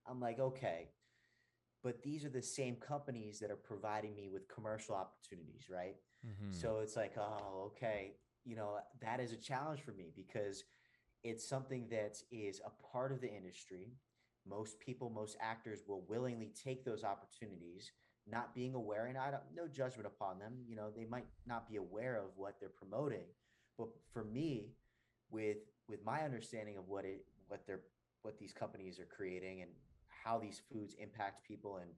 I'm 0.08 0.20
like 0.20 0.40
okay 0.40 0.90
but 1.84 2.02
these 2.04 2.24
are 2.26 2.30
the 2.30 2.42
same 2.42 2.76
companies 2.76 3.40
that 3.40 3.52
are 3.52 3.56
providing 3.56 4.16
me 4.16 4.30
with 4.30 4.48
commercial 4.48 4.96
opportunities 4.96 5.70
right? 5.70 5.96
Mhm. 6.26 6.54
so 6.54 6.80
it's 6.80 6.96
like 6.96 7.18
oh 7.18 7.72
okay 7.74 8.16
you 8.44 8.56
know 8.56 8.80
that 9.02 9.20
is 9.20 9.32
a 9.34 9.38
challenge 9.38 9.82
for 9.82 9.92
me 9.92 10.12
because 10.16 10.64
it's 11.24 11.48
something 11.48 11.88
that 11.90 12.18
is 12.32 12.60
a 12.66 12.72
part 12.92 13.12
of 13.12 13.22
the 13.22 13.32
industry. 13.32 13.94
Most 14.46 14.80
people 14.80 15.10
most 15.12 15.38
actors 15.40 15.84
will 15.88 16.02
willingly 16.10 16.52
take 16.66 16.84
those 16.84 17.04
opportunities 17.04 17.92
not 18.28 18.54
being 18.56 18.74
aware 18.76 19.06
and 19.08 19.18
i 19.18 19.30
don't 19.32 19.44
no 19.56 19.68
judgment 19.68 20.08
upon 20.08 20.40
them. 20.40 20.54
You 20.68 20.76
know 20.76 20.90
they 20.90 21.06
might 21.06 21.28
not 21.46 21.68
be 21.70 21.76
aware 21.78 22.16
of 22.18 22.38
what 22.38 22.60
they're 22.60 22.70
promoting 22.70 23.26
but 23.78 23.90
for 24.14 24.24
me 24.24 24.74
with 25.30 25.58
with 25.88 26.04
my 26.04 26.22
understanding 26.22 26.78
of 26.78 26.88
what 26.88 27.06
it 27.06 27.26
what 27.48 27.66
they're 27.68 27.82
what 28.24 28.38
these 28.40 28.54
companies 28.54 29.00
are 29.00 29.06
creating 29.06 29.62
and 29.62 29.72
how 30.24 30.40
these 30.40 30.62
foods 30.72 30.96
impact 31.00 31.48
people 31.48 31.78
and 31.78 31.92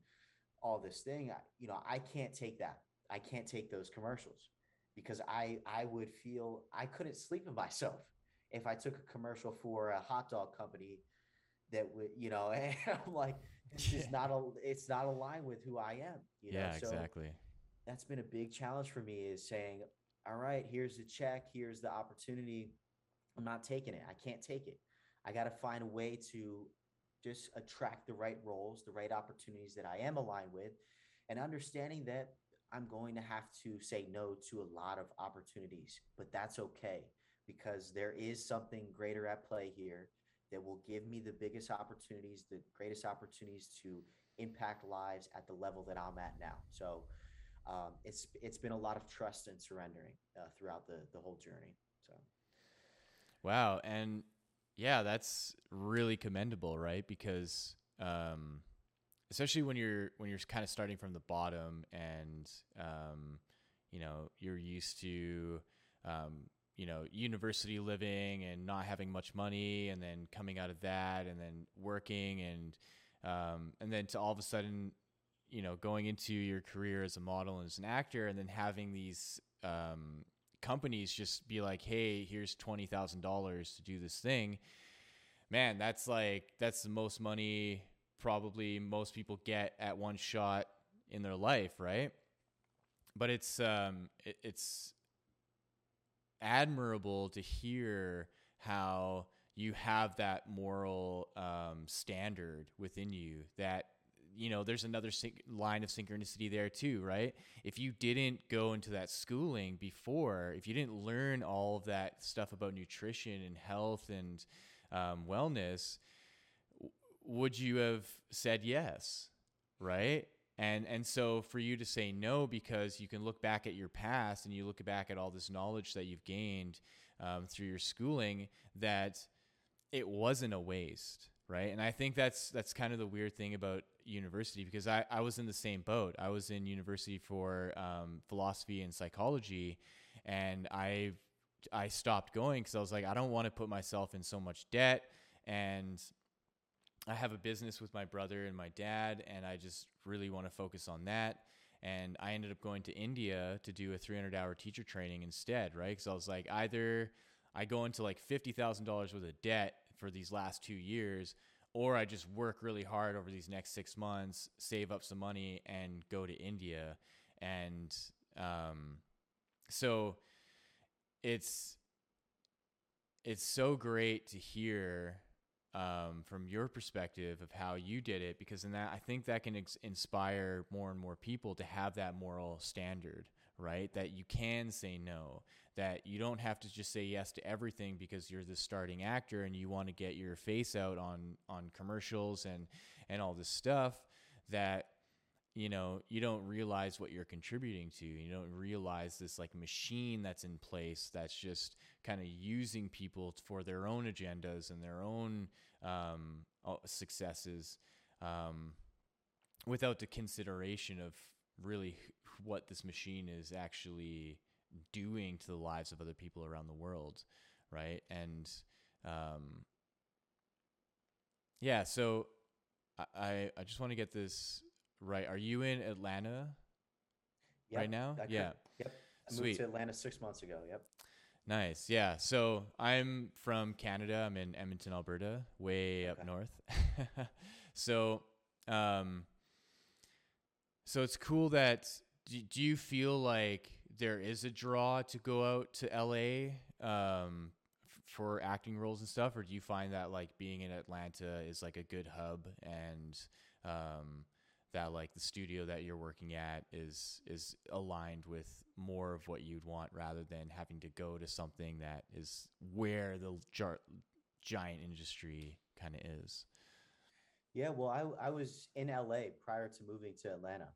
all 0.61 0.79
this 0.79 1.01
thing 1.01 1.31
I, 1.31 1.39
you 1.59 1.67
know 1.67 1.79
i 1.89 1.99
can't 1.99 2.33
take 2.33 2.59
that. 2.59 2.79
I 3.09 3.19
can't 3.19 3.45
take 3.45 3.69
those 3.69 3.89
commercials 3.93 4.49
because 4.95 5.21
i 5.27 5.57
i 5.65 5.85
would 5.85 6.09
feel 6.11 6.63
i 6.77 6.85
couldn't 6.85 7.17
sleep 7.17 7.45
in 7.47 7.55
myself 7.65 8.01
if 8.51 8.65
i 8.65 8.75
took 8.75 8.95
a 8.95 9.11
commercial 9.11 9.51
for 9.51 9.89
a 9.89 10.01
hot 10.01 10.29
dog 10.29 10.57
company 10.57 10.99
that 11.71 11.87
would 11.93 12.09
you 12.17 12.29
know 12.29 12.51
and 12.55 12.75
i'm 12.87 13.13
like 13.13 13.35
it's 13.71 13.85
just 13.85 14.11
not 14.11 14.29
a 14.29 14.41
it's 14.63 14.87
not 14.87 15.05
aligned 15.05 15.45
with 15.45 15.63
who 15.63 15.77
i 15.77 15.93
am 15.93 16.19
you 16.41 16.51
know? 16.51 16.59
Yeah, 16.59 16.71
so 16.71 16.87
exactly. 16.87 17.29
that's 17.85 18.03
been 18.03 18.19
a 18.19 18.23
big 18.23 18.51
challenge 18.51 18.91
for 18.91 19.01
me 19.01 19.25
is 19.25 19.47
saying 19.47 19.81
all 20.29 20.37
right 20.37 20.65
here's 20.71 20.97
the 20.97 21.03
check 21.03 21.45
here's 21.53 21.81
the 21.81 21.91
opportunity. 21.91 22.71
I'm 23.37 23.43
not 23.43 23.63
taking 23.63 23.93
it. 23.93 24.03
I 24.09 24.13
can't 24.13 24.41
take 24.41 24.67
it. 24.67 24.77
I 25.25 25.31
got 25.31 25.45
to 25.45 25.49
find 25.49 25.81
a 25.81 25.87
way 25.87 26.19
to 26.31 26.67
just 27.23 27.49
attract 27.55 28.07
the 28.07 28.13
right 28.13 28.37
roles 28.43 28.83
the 28.83 28.91
right 28.91 29.11
opportunities 29.11 29.73
that 29.75 29.85
i 29.85 29.97
am 29.97 30.17
aligned 30.17 30.51
with 30.53 30.73
and 31.29 31.39
understanding 31.39 32.03
that 32.05 32.33
i'm 32.71 32.87
going 32.87 33.15
to 33.15 33.21
have 33.21 33.45
to 33.63 33.79
say 33.79 34.07
no 34.11 34.35
to 34.49 34.61
a 34.61 34.73
lot 34.75 34.97
of 34.99 35.05
opportunities 35.19 36.01
but 36.17 36.31
that's 36.31 36.59
okay 36.59 37.05
because 37.47 37.91
there 37.93 38.13
is 38.17 38.43
something 38.43 38.83
greater 38.95 39.27
at 39.27 39.47
play 39.47 39.71
here 39.75 40.07
that 40.51 40.63
will 40.63 40.79
give 40.87 41.07
me 41.07 41.19
the 41.19 41.31
biggest 41.31 41.71
opportunities, 41.71 42.45
the 42.49 42.59
greatest 42.77 43.05
opportunities 43.05 43.69
to 43.81 43.89
impact 44.37 44.85
lives 44.87 45.27
at 45.35 45.47
the 45.47 45.53
level 45.53 45.83
that 45.87 45.97
I'm 45.97 46.17
at 46.17 46.35
now. 46.39 46.57
So 46.71 47.03
um, 47.67 47.93
it's 48.05 48.27
it's 48.41 48.57
been 48.57 48.71
a 48.71 48.77
lot 48.77 48.95
of 48.95 49.07
trust 49.07 49.47
and 49.47 49.59
surrendering 49.59 50.13
uh, 50.37 50.47
throughout 50.57 50.85
the 50.87 50.99
the 51.13 51.19
whole 51.19 51.39
journey. 51.43 51.75
So 52.05 52.13
wow, 53.41 53.81
and 53.83 54.23
yeah, 54.75 55.03
that's 55.03 55.55
really 55.71 56.17
commendable, 56.17 56.77
right? 56.77 57.05
Because 57.07 57.75
um, 57.99 58.61
especially 59.31 59.61
when 59.63 59.75
you're 59.75 60.11
when 60.17 60.29
you're 60.29 60.39
kind 60.39 60.63
of 60.63 60.69
starting 60.69 60.97
from 60.97 61.13
the 61.13 61.21
bottom 61.21 61.85
and 61.91 62.49
um, 62.79 63.39
you 63.91 63.99
know 63.99 64.29
you're 64.39 64.57
used 64.57 64.99
to 65.01 65.61
um, 66.05 66.49
you 66.77 66.85
know, 66.85 67.03
university 67.11 67.79
living 67.79 68.43
and 68.43 68.65
not 68.65 68.85
having 68.85 69.11
much 69.11 69.35
money, 69.35 69.89
and 69.89 70.01
then 70.01 70.27
coming 70.31 70.57
out 70.57 70.69
of 70.69 70.81
that, 70.81 71.27
and 71.27 71.39
then 71.39 71.67
working, 71.77 72.41
and 72.41 72.77
um, 73.23 73.73
and 73.79 73.91
then 73.91 74.05
to 74.07 74.19
all 74.19 74.31
of 74.31 74.39
a 74.39 74.43
sudden, 74.43 74.91
you 75.49 75.61
know, 75.61 75.75
going 75.75 76.07
into 76.07 76.33
your 76.33 76.61
career 76.61 77.03
as 77.03 77.15
a 77.15 77.19
model 77.19 77.59
and 77.59 77.67
as 77.67 77.77
an 77.77 77.85
actor, 77.85 78.27
and 78.27 78.37
then 78.37 78.47
having 78.47 78.91
these 78.91 79.39
um, 79.63 80.25
companies 80.63 81.13
just 81.13 81.47
be 81.47 81.61
like, 81.61 81.81
"Hey, 81.83 82.25
here's 82.25 82.55
twenty 82.55 82.87
thousand 82.87 83.21
dollars 83.21 83.75
to 83.75 83.83
do 83.83 83.99
this 83.99 84.19
thing." 84.19 84.57
Man, 85.51 85.77
that's 85.77 86.07
like 86.07 86.53
that's 86.59 86.81
the 86.81 86.89
most 86.89 87.21
money 87.21 87.83
probably 88.19 88.79
most 88.79 89.13
people 89.13 89.39
get 89.45 89.73
at 89.77 89.97
one 89.97 90.15
shot 90.15 90.65
in 91.11 91.21
their 91.21 91.35
life, 91.35 91.73
right? 91.77 92.11
But 93.15 93.29
it's 93.29 93.59
um, 93.59 94.09
it, 94.25 94.37
it's 94.41 94.93
admirable 96.41 97.29
to 97.29 97.41
hear 97.41 98.29
how 98.57 99.27
you 99.55 99.73
have 99.73 100.15
that 100.17 100.49
moral 100.49 101.27
um, 101.37 101.83
standard 101.85 102.65
within 102.79 103.13
you 103.13 103.43
that 103.57 103.85
you 104.35 104.49
know 104.49 104.63
there's 104.63 104.83
another 104.83 105.09
line 105.49 105.83
of 105.83 105.89
synchronicity 105.89 106.49
there 106.51 106.69
too 106.69 107.01
right? 107.03 107.33
If 107.63 107.79
you 107.79 107.91
didn't 107.91 108.41
go 108.49 108.73
into 108.73 108.91
that 108.91 109.09
schooling 109.09 109.77
before 109.79 110.53
if 110.57 110.67
you 110.67 110.73
didn't 110.73 110.93
learn 110.93 111.43
all 111.43 111.77
of 111.77 111.85
that 111.85 112.23
stuff 112.23 112.51
about 112.51 112.73
nutrition 112.73 113.41
and 113.45 113.57
health 113.57 114.09
and 114.09 114.45
um, 114.91 115.23
wellness 115.29 115.97
w- 116.75 116.91
would 117.25 117.57
you 117.57 117.77
have 117.77 118.05
said 118.31 118.63
yes 118.63 119.29
right? 119.79 120.25
And 120.57 120.85
and 120.87 121.05
so 121.05 121.41
for 121.41 121.59
you 121.59 121.77
to 121.77 121.85
say 121.85 122.11
no 122.11 122.47
because 122.47 122.99
you 122.99 123.07
can 123.07 123.23
look 123.23 123.41
back 123.41 123.65
at 123.67 123.73
your 123.73 123.89
past 123.89 124.45
and 124.45 124.53
you 124.53 124.65
look 124.65 124.83
back 124.85 125.09
at 125.09 125.17
all 125.17 125.31
this 125.31 125.49
knowledge 125.49 125.93
that 125.93 126.05
you've 126.05 126.23
gained 126.23 126.79
um, 127.19 127.47
through 127.47 127.67
your 127.67 127.79
schooling 127.79 128.47
that 128.75 129.19
it 129.91 130.07
wasn't 130.07 130.53
a 130.53 130.59
waste 130.59 131.29
right? 131.49 131.71
And 131.71 131.81
i 131.81 131.91
think 131.91 132.15
that's 132.15 132.49
that's 132.49 132.73
kind 132.73 132.93
of 132.93 132.99
the 132.99 133.07
weird 133.07 133.35
thing 133.35 133.53
about 133.53 133.83
university 134.05 134.63
because 134.63 134.87
i, 134.87 135.05
I 135.09 135.21
was 135.21 135.39
in 135.39 135.45
the 135.45 135.53
same 135.53 135.81
boat 135.81 136.15
i 136.19 136.29
was 136.29 136.49
in 136.49 136.65
university 136.65 137.17
for 137.17 137.73
um, 137.77 138.21
philosophy 138.27 138.81
and 138.81 138.93
psychology 138.93 139.77
and 140.25 140.67
i 140.71 141.11
i 141.71 141.87
stopped 141.87 142.33
going 142.33 142.61
because 142.61 142.75
i 142.75 142.79
was 142.79 142.91
like 142.91 143.05
i 143.05 143.13
don't 143.13 143.31
want 143.31 143.45
to 143.45 143.51
put 143.51 143.69
myself 143.69 144.13
in 144.13 144.23
so 144.23 144.39
much 144.39 144.65
debt 144.71 145.03
and 145.45 146.01
I 147.07 147.13
have 147.13 147.33
a 147.33 147.37
business 147.37 147.81
with 147.81 147.93
my 147.93 148.05
brother 148.05 148.45
and 148.45 148.55
my 148.55 148.69
dad, 148.69 149.23
and 149.27 149.45
I 149.45 149.57
just 149.57 149.87
really 150.05 150.29
want 150.29 150.45
to 150.45 150.49
focus 150.49 150.87
on 150.87 151.05
that. 151.05 151.39
And 151.81 152.15
I 152.19 152.33
ended 152.33 152.51
up 152.51 152.61
going 152.61 152.81
to 152.83 152.93
India 152.93 153.59
to 153.63 153.73
do 153.73 153.93
a 153.93 153.97
300 153.97 154.33
hour 154.33 154.55
teacher 154.55 154.83
training 154.83 155.21
instead, 155.21 155.75
right? 155.75 155.89
Because 155.89 156.07
I 156.07 156.13
was 156.13 156.29
like, 156.29 156.47
either 156.49 157.11
I 157.53 157.65
go 157.65 157.83
into 157.83 158.03
like 158.03 158.21
$50,000 158.25 158.87
worth 158.87 159.13
of 159.13 159.41
debt 159.41 159.75
for 159.97 160.09
these 160.09 160.31
last 160.31 160.63
two 160.63 160.73
years, 160.73 161.35
or 161.73 161.95
I 161.95 162.05
just 162.05 162.27
work 162.29 162.57
really 162.61 162.83
hard 162.83 163.15
over 163.15 163.29
these 163.29 163.49
next 163.49 163.73
six 163.73 163.97
months, 163.97 164.49
save 164.57 164.91
up 164.91 165.03
some 165.03 165.19
money, 165.19 165.61
and 165.65 166.03
go 166.09 166.25
to 166.25 166.33
India. 166.33 166.97
And 167.41 167.95
um, 168.37 168.97
so 169.69 170.17
it's 171.23 171.77
it's 173.25 173.43
so 173.43 173.75
great 173.75 174.27
to 174.27 174.37
hear 174.37 175.17
um, 175.73 176.23
from 176.25 176.45
your 176.45 176.67
perspective 176.67 177.41
of 177.41 177.51
how 177.51 177.75
you 177.75 178.01
did 178.01 178.21
it, 178.21 178.37
because 178.37 178.63
in 178.63 178.73
that 178.73 178.91
I 178.93 178.97
think 178.97 179.25
that 179.25 179.43
can 179.43 179.55
ex- 179.55 179.77
inspire 179.81 180.65
more 180.71 180.91
and 180.91 180.99
more 180.99 181.15
people 181.15 181.55
to 181.55 181.63
have 181.63 181.95
that 181.95 182.15
moral 182.15 182.59
standard, 182.59 183.25
right? 183.57 183.91
That 183.93 184.11
you 184.11 184.23
can 184.27 184.71
say 184.71 184.97
no, 184.97 185.43
that 185.75 186.05
you 186.05 186.19
don't 186.19 186.39
have 186.39 186.59
to 186.61 186.73
just 186.73 186.91
say 186.91 187.03
yes 187.03 187.31
to 187.33 187.45
everything 187.45 187.95
because 187.97 188.29
you're 188.29 188.43
the 188.43 188.55
starting 188.55 189.03
actor 189.03 189.43
and 189.43 189.55
you 189.55 189.69
want 189.69 189.87
to 189.87 189.93
get 189.93 190.15
your 190.15 190.35
face 190.35 190.75
out 190.75 190.97
on 190.97 191.37
on 191.49 191.71
commercials 191.75 192.45
and 192.45 192.67
and 193.09 193.21
all 193.21 193.33
this 193.33 193.49
stuff 193.49 193.95
that 194.49 194.85
you 195.55 195.69
know 195.69 196.01
you 196.09 196.19
don't 196.19 196.45
realize 196.45 196.99
what 196.99 197.11
you're 197.11 197.25
contributing 197.25 197.91
to 197.97 198.05
you 198.05 198.33
don't 198.33 198.51
realize 198.53 199.17
this 199.17 199.37
like 199.37 199.53
machine 199.55 200.21
that's 200.21 200.43
in 200.43 200.57
place 200.57 201.11
that's 201.13 201.35
just 201.35 201.75
kind 202.03 202.19
of 202.19 202.27
using 202.27 202.89
people 202.89 203.33
for 203.45 203.63
their 203.63 203.87
own 203.87 204.05
agendas 204.05 204.71
and 204.71 204.83
their 204.83 205.01
own 205.01 205.47
um, 205.83 206.39
successes 206.85 207.77
um, 208.21 208.71
without 209.65 209.99
the 209.99 210.07
consideration 210.07 210.99
of 210.99 211.13
really 211.61 211.97
what 212.43 212.67
this 212.67 212.83
machine 212.83 213.29
is 213.29 213.51
actually 213.51 214.37
doing 214.91 215.37
to 215.37 215.47
the 215.47 215.55
lives 215.55 215.91
of 215.91 216.01
other 216.01 216.13
people 216.13 216.43
around 216.43 216.67
the 216.67 216.73
world 216.73 217.23
right 217.71 218.01
and 218.09 218.49
um, 219.05 219.65
yeah 221.61 221.83
so 221.83 222.27
I, 223.15 223.49
I 223.57 223.63
just 223.63 223.79
want 223.79 223.91
to 223.91 223.95
get 223.95 224.13
this 224.13 224.61
right. 225.01 225.27
Are 225.27 225.37
you 225.37 225.61
in 225.61 225.81
Atlanta 225.81 226.47
yep, 227.69 227.79
right 227.79 227.89
now? 227.89 228.15
Yeah. 228.29 228.51
Yep. 228.79 228.91
I 229.29 229.33
Sweet. 229.33 229.47
moved 229.47 229.59
to 229.59 229.63
Atlanta 229.65 229.93
six 229.93 230.21
months 230.21 230.43
ago. 230.43 230.57
Yep. 230.69 230.81
Nice. 231.47 231.89
Yeah. 231.89 232.17
So 232.17 232.65
I'm 232.79 233.29
from 233.41 233.73
Canada. 233.73 234.25
I'm 234.25 234.37
in 234.37 234.55
Edmonton, 234.55 234.93
Alberta, 234.93 235.41
way 235.59 236.07
up 236.07 236.23
north. 236.25 236.61
so, 237.73 238.21
um, 238.67 239.23
so 240.85 241.01
it's 241.01 241.17
cool 241.17 241.49
that. 241.49 241.87
Do, 242.29 242.39
do 242.41 242.61
you 242.61 242.77
feel 242.77 243.19
like 243.19 243.69
there 243.97 244.19
is 244.19 244.43
a 244.43 244.49
draw 244.49 245.01
to 245.03 245.17
go 245.19 245.43
out 245.57 245.73
to 245.73 245.87
LA 245.87 246.53
um, 246.85 247.51
f- 247.85 248.03
for 248.05 248.41
acting 248.41 248.77
roles 248.77 248.99
and 248.99 249.07
stuff, 249.09 249.35
or 249.35 249.43
do 249.43 249.53
you 249.53 249.61
find 249.61 249.93
that 249.93 250.11
like 250.11 250.29
being 250.37 250.61
in 250.61 250.71
Atlanta 250.71 251.41
is 251.47 251.61
like 251.61 251.77
a 251.77 251.83
good 251.83 252.09
hub 252.17 252.47
and 252.63 253.19
um, 253.65 254.25
that 254.73 254.91
like 254.93 255.13
the 255.13 255.19
studio 255.19 255.65
that 255.65 255.83
you're 255.83 255.97
working 255.97 256.33
at 256.33 256.63
is 256.71 257.21
is 257.27 257.55
aligned 257.71 258.25
with 258.25 258.47
more 258.75 259.13
of 259.13 259.27
what 259.27 259.41
you'd 259.43 259.65
want 259.65 259.91
rather 259.93 260.23
than 260.23 260.49
having 260.49 260.79
to 260.79 260.89
go 260.89 261.17
to 261.17 261.27
something 261.27 261.77
that 261.79 262.03
is 262.15 262.47
where 262.73 263.17
the 263.17 263.37
jar- 263.51 263.81
giant 264.41 264.81
industry 264.83 265.57
kind 265.79 265.93
of 265.95 266.01
is. 266.23 266.45
Yeah, 267.53 267.69
well, 267.69 267.89
I 267.89 268.27
I 268.27 268.29
was 268.31 268.69
in 268.75 268.87
LA 268.87 269.29
prior 269.45 269.67
to 269.69 269.83
moving 269.87 270.13
to 270.23 270.33
Atlanta, 270.33 270.69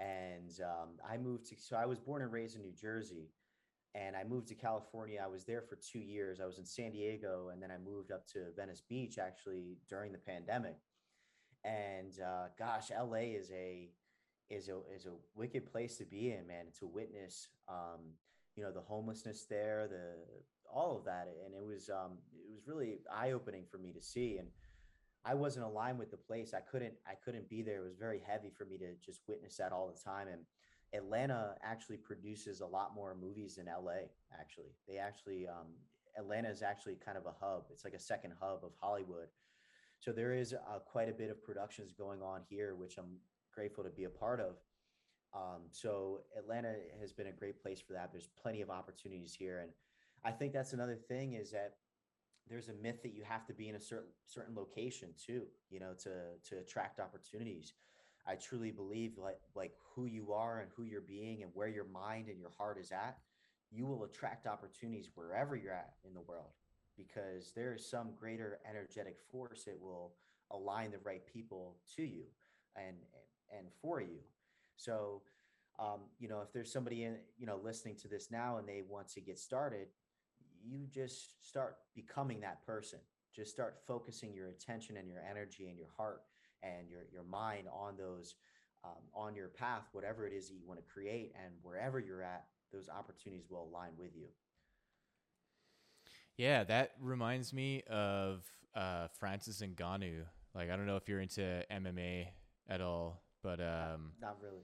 and 0.00 0.52
um, 0.62 0.90
I 1.08 1.16
moved 1.16 1.46
to. 1.46 1.56
So 1.58 1.76
I 1.76 1.86
was 1.86 1.98
born 1.98 2.22
and 2.22 2.32
raised 2.32 2.56
in 2.56 2.62
New 2.62 2.72
Jersey, 2.72 3.30
and 3.94 4.16
I 4.16 4.24
moved 4.24 4.48
to 4.48 4.54
California. 4.54 5.20
I 5.22 5.28
was 5.28 5.44
there 5.44 5.62
for 5.62 5.76
two 5.76 5.98
years. 5.98 6.40
I 6.40 6.46
was 6.46 6.58
in 6.58 6.64
San 6.64 6.92
Diego, 6.92 7.50
and 7.52 7.62
then 7.62 7.70
I 7.70 7.78
moved 7.78 8.12
up 8.12 8.26
to 8.28 8.52
Venice 8.56 8.82
Beach 8.88 9.18
actually 9.18 9.78
during 9.88 10.12
the 10.12 10.18
pandemic. 10.18 10.76
And 11.64 12.12
uh, 12.20 12.48
gosh, 12.58 12.90
LA 12.90 13.34
is 13.36 13.50
a 13.50 13.88
is 14.50 14.68
a 14.68 14.78
is 14.94 15.06
a 15.06 15.12
wicked 15.34 15.70
place 15.70 15.96
to 15.98 16.04
be 16.04 16.30
in, 16.30 16.46
man. 16.46 16.66
To 16.78 16.86
witness, 16.86 17.48
um, 17.68 18.14
you 18.56 18.62
know, 18.62 18.70
the 18.70 18.80
homelessness 18.80 19.46
there, 19.48 19.88
the 19.88 20.14
all 20.72 20.96
of 20.96 21.04
that, 21.04 21.28
and 21.44 21.54
it 21.54 21.64
was 21.64 21.90
um, 21.90 22.18
it 22.32 22.54
was 22.54 22.68
really 22.68 22.98
eye 23.12 23.32
opening 23.32 23.64
for 23.70 23.78
me 23.78 23.92
to 23.92 24.02
see. 24.02 24.38
And 24.38 24.48
I 25.28 25.34
wasn't 25.34 25.66
aligned 25.66 25.98
with 25.98 26.10
the 26.10 26.16
place. 26.16 26.54
I 26.54 26.60
couldn't 26.60 26.94
I 27.06 27.14
couldn't 27.22 27.50
be 27.50 27.60
there. 27.60 27.82
It 27.82 27.84
was 27.84 27.96
very 27.96 28.22
heavy 28.26 28.50
for 28.50 28.64
me 28.64 28.78
to 28.78 28.94
just 29.04 29.20
witness 29.28 29.56
that 29.58 29.72
all 29.72 29.86
the 29.86 30.10
time. 30.10 30.28
And 30.28 30.40
Atlanta 30.94 31.54
actually 31.62 31.98
produces 31.98 32.60
a 32.60 32.66
lot 32.66 32.94
more 32.94 33.14
movies 33.14 33.56
than 33.56 33.66
LA. 33.66 34.08
Actually, 34.32 34.72
they 34.88 34.96
actually 34.96 35.46
um, 35.46 35.66
Atlanta 36.16 36.48
is 36.48 36.62
actually 36.62 36.96
kind 36.96 37.18
of 37.18 37.26
a 37.26 37.34
hub. 37.38 37.64
It's 37.70 37.84
like 37.84 37.92
a 37.92 37.98
second 37.98 38.32
hub 38.40 38.60
of 38.64 38.72
Hollywood. 38.80 39.28
So 40.00 40.12
there 40.12 40.32
is 40.32 40.54
uh, 40.54 40.78
quite 40.78 41.10
a 41.10 41.12
bit 41.12 41.30
of 41.30 41.42
productions 41.42 41.92
going 41.92 42.22
on 42.22 42.40
here, 42.48 42.74
which 42.74 42.96
I'm 42.96 43.18
grateful 43.52 43.84
to 43.84 43.90
be 43.90 44.04
a 44.04 44.10
part 44.10 44.40
of. 44.40 44.56
Um, 45.34 45.62
so 45.72 46.20
Atlanta 46.38 46.74
has 47.00 47.12
been 47.12 47.26
a 47.26 47.32
great 47.32 47.60
place 47.62 47.82
for 47.86 47.92
that. 47.92 48.12
There's 48.12 48.30
plenty 48.40 48.62
of 48.62 48.70
opportunities 48.70 49.34
here, 49.38 49.58
and 49.58 49.72
I 50.24 50.30
think 50.30 50.54
that's 50.54 50.72
another 50.72 50.96
thing 50.96 51.34
is 51.34 51.50
that 51.50 51.74
there's 52.48 52.68
a 52.68 52.74
myth 52.74 53.02
that 53.02 53.14
you 53.14 53.22
have 53.24 53.46
to 53.46 53.52
be 53.52 53.68
in 53.68 53.74
a 53.74 53.80
certain 53.80 54.10
certain 54.26 54.54
location 54.54 55.10
too, 55.24 55.42
you 55.70 55.80
know, 55.80 55.92
to 56.02 56.10
to 56.48 56.58
attract 56.60 57.00
opportunities. 57.00 57.74
I 58.26 58.34
truly 58.34 58.70
believe 58.70 59.18
like 59.18 59.40
like 59.54 59.72
who 59.94 60.06
you 60.06 60.32
are 60.32 60.60
and 60.60 60.70
who 60.76 60.84
you're 60.84 61.00
being 61.00 61.42
and 61.42 61.50
where 61.54 61.68
your 61.68 61.86
mind 61.86 62.28
and 62.28 62.38
your 62.38 62.50
heart 62.56 62.78
is 62.78 62.92
at, 62.92 63.18
you 63.70 63.86
will 63.86 64.04
attract 64.04 64.46
opportunities 64.46 65.10
wherever 65.14 65.56
you're 65.56 65.72
at 65.72 65.94
in 66.06 66.14
the 66.14 66.20
world 66.20 66.52
because 66.96 67.52
there 67.54 67.74
is 67.74 67.88
some 67.88 68.10
greater 68.18 68.58
energetic 68.68 69.16
force 69.30 69.64
that 69.64 69.80
will 69.80 70.14
align 70.50 70.90
the 70.90 70.98
right 71.04 71.26
people 71.26 71.76
to 71.96 72.02
you 72.02 72.24
and 72.76 72.96
and 73.56 73.66
for 73.80 74.00
you. 74.00 74.18
So 74.76 75.22
um, 75.78 76.00
you 76.18 76.28
know, 76.28 76.40
if 76.40 76.52
there's 76.52 76.72
somebody 76.72 77.04
in, 77.04 77.16
you 77.38 77.46
know, 77.46 77.60
listening 77.62 77.96
to 78.02 78.08
this 78.08 78.30
now 78.30 78.58
and 78.58 78.68
they 78.68 78.82
want 78.88 79.08
to 79.10 79.20
get 79.20 79.38
started, 79.38 79.86
you 80.64 80.86
just 80.92 81.46
start 81.46 81.76
becoming 81.94 82.40
that 82.40 82.64
person. 82.64 82.98
Just 83.34 83.50
start 83.50 83.78
focusing 83.86 84.32
your 84.32 84.48
attention 84.48 84.96
and 84.96 85.08
your 85.08 85.22
energy 85.28 85.68
and 85.68 85.78
your 85.78 85.88
heart 85.96 86.22
and 86.62 86.88
your 86.88 87.02
your 87.12 87.22
mind 87.22 87.68
on 87.72 87.96
those 87.96 88.34
um, 88.84 89.02
on 89.14 89.34
your 89.34 89.48
path, 89.48 89.88
whatever 89.92 90.26
it 90.26 90.32
is 90.32 90.48
that 90.48 90.54
you 90.54 90.66
want 90.66 90.80
to 90.80 90.92
create, 90.92 91.32
and 91.44 91.52
wherever 91.62 91.98
you're 91.98 92.22
at, 92.22 92.44
those 92.72 92.88
opportunities 92.88 93.46
will 93.50 93.68
align 93.70 93.90
with 93.98 94.16
you. 94.16 94.26
Yeah, 96.36 96.64
that 96.64 96.92
reminds 97.00 97.52
me 97.52 97.82
of 97.90 98.44
uh, 98.74 99.08
Francis 99.18 99.60
Ngannou. 99.60 100.22
Like, 100.54 100.70
I 100.70 100.76
don't 100.76 100.86
know 100.86 100.96
if 100.96 101.08
you're 101.08 101.20
into 101.20 101.64
MMA 101.70 102.28
at 102.68 102.80
all, 102.80 103.22
but 103.42 103.60
um, 103.60 104.12
not, 104.20 104.28
not 104.28 104.36
really. 104.40 104.62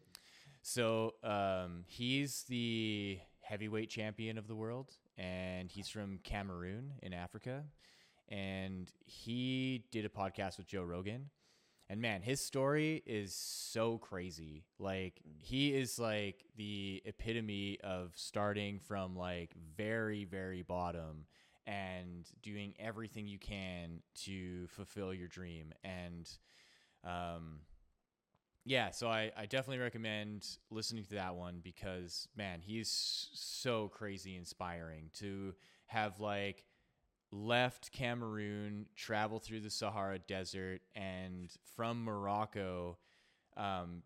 So 0.62 1.14
um, 1.22 1.84
he's 1.86 2.44
the 2.48 3.18
heavyweight 3.42 3.90
champion 3.90 4.38
of 4.38 4.46
the 4.46 4.54
world, 4.54 4.92
and 5.16 5.70
he's 5.70 5.88
from 5.88 6.18
Cameroon 6.24 6.92
in 7.02 7.12
Africa. 7.12 7.64
And 8.28 8.90
he 9.04 9.84
did 9.90 10.04
a 10.04 10.08
podcast 10.08 10.56
with 10.58 10.66
Joe 10.66 10.82
Rogan. 10.82 11.30
And 11.90 12.00
man, 12.00 12.22
his 12.22 12.40
story 12.40 13.02
is 13.04 13.34
so 13.34 13.98
crazy. 13.98 14.64
Like 14.78 15.20
he 15.40 15.74
is 15.74 15.98
like 15.98 16.44
the 16.56 17.02
epitome 17.04 17.78
of 17.84 18.12
starting 18.16 18.78
from 18.78 19.16
like 19.16 19.52
very 19.76 20.24
very 20.24 20.62
bottom 20.62 21.26
and 21.66 22.26
doing 22.42 22.74
everything 22.78 23.26
you 23.26 23.38
can 23.38 24.00
to 24.22 24.66
fulfill 24.68 25.12
your 25.12 25.28
dream. 25.28 25.72
And 25.84 26.28
um 27.04 27.60
yeah, 28.64 28.90
so 28.90 29.08
I, 29.08 29.30
I 29.36 29.46
definitely 29.46 29.82
recommend 29.82 30.46
listening 30.70 31.04
to 31.04 31.14
that 31.16 31.34
one 31.34 31.60
because 31.62 32.28
man, 32.36 32.60
he's 32.60 33.28
so 33.34 33.88
crazy 33.88 34.36
inspiring 34.36 35.10
to 35.18 35.54
have 35.86 36.18
like 36.18 36.64
left 37.30 37.92
Cameroon, 37.92 38.86
travel 38.96 39.38
through 39.38 39.60
the 39.60 39.70
Sahara 39.70 40.18
Desert, 40.18 40.80
and 40.94 41.50
from 41.76 42.04
Morocco, 42.04 42.96
um, 43.56 44.02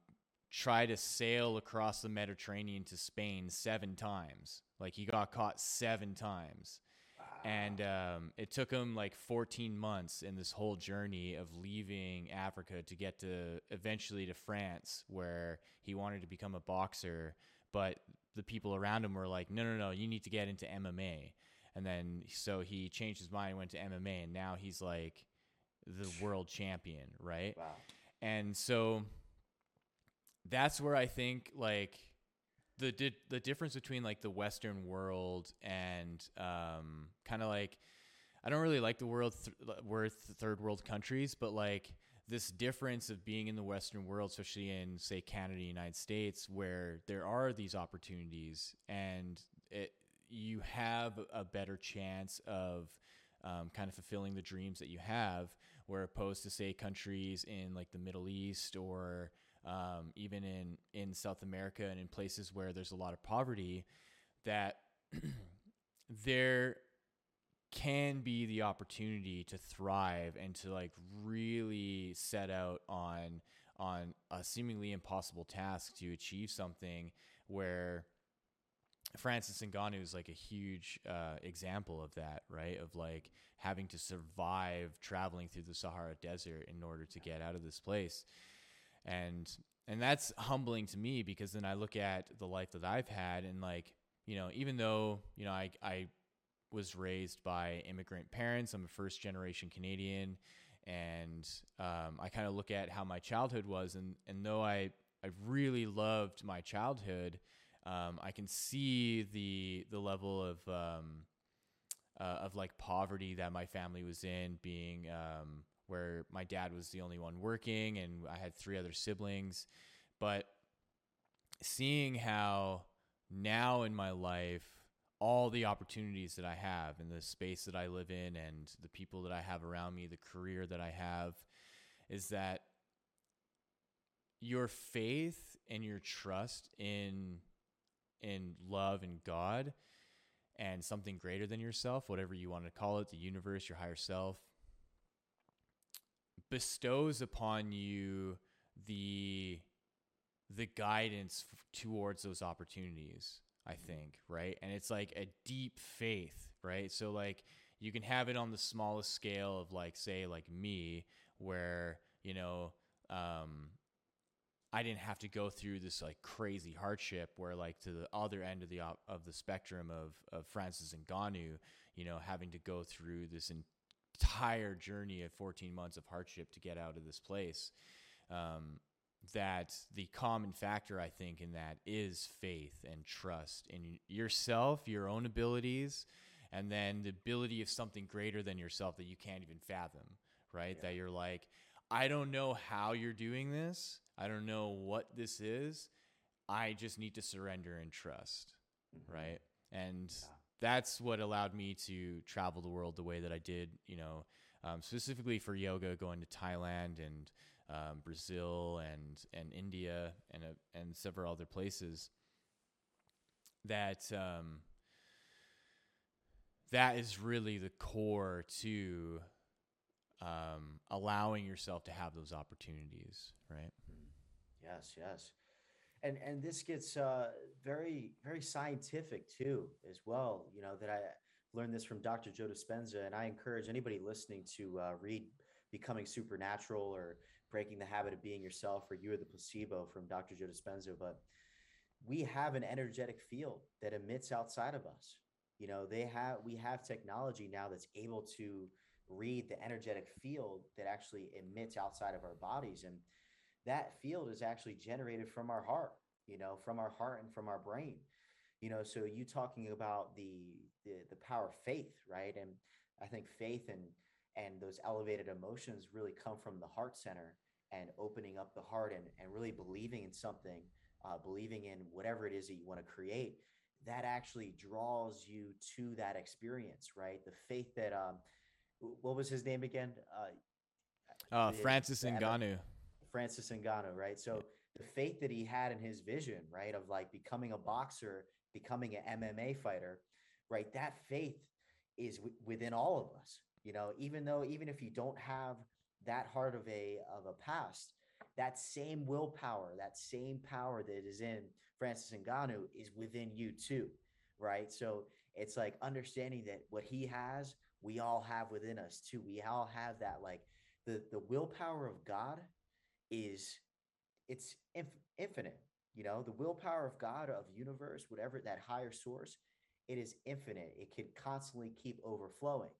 try 0.51 0.87
to 0.87 0.97
sail 0.97 1.57
across 1.57 2.03
the 2.03 2.09
Mediterranean 2.09 2.83
to 2.85 2.97
Spain 2.97 3.51
seven 3.51 3.95
times. 3.95 4.63
Like 4.81 4.95
he 4.95 5.05
got 5.05 5.31
caught 5.31 5.61
seven 5.61 6.15
times 6.15 6.81
and 7.45 7.81
um, 7.81 8.33
it 8.37 8.51
took 8.51 8.71
him 8.71 8.95
like 8.95 9.15
14 9.15 9.77
months 9.77 10.23
in 10.23 10.37
this 10.37 10.53
whole 10.53 10.77
journey 10.77 11.35
of 11.35 11.55
leaving 11.57 12.31
Africa 12.31 12.83
to 12.83 12.97
get 12.97 13.21
to 13.21 13.61
eventually 13.71 14.27
to 14.27 14.35
France, 14.35 15.05
where 15.09 15.61
he 15.83 15.95
wanted 15.95 16.23
to 16.23 16.27
become 16.27 16.55
a 16.55 16.61
boxer, 16.61 17.35
but 17.73 17.97
the 18.37 18.43
people 18.43 18.75
around 18.75 19.05
him 19.05 19.15
were 19.15 19.29
like, 19.29 19.51
"No, 19.51 19.65
no, 19.65 19.77
no, 19.77 19.91
you 19.91 20.09
need 20.09 20.25
to 20.25 20.31
get 20.31 20.49
into 20.49 20.67
MMA." 20.67 21.33
And 21.75 21.87
then 21.87 22.25
so 22.29 22.61
he 22.61 22.89
changed 22.89 23.21
his 23.21 23.31
mind, 23.31 23.51
and 23.51 23.59
went 23.59 23.71
to 23.73 23.79
MMA, 23.79 24.25
and 24.25 24.33
now 24.33 24.57
he's 24.59 24.83
like 24.83 25.25
the 25.87 26.11
world 26.21 26.49
champion, 26.49 27.09
right? 27.21 27.55
Wow. 27.57 27.65
And 28.21 28.57
so 28.57 29.05
that's 30.49 30.81
where 30.81 30.97
I 30.97 31.07
think 31.07 31.51
like 31.55 31.99
the 32.79 32.93
di- 32.93 33.17
the 33.29 33.41
difference 33.41 33.75
between 33.75 34.03
like 34.03 34.21
the 34.21 34.31
Western 34.31 34.85
world 34.85 35.53
and 35.63 36.25
um, 36.37 37.09
kind 37.25 37.43
of 37.43 37.49
like 37.49 37.77
I 38.45 38.51
don't 38.51 38.61
really 38.61 38.81
like 38.81 38.99
the 38.99 39.07
world 39.07 39.35
th- 39.45 40.13
third 40.39 40.61
world 40.61 40.85
countries, 40.85 41.35
but 41.35 41.53
like 41.53 41.93
this 42.29 42.49
difference 42.49 43.11
of 43.11 43.25
being 43.25 43.49
in 43.49 43.57
the 43.57 43.63
Western 43.63 44.07
world, 44.07 44.31
especially 44.31 44.71
in 44.71 44.99
say 44.99 45.21
Canada, 45.21 45.61
United 45.61 45.97
States, 45.97 46.49
where 46.49 47.01
there 47.07 47.27
are 47.27 47.53
these 47.53 47.75
opportunities 47.75 48.77
and 48.89 49.41
it, 49.71 49.93
you 50.29 50.61
have 50.61 51.19
a 51.33 51.43
better 51.43 51.77
chance 51.77 52.41
of 52.47 52.89
um, 53.45 53.71
kind 53.73 53.89
of 53.89 53.95
fulfilling 53.95 54.35
the 54.35 54.43
dreams 54.43 54.79
that 54.79 54.89
you 54.89 54.99
have, 54.99 55.49
where 55.87 56.03
opposed 56.03 56.43
to 56.43 56.51
say 56.51 56.73
countries 56.73 57.45
in 57.45 57.75
like 57.75 57.91
the 57.93 57.99
Middle 57.99 58.29
East 58.29 58.77
or 58.77 59.31
um, 59.69 60.13
even 60.17 60.45
in 60.45 60.79
in 60.95 61.15
South 61.15 61.43
America 61.43 61.85
and 61.85 62.01
in 62.01 62.09
places 62.09 62.53
where 62.53 62.73
there's 62.73 62.93
a 62.93 62.97
lot 62.97 63.13
of 63.13 63.23
poverty, 63.23 63.85
that 64.45 64.77
there 66.25 66.77
can 67.71 68.21
be 68.21 68.47
the 68.47 68.63
opportunity 68.63 69.45
to 69.45 69.59
thrive 69.59 70.37
and 70.43 70.55
to 70.55 70.73
like 70.73 70.93
really 71.23 72.13
set 72.15 72.51
out 72.51 72.81
on 72.89 73.43
on 73.79 74.15
a 74.31 74.43
seemingly 74.43 74.93
impossible 74.93 75.45
task 75.45 75.97
to 75.99 76.13
achieve 76.13 76.51
something 76.51 77.13
where 77.47 78.05
Francis 79.17 79.63
Ngannou 79.63 80.03
is 80.03 80.15
like 80.15 80.29
a 80.29 80.33
huge 80.33 80.99
uh, 81.09 81.37
example 81.43 82.03
of 82.03 82.15
that, 82.15 82.43
right? 82.51 82.79
Of 82.79 82.95
like 82.97 83.31
having 83.57 83.87
to 83.89 83.99
survive 83.99 84.99
traveling 85.01 85.49
through 85.49 85.63
the 85.63 85.75
Sahara 85.75 86.15
Desert 86.21 86.69
in 86.75 86.83
order 86.83 87.05
to 87.05 87.21
get 87.21 87.41
out 87.41 87.55
of 87.55 87.65
this 87.65 87.79
place 87.79 88.25
and 89.09 89.51
and 89.87 90.03
that's 90.03 90.33
humbling 90.37 90.87
to 90.87 90.99
me 90.99 91.23
because 91.23 91.53
then 91.53 91.65
I 91.65 91.75
look 91.75 91.97
at 91.97 92.27
the 92.39 92.47
life 92.47 92.73
that 92.73 92.85
I've 92.85 93.09
had 93.09 93.45
and 93.45 93.61
like 93.61 93.93
you 94.27 94.37
know 94.37 94.51
even 94.53 94.77
though 94.77 95.21
you 95.37 95.45
know 95.45 95.53
I 95.53 95.71
I 95.83 96.09
was 96.71 96.95
raised 96.95 97.39
by 97.43 97.83
immigrant 97.89 98.31
parents 98.31 98.75
I'm 98.75 98.85
a 98.85 98.89
first 98.89 99.21
generation 99.21 99.71
Canadian 99.75 100.37
and 100.87 101.49
um, 101.81 102.19
I 102.21 102.29
kind 102.29 102.47
of 102.47 102.55
look 102.55 102.71
at 102.71 102.91
how 102.91 103.05
my 103.05 103.19
childhood 103.19 103.67
was 103.67 103.95
and 103.95 104.15
and 104.27 104.45
though 104.45 104.63
I 104.63 104.91
I 105.25 105.31
really 105.47 105.87
loved 105.87 106.45
my 106.45 106.61
childhood 106.61 107.39
um, 107.87 108.19
I 108.23 108.33
can 108.33 108.47
see 108.47 109.23
the 109.33 109.87
the 109.91 109.99
level 109.99 110.45
of 110.45 110.59
um, 110.69 111.23
uh, 112.21 112.41
of 112.43 112.55
like 112.55 112.77
poverty 112.77 113.35
that 113.35 113.53
my 113.53 113.65
family 113.65 114.03
was 114.03 114.25
in 114.25 114.59
being 114.63 115.07
um, 115.09 115.63
where 115.89 116.25
my 116.33 116.45
dad 116.45 116.73
was 116.75 116.91
the 116.91 117.01
only 117.01 117.19
one 117.19 117.41
working 117.41 117.99
and 117.99 118.23
I 118.33 118.39
had 118.39 118.55
three 118.55 118.79
other 118.79 118.93
siblings. 118.93 119.67
But 120.21 120.45
seeing 121.63 122.15
how 122.15 122.83
now 123.31 123.83
in 123.83 123.95
my 123.95 124.11
life, 124.11 124.63
all 125.21 125.51
the 125.51 125.65
opportunities 125.65 126.35
that 126.37 126.45
I 126.45 126.55
have 126.55 127.01
and 127.01 127.11
the 127.11 127.21
space 127.21 127.65
that 127.65 127.75
I 127.75 127.89
live 127.89 128.11
in 128.11 128.37
and 128.37 128.71
the 128.81 128.89
people 128.89 129.23
that 129.23 129.33
I 129.33 129.41
have 129.41 129.65
around 129.65 129.95
me, 129.95 130.07
the 130.07 130.17
career 130.17 130.65
that 130.67 130.81
I 130.81 130.91
have, 130.91 131.35
is 132.09 132.29
that 132.29 132.61
your 134.41 134.69
faith 134.69 135.57
and 135.69 135.85
your 135.85 135.99
trust 135.99 136.69
in 136.79 137.39
in 138.21 138.55
love 138.69 139.03
and 139.03 139.23
God 139.25 139.73
and 140.57 140.85
something 140.85 141.19
greater 141.19 141.47
than 141.47 141.61
yourself, 141.61 142.09
whatever 142.09 142.35
you 142.35 142.51
want 142.51 142.65
to 142.65 142.71
call 142.71 142.99
it, 142.99 143.11
the 143.11 143.17
universe, 143.17 143.69
your 143.69 143.79
higher 143.79 143.95
self, 143.95 144.39
bestows 146.51 147.21
upon 147.23 147.73
you 147.73 148.39
the 148.87 149.61
the 150.55 150.67
guidance 150.67 151.45
f- 151.53 151.67
towards 151.73 152.23
those 152.23 152.43
opportunities 152.43 153.41
i 153.67 153.75
think 153.75 154.19
right? 154.29 154.59
And 154.63 154.73
it's 154.73 154.91
like 154.91 155.13
a 155.17 155.29
deep 155.45 155.79
faith 155.79 156.49
right? 156.63 156.91
So 156.91 157.11
like 157.13 157.45
you 157.81 157.93
can 157.93 158.03
have 158.03 158.29
it 158.29 158.37
on 158.37 158.51
the 158.51 158.59
smallest 158.59 159.15
scale 159.15 159.61
of 159.61 159.73
like 159.73 159.97
say 159.97 160.27
like 160.27 160.45
me 160.51 161.05
where 161.39 161.99
you 162.25 162.35
know 162.35 162.73
um 163.11 163.71
I 164.73 164.83
didn't 164.83 164.99
have 164.99 165.19
to 165.21 165.29
go 165.29 165.49
through 165.49 165.81
this 165.81 166.03
like 166.03 166.19
crazy 166.23 166.73
hardship 166.79 167.31
where 167.37 167.55
like 167.55 167.79
to 167.81 167.91
the 167.91 168.09
other 168.13 168.43
end 168.43 168.63
of 168.63 168.69
the 168.69 168.81
op- 168.81 169.01
of 169.09 169.25
the 169.25 169.33
spectrum 169.33 169.91
of 169.91 170.13
of 170.31 170.47
Francis 170.47 170.95
Ngannou, 170.95 171.59
you 171.97 172.05
know, 172.05 172.19
having 172.19 172.51
to 172.51 172.59
go 172.59 172.83
through 172.83 173.29
this 173.29 173.51
entire 174.21 174.75
journey 174.75 175.23
of 175.23 175.33
14 175.33 175.75
months 175.75 175.97
of 175.97 176.05
hardship 176.07 176.53
to 176.53 176.61
get 176.61 176.79
out 176.79 176.97
of 176.97 177.05
this 177.05 177.19
place. 177.19 177.71
Um, 178.31 178.81
that 179.35 179.75
the 179.95 180.07
common 180.13 180.53
factor 180.53 181.01
I 181.01 181.09
think 181.09 181.41
in 181.41 181.53
that 181.53 181.79
is 181.85 182.31
faith 182.41 182.85
and 182.91 183.05
trust 183.05 183.67
in 183.69 183.99
yourself, 184.07 184.87
your 184.87 185.09
own 185.09 185.27
abilities, 185.27 186.07
and 186.53 186.71
then 186.71 187.03
the 187.03 187.11
ability 187.11 187.61
of 187.61 187.69
something 187.69 188.07
greater 188.11 188.43
than 188.43 188.59
yourself 188.59 188.97
that 188.97 189.07
you 189.07 189.17
can't 189.17 189.43
even 189.43 189.59
fathom, 189.67 190.07
right? 190.53 190.77
Yeah. 190.77 190.89
That 190.89 190.95
you're 190.95 191.11
like, 191.11 191.47
I 191.91 192.09
don't 192.09 192.31
know 192.31 192.55
how 192.55 192.93
you're 192.93 193.13
doing 193.13 193.51
this. 193.51 194.01
I 194.17 194.29
don't 194.29 194.47
know 194.47 194.69
what 194.69 195.09
this 195.17 195.41
is. 195.41 195.89
I 196.49 196.73
just 196.73 196.99
need 196.99 197.15
to 197.17 197.23
surrender 197.23 197.77
and 197.77 197.93
trust, 197.93 198.55
mm-hmm. 198.97 199.15
right? 199.15 199.39
And 199.73 200.11
yeah. 200.11 200.29
That's 200.61 201.01
what 201.01 201.21
allowed 201.21 201.55
me 201.55 201.75
to 201.87 202.21
travel 202.27 202.63
the 202.63 202.69
world 202.69 202.97
the 202.97 203.03
way 203.03 203.21
that 203.21 203.33
I 203.33 203.39
did, 203.39 203.71
you 203.87 203.97
know, 203.97 204.27
um, 204.65 204.83
specifically 204.83 205.39
for 205.39 205.55
yoga, 205.55 205.97
going 205.97 206.21
to 206.21 206.27
Thailand 206.27 206.99
and 207.05 207.31
um, 207.71 208.01
Brazil 208.03 208.81
and 208.91 209.19
and 209.33 209.53
India 209.53 210.13
and 210.31 210.43
uh, 210.43 210.79
and 210.79 210.97
several 210.97 211.33
other 211.33 211.47
places. 211.47 212.11
That 213.65 214.11
um, 214.13 214.61
that 216.73 216.97
is 216.97 217.19
really 217.19 217.59
the 217.59 217.71
core 217.79 218.45
to 218.61 219.21
um, 220.21 220.81
allowing 220.91 221.47
yourself 221.47 221.85
to 221.85 221.91
have 221.91 222.15
those 222.15 222.33
opportunities, 222.33 223.33
right? 223.51 223.73
Yes, 224.63 224.95
yes, 224.97 225.33
and 226.03 226.19
and 226.25 226.43
this 226.43 226.63
gets 226.63 226.97
uh, 226.97 227.29
very 227.65 228.11
very 228.25 228.43
scientific 228.43 229.29
too, 229.29 229.67
as 229.89 230.01
well. 230.07 230.47
You 230.55 230.63
know 230.63 230.75
that 230.81 230.91
I 230.91 230.99
learned 231.55 231.75
this 231.75 231.85
from 231.85 232.01
Dr. 232.01 232.31
Joe 232.31 232.49
Dispenza, 232.49 233.07
and 233.07 233.15
I 233.15 233.25
encourage 233.25 233.69
anybody 233.69 234.01
listening 234.05 234.45
to 234.57 234.79
uh, 234.81 234.93
read 235.01 235.25
"Becoming 235.71 236.07
Supernatural" 236.07 236.83
or 236.83 237.19
"Breaking 237.51 237.79
the 237.79 237.87
Habit 237.87 238.13
of 238.13 238.23
Being 238.23 238.43
Yourself" 238.43 238.91
or 238.91 238.95
"You 238.95 239.13
Are 239.13 239.17
the 239.17 239.25
Placebo" 239.25 239.87
from 239.93 240.07
Dr. 240.07 240.35
Joe 240.35 240.47
Dispenza. 240.47 240.95
But 240.99 241.21
we 242.07 242.23
have 242.23 242.55
an 242.55 242.65
energetic 242.65 243.21
field 243.21 243.61
that 243.83 243.93
emits 243.93 244.33
outside 244.33 244.75
of 244.75 244.87
us. 244.87 245.17
You 245.59 245.67
know, 245.67 245.87
they 245.87 246.03
have 246.03 246.37
we 246.45 246.57
have 246.57 246.83
technology 246.83 247.49
now 247.53 247.69
that's 247.69 247.89
able 247.97 248.23
to 248.37 248.69
read 249.09 249.49
the 249.49 249.63
energetic 249.65 250.09
field 250.23 250.61
that 250.77 250.87
actually 250.87 251.31
emits 251.35 251.77
outside 251.77 252.15
of 252.15 252.25
our 252.25 252.35
bodies 252.41 252.85
and 252.87 252.97
that 253.67 253.93
field 254.03 254.31
is 254.33 254.43
actually 254.43 254.75
generated 254.75 255.29
from 255.29 255.51
our 255.51 255.63
heart 255.63 255.93
you 256.27 256.39
know 256.39 256.59
from 256.65 256.79
our 256.79 256.93
heart 256.99 257.21
and 257.23 257.33
from 257.33 257.49
our 257.49 257.59
brain 257.59 257.95
you 258.61 258.71
know 258.71 258.83
so 258.83 259.01
you 259.05 259.25
talking 259.25 259.71
about 259.73 260.15
the 260.17 260.57
the, 260.85 260.93
the 261.11 261.17
power 261.17 261.47
of 261.47 261.55
faith 261.65 261.95
right 262.11 262.35
and 262.41 262.51
i 263.03 263.07
think 263.07 263.27
faith 263.39 263.69
and 263.69 263.81
and 264.37 264.61
those 264.61 264.79
elevated 264.85 265.27
emotions 265.29 265.89
really 265.93 266.13
come 266.25 266.37
from 266.43 266.61
the 266.61 266.67
heart 266.67 266.97
center 266.97 267.35
and 267.73 267.91
opening 267.99 268.39
up 268.39 268.55
the 268.55 268.63
heart 268.63 268.95
and, 268.95 269.05
and 269.21 269.33
really 269.33 269.51
believing 269.51 270.05
in 270.05 270.13
something 270.13 270.63
uh, 271.05 271.17
believing 271.23 271.65
in 271.65 271.79
whatever 271.93 272.27
it 272.27 272.33
is 272.33 272.49
that 272.49 272.55
you 272.55 272.67
want 272.67 272.81
to 272.81 272.87
create 272.87 273.39
that 273.87 274.05
actually 274.05 274.55
draws 274.59 275.25
you 275.27 275.47
to 275.77 275.95
that 275.97 276.17
experience 276.17 276.91
right 276.97 277.25
the 277.25 277.33
faith 277.49 277.75
that 277.75 277.93
um, 277.93 278.17
what 278.81 279.17
was 279.17 279.29
his 279.29 279.45
name 279.45 279.63
again? 279.63 279.93
Uh, 281.33 281.35
uh 281.35 281.53
Francis 281.53 282.05
Ngannou. 282.05 282.59
Francis 283.11 283.51
Ngannou, 283.51 283.95
right? 283.95 284.19
So 284.19 284.43
the 284.77 284.85
faith 284.85 285.21
that 285.21 285.31
he 285.31 285.45
had 285.45 285.73
in 285.73 285.79
his 285.81 286.01
vision, 286.01 286.41
right, 286.53 286.75
of 286.75 286.89
like 286.89 287.13
becoming 287.13 287.53
a 287.53 287.59
boxer, 287.59 288.25
becoming 288.53 288.97
an 288.97 289.21
MMA 289.21 289.57
fighter, 289.63 289.99
right? 290.51 290.73
That 290.73 290.99
faith 291.09 291.37
is 291.97 292.17
w- 292.19 292.35
within 292.45 292.73
all 292.73 292.99
of 292.99 293.21
us. 293.21 293.41
You 293.65 293.73
know, 293.73 293.91
even 293.99 294.25
though 294.25 294.45
even 294.45 294.69
if 294.69 294.81
you 294.81 294.91
don't 294.91 295.19
have 295.19 295.57
that 296.07 296.29
hard 296.33 296.55
of 296.55 296.67
a 296.69 296.99
of 297.17 297.27
a 297.27 297.33
past, 297.33 297.95
that 298.37 298.59
same 298.59 299.07
willpower, 299.07 299.73
that 299.79 299.97
same 299.99 300.39
power 300.49 300.83
that 300.83 301.07
is 301.07 301.21
in 301.21 301.41
Francis 301.79 302.17
Ngannou 302.17 302.63
is 302.75 302.91
within 302.97 303.31
you 303.35 303.53
too, 303.53 303.89
right? 304.39 304.73
So 304.73 305.05
it's 305.35 305.57
like 305.57 305.75
understanding 305.83 306.45
that 306.47 306.63
what 306.71 306.85
he 306.85 307.07
has 307.07 307.55
we 307.83 308.01
all 308.01 308.25
have 308.29 308.51
within 308.51 308.79
us 308.79 309.01
too. 309.01 309.21
We 309.27 309.43
all 309.43 309.71
have 309.75 309.99
that 310.01 310.21
like 310.23 310.43
the 310.87 311.03
the 311.13 311.21
willpower 311.29 311.87
of 311.87 312.05
God 312.05 312.41
is 313.11 313.59
it's 314.29 314.57
inf- 314.75 314.87
infinite. 315.19 315.59
You 315.95 316.05
know, 316.05 316.23
the 316.23 316.33
willpower 316.33 316.87
of 316.87 316.99
God 316.99 317.31
of 317.31 317.45
universe, 317.55 318.07
whatever 318.09 318.41
that 318.45 318.61
higher 318.67 318.93
source, 318.93 319.39
it 319.89 319.99
is 319.99 320.15
infinite. 320.27 320.75
It 320.79 320.95
can 320.95 321.07
constantly 321.23 321.73
keep 321.83 322.01
overflowing, 322.05 322.71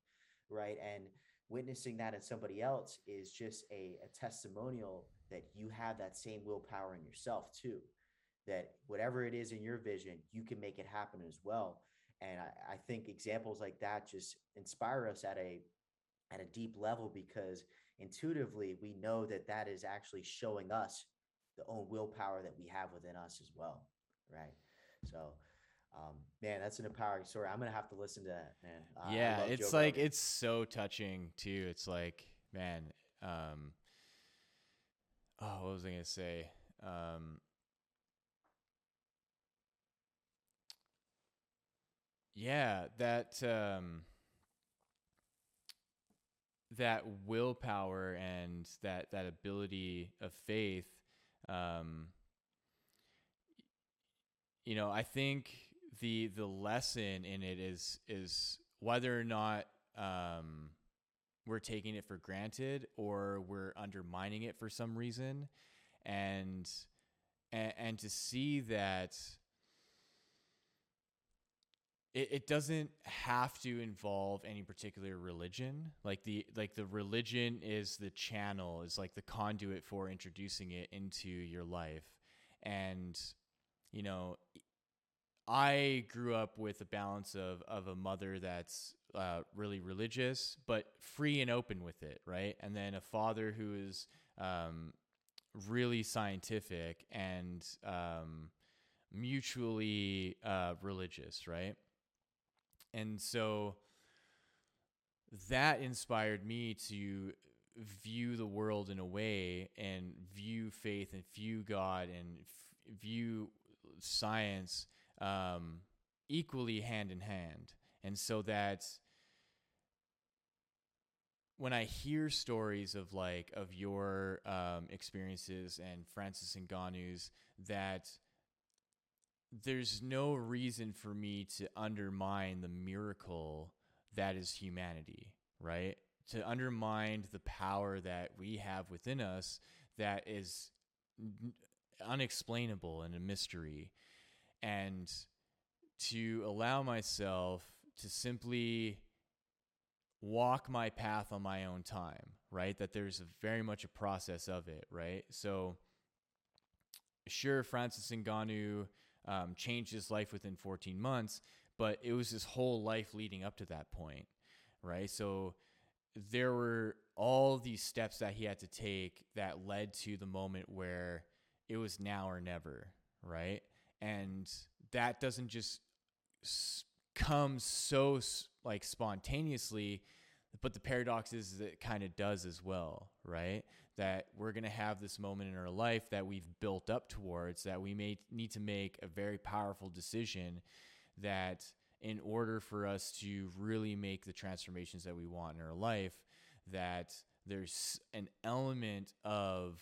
right? 0.51 0.77
And 0.83 1.05
witnessing 1.49 1.97
that 1.97 2.15
in 2.15 2.23
somebody 2.23 2.63
else 2.63 3.01
is 3.07 3.31
just 3.33 3.65
a, 3.73 3.97
a 4.05 4.19
testimonial 4.19 5.07
that 5.31 5.45
you 5.55 5.71
have 5.71 5.99
that 5.99 6.17
same 6.17 6.41
willpower 6.45 6.97
in 6.97 7.05
yourself 7.05 7.47
too. 7.61 7.81
That 8.47 8.73
whatever 8.87 9.25
it 9.25 9.35
is 9.35 9.53
in 9.53 9.63
your 9.63 9.77
vision, 9.79 10.19
you 10.33 10.43
can 10.43 10.59
make 10.61 10.79
it 10.79 10.87
happen 10.87 11.21
as 11.27 11.41
well 11.45 11.83
and 12.21 12.41
I, 12.41 12.73
I 12.73 12.77
think 12.89 13.07
examples 13.09 13.61
like 13.61 13.79
that 13.81 14.11
just 14.11 14.39
inspire 14.57 15.07
us 15.07 15.23
at 15.23 15.37
a 15.39 15.61
at 16.33 16.41
a 16.41 16.45
deep 16.45 16.75
level 16.79 17.11
because 17.13 17.65
intuitively 17.99 18.77
we 18.81 18.95
know 19.03 19.27
that 19.27 19.47
that 19.47 19.69
is 19.69 19.85
actually 19.85 20.23
showing 20.23 20.71
us 20.71 21.07
the 21.57 21.65
own 21.67 21.87
willpower 21.89 22.43
that 22.43 22.55
we 22.59 22.67
have 22.67 22.89
within 22.93 23.17
us 23.17 23.41
as 23.43 23.51
well 23.57 23.83
right? 24.33 24.55
So 25.11 25.19
um, 25.97 26.15
man 26.43 26.61
that's 26.61 26.79
an 26.79 26.87
empowering 26.87 27.25
story. 27.25 27.49
I'm 27.53 27.59
gonna 27.59 27.71
have 27.73 27.89
to 27.91 27.97
listen 27.97 28.23
to 28.25 28.29
that 28.29 28.55
man. 28.63 28.83
Uh, 28.97 29.13
yeah 29.13 29.41
it's 29.41 29.71
Joe 29.71 29.77
like 29.77 29.99
it's 29.99 30.19
so 30.19 30.65
touching 30.65 31.31
too. 31.37 31.67
It's 31.71 31.87
like 31.89 32.25
man 32.53 32.85
um 33.23 33.73
oh 35.41 35.65
what 35.65 35.73
was 35.73 35.85
i 35.85 35.91
gonna 35.91 36.05
say? 36.05 36.51
Um 36.87 37.41
Yeah, 42.39 42.85
that 42.99 43.43
um, 43.43 44.03
that 46.77 47.05
willpower 47.27 48.15
and 48.15 48.69
that 48.83 49.07
that 49.13 49.27
ability 49.27 50.11
of 50.21 50.33
faith. 50.47 50.87
Um, 51.49 52.09
you 54.65 54.75
know, 54.75 54.91
I 54.91 55.03
think 55.03 55.51
the 56.01 56.29
the 56.29 56.47
lesson 56.47 57.25
in 57.25 57.43
it 57.43 57.59
is 57.59 58.01
is 58.09 58.59
whether 58.81 59.19
or 59.19 59.25
not 59.25 59.67
um, 59.97 60.71
we're 61.47 61.59
taking 61.59 61.95
it 61.95 62.07
for 62.07 62.17
granted 62.17 62.87
or 62.97 63.41
we're 63.41 63.73
undermining 63.77 64.43
it 64.43 64.57
for 64.59 64.69
some 64.69 64.97
reason, 64.97 65.49
and 66.05 66.69
and, 67.53 67.73
and 67.79 67.99
to 68.01 68.11
see 68.11 68.61
that 68.61 69.17
it, 72.19 72.29
it 72.33 72.47
doesn't 72.49 72.91
have 73.05 73.57
to 73.61 73.81
involve 73.81 74.43
any 74.45 74.63
particular 74.63 75.17
religion. 75.17 75.93
Like 76.03 76.25
the 76.25 76.45
like 76.57 76.75
the 76.75 76.87
religion 76.87 77.61
is 77.63 77.97
the 77.97 78.11
channel 78.11 78.83
is 78.83 78.99
like 78.99 79.15
the 79.15 79.23
conduit 79.23 79.85
for 79.85 80.11
introducing 80.11 80.73
it 80.73 80.89
into 80.91 81.29
your 81.29 81.65
life. 81.65 82.03
And 82.65 83.19
you 83.93 84.03
know 84.03 84.37
i 85.51 86.05
grew 86.13 86.35
up 86.35 86.59
with 86.59 86.79
a 86.83 86.85
balance 86.85 87.35
of 87.35 87.63
of 87.67 87.87
a 87.87 87.95
mother 87.95 88.39
that's 88.39 88.95
uh, 89.15 89.41
really 89.57 89.81
religious 89.81 90.59
but 90.67 90.93
free 91.01 91.41
and 91.41 91.51
open 91.51 91.83
with 91.83 92.03
it 92.03 92.21
right? 92.27 92.57
And 92.61 92.77
then 92.77 92.95
a 92.95 93.01
father 93.01 93.55
who 93.57 93.75
is 93.89 94.07
um, 94.37 94.93
really 95.67 96.03
scientific 96.03 97.07
and 97.11 97.67
um, 97.83 98.51
mutually 99.11 100.37
uh, 100.45 100.75
religious 100.83 101.49
right 101.49 101.77
and 102.93 103.21
so 103.21 103.77
that 105.51 105.81
inspired 105.81 106.45
me 106.45 106.75
to 106.89 107.33
view 108.03 108.37
the 108.37 108.47
world 108.47 108.91
in 108.91 108.99
a 108.99 109.05
way 109.05 109.71
and 109.77 110.13
view 110.35 110.71
faith 110.71 111.13
and 111.13 111.23
view 111.35 111.63
God 111.63 112.09
and 112.09 112.39
f- 112.41 112.97
view 113.01 113.51
science 114.01 114.87
um, 115.21 115.81
equally 116.29 116.81
hand 116.81 117.13
in 117.13 117.21
hand. 117.21 117.75
And 118.03 118.19
so 118.19 118.43
that 118.43 118.85
when 121.57 121.73
I 121.73 121.85
hear 121.85 122.31
stories 122.31 122.95
of 122.95 123.13
like 123.13 123.53
of 123.55 123.75
your 123.75 124.41
um, 124.47 124.87
experiences 124.91 125.81
and 125.83 126.07
Francis 126.07 126.57
Ngannou's, 126.57 127.31
that 127.67 128.09
there's 129.65 130.03
no 130.03 130.35
reason 130.35 130.93
for 130.93 131.15
me 131.15 131.47
to 131.57 131.69
undermine 131.77 132.61
the 132.61 132.69
miracle 132.69 133.73
that 134.15 134.37
is 134.37 134.53
humanity, 134.55 135.33
right? 135.61 135.97
To 136.33 136.49
undermine 136.49 137.25
the 137.33 137.41
power 137.41 138.01
that 138.01 138.31
we 138.39 138.57
have 138.59 138.91
within 138.91 139.21
us 139.21 139.61
that 139.97 140.25
is 140.27 140.71
unexplainable 142.07 143.03
and 143.03 143.15
a 143.15 143.21
mystery. 143.21 143.91
And 144.63 145.11
to 146.11 146.45
allow 146.47 146.83
myself 146.83 147.63
to 148.03 148.09
simply 148.09 148.99
walk 150.21 150.69
my 150.69 150.91
path 150.91 151.33
on 151.33 151.43
my 151.43 151.65
own 151.65 151.83
time, 151.83 152.33
right? 152.51 152.77
That 152.79 152.93
there's 152.93 153.21
a, 153.21 153.25
very 153.41 153.63
much 153.63 153.85
a 153.85 153.89
process 153.89 154.49
of 154.49 154.69
it, 154.69 154.87
right? 154.91 155.25
So, 155.31 155.77
sure, 157.27 157.63
Francis 157.63 158.11
Ngannou 158.11 158.87
um, 159.29 159.55
changed 159.57 159.93
his 159.93 160.11
life 160.11 160.33
within 160.33 160.57
14 160.57 161.01
months, 161.01 161.41
but 161.77 161.99
it 162.03 162.13
was 162.15 162.31
his 162.31 162.45
whole 162.45 162.83
life 162.83 163.15
leading 163.15 163.45
up 163.45 163.57
to 163.59 163.67
that 163.67 163.93
point, 163.93 164.27
right? 164.83 165.09
So, 165.09 165.55
there 166.31 166.53
were 166.53 166.97
all 167.15 167.59
these 167.59 167.81
steps 167.81 168.19
that 168.19 168.33
he 168.33 168.45
had 168.45 168.59
to 168.59 168.67
take 168.67 169.23
that 169.37 169.67
led 169.67 169.93
to 169.93 170.17
the 170.17 170.27
moment 170.27 170.69
where 170.69 171.23
it 171.69 171.77
was 171.77 172.01
now 172.01 172.29
or 172.29 172.41
never, 172.41 172.89
right? 173.23 173.61
And 174.01 174.51
that 174.91 175.21
doesn't 175.21 175.49
just 175.49 175.81
come 177.15 177.59
so 177.59 178.21
like 178.65 178.85
spontaneously 178.85 180.03
but 180.63 180.73
the 180.73 180.81
paradox 180.81 181.33
is 181.33 181.59
that 181.59 181.67
it 181.67 181.81
kind 181.81 182.03
of 182.03 182.15
does 182.15 182.47
as 182.47 182.63
well 182.63 183.09
right 183.25 183.65
that 183.99 184.27
we're 184.37 184.53
going 184.53 184.65
to 184.65 184.71
have 184.71 185.01
this 185.01 185.19
moment 185.19 185.51
in 185.51 185.57
our 185.57 185.71
life 185.71 186.09
that 186.11 186.27
we've 186.27 186.47
built 186.61 186.89
up 186.89 187.09
towards 187.09 187.65
that 187.65 187.83
we 187.83 187.95
may 187.95 188.17
need 188.31 188.51
to 188.53 188.61
make 188.61 188.97
a 189.03 189.07
very 189.07 189.37
powerful 189.37 189.91
decision 189.91 190.63
that 191.21 191.65
in 192.01 192.21
order 192.21 192.61
for 192.61 192.87
us 192.87 193.13
to 193.21 193.51
really 193.59 193.97
make 193.97 194.25
the 194.25 194.33
transformations 194.33 195.05
that 195.05 195.17
we 195.17 195.27
want 195.27 195.57
in 195.57 195.63
our 195.63 195.75
life 195.75 196.15
that 196.71 197.13
there's 197.45 198.01
an 198.15 198.29
element 198.45 199.13
of 199.25 199.81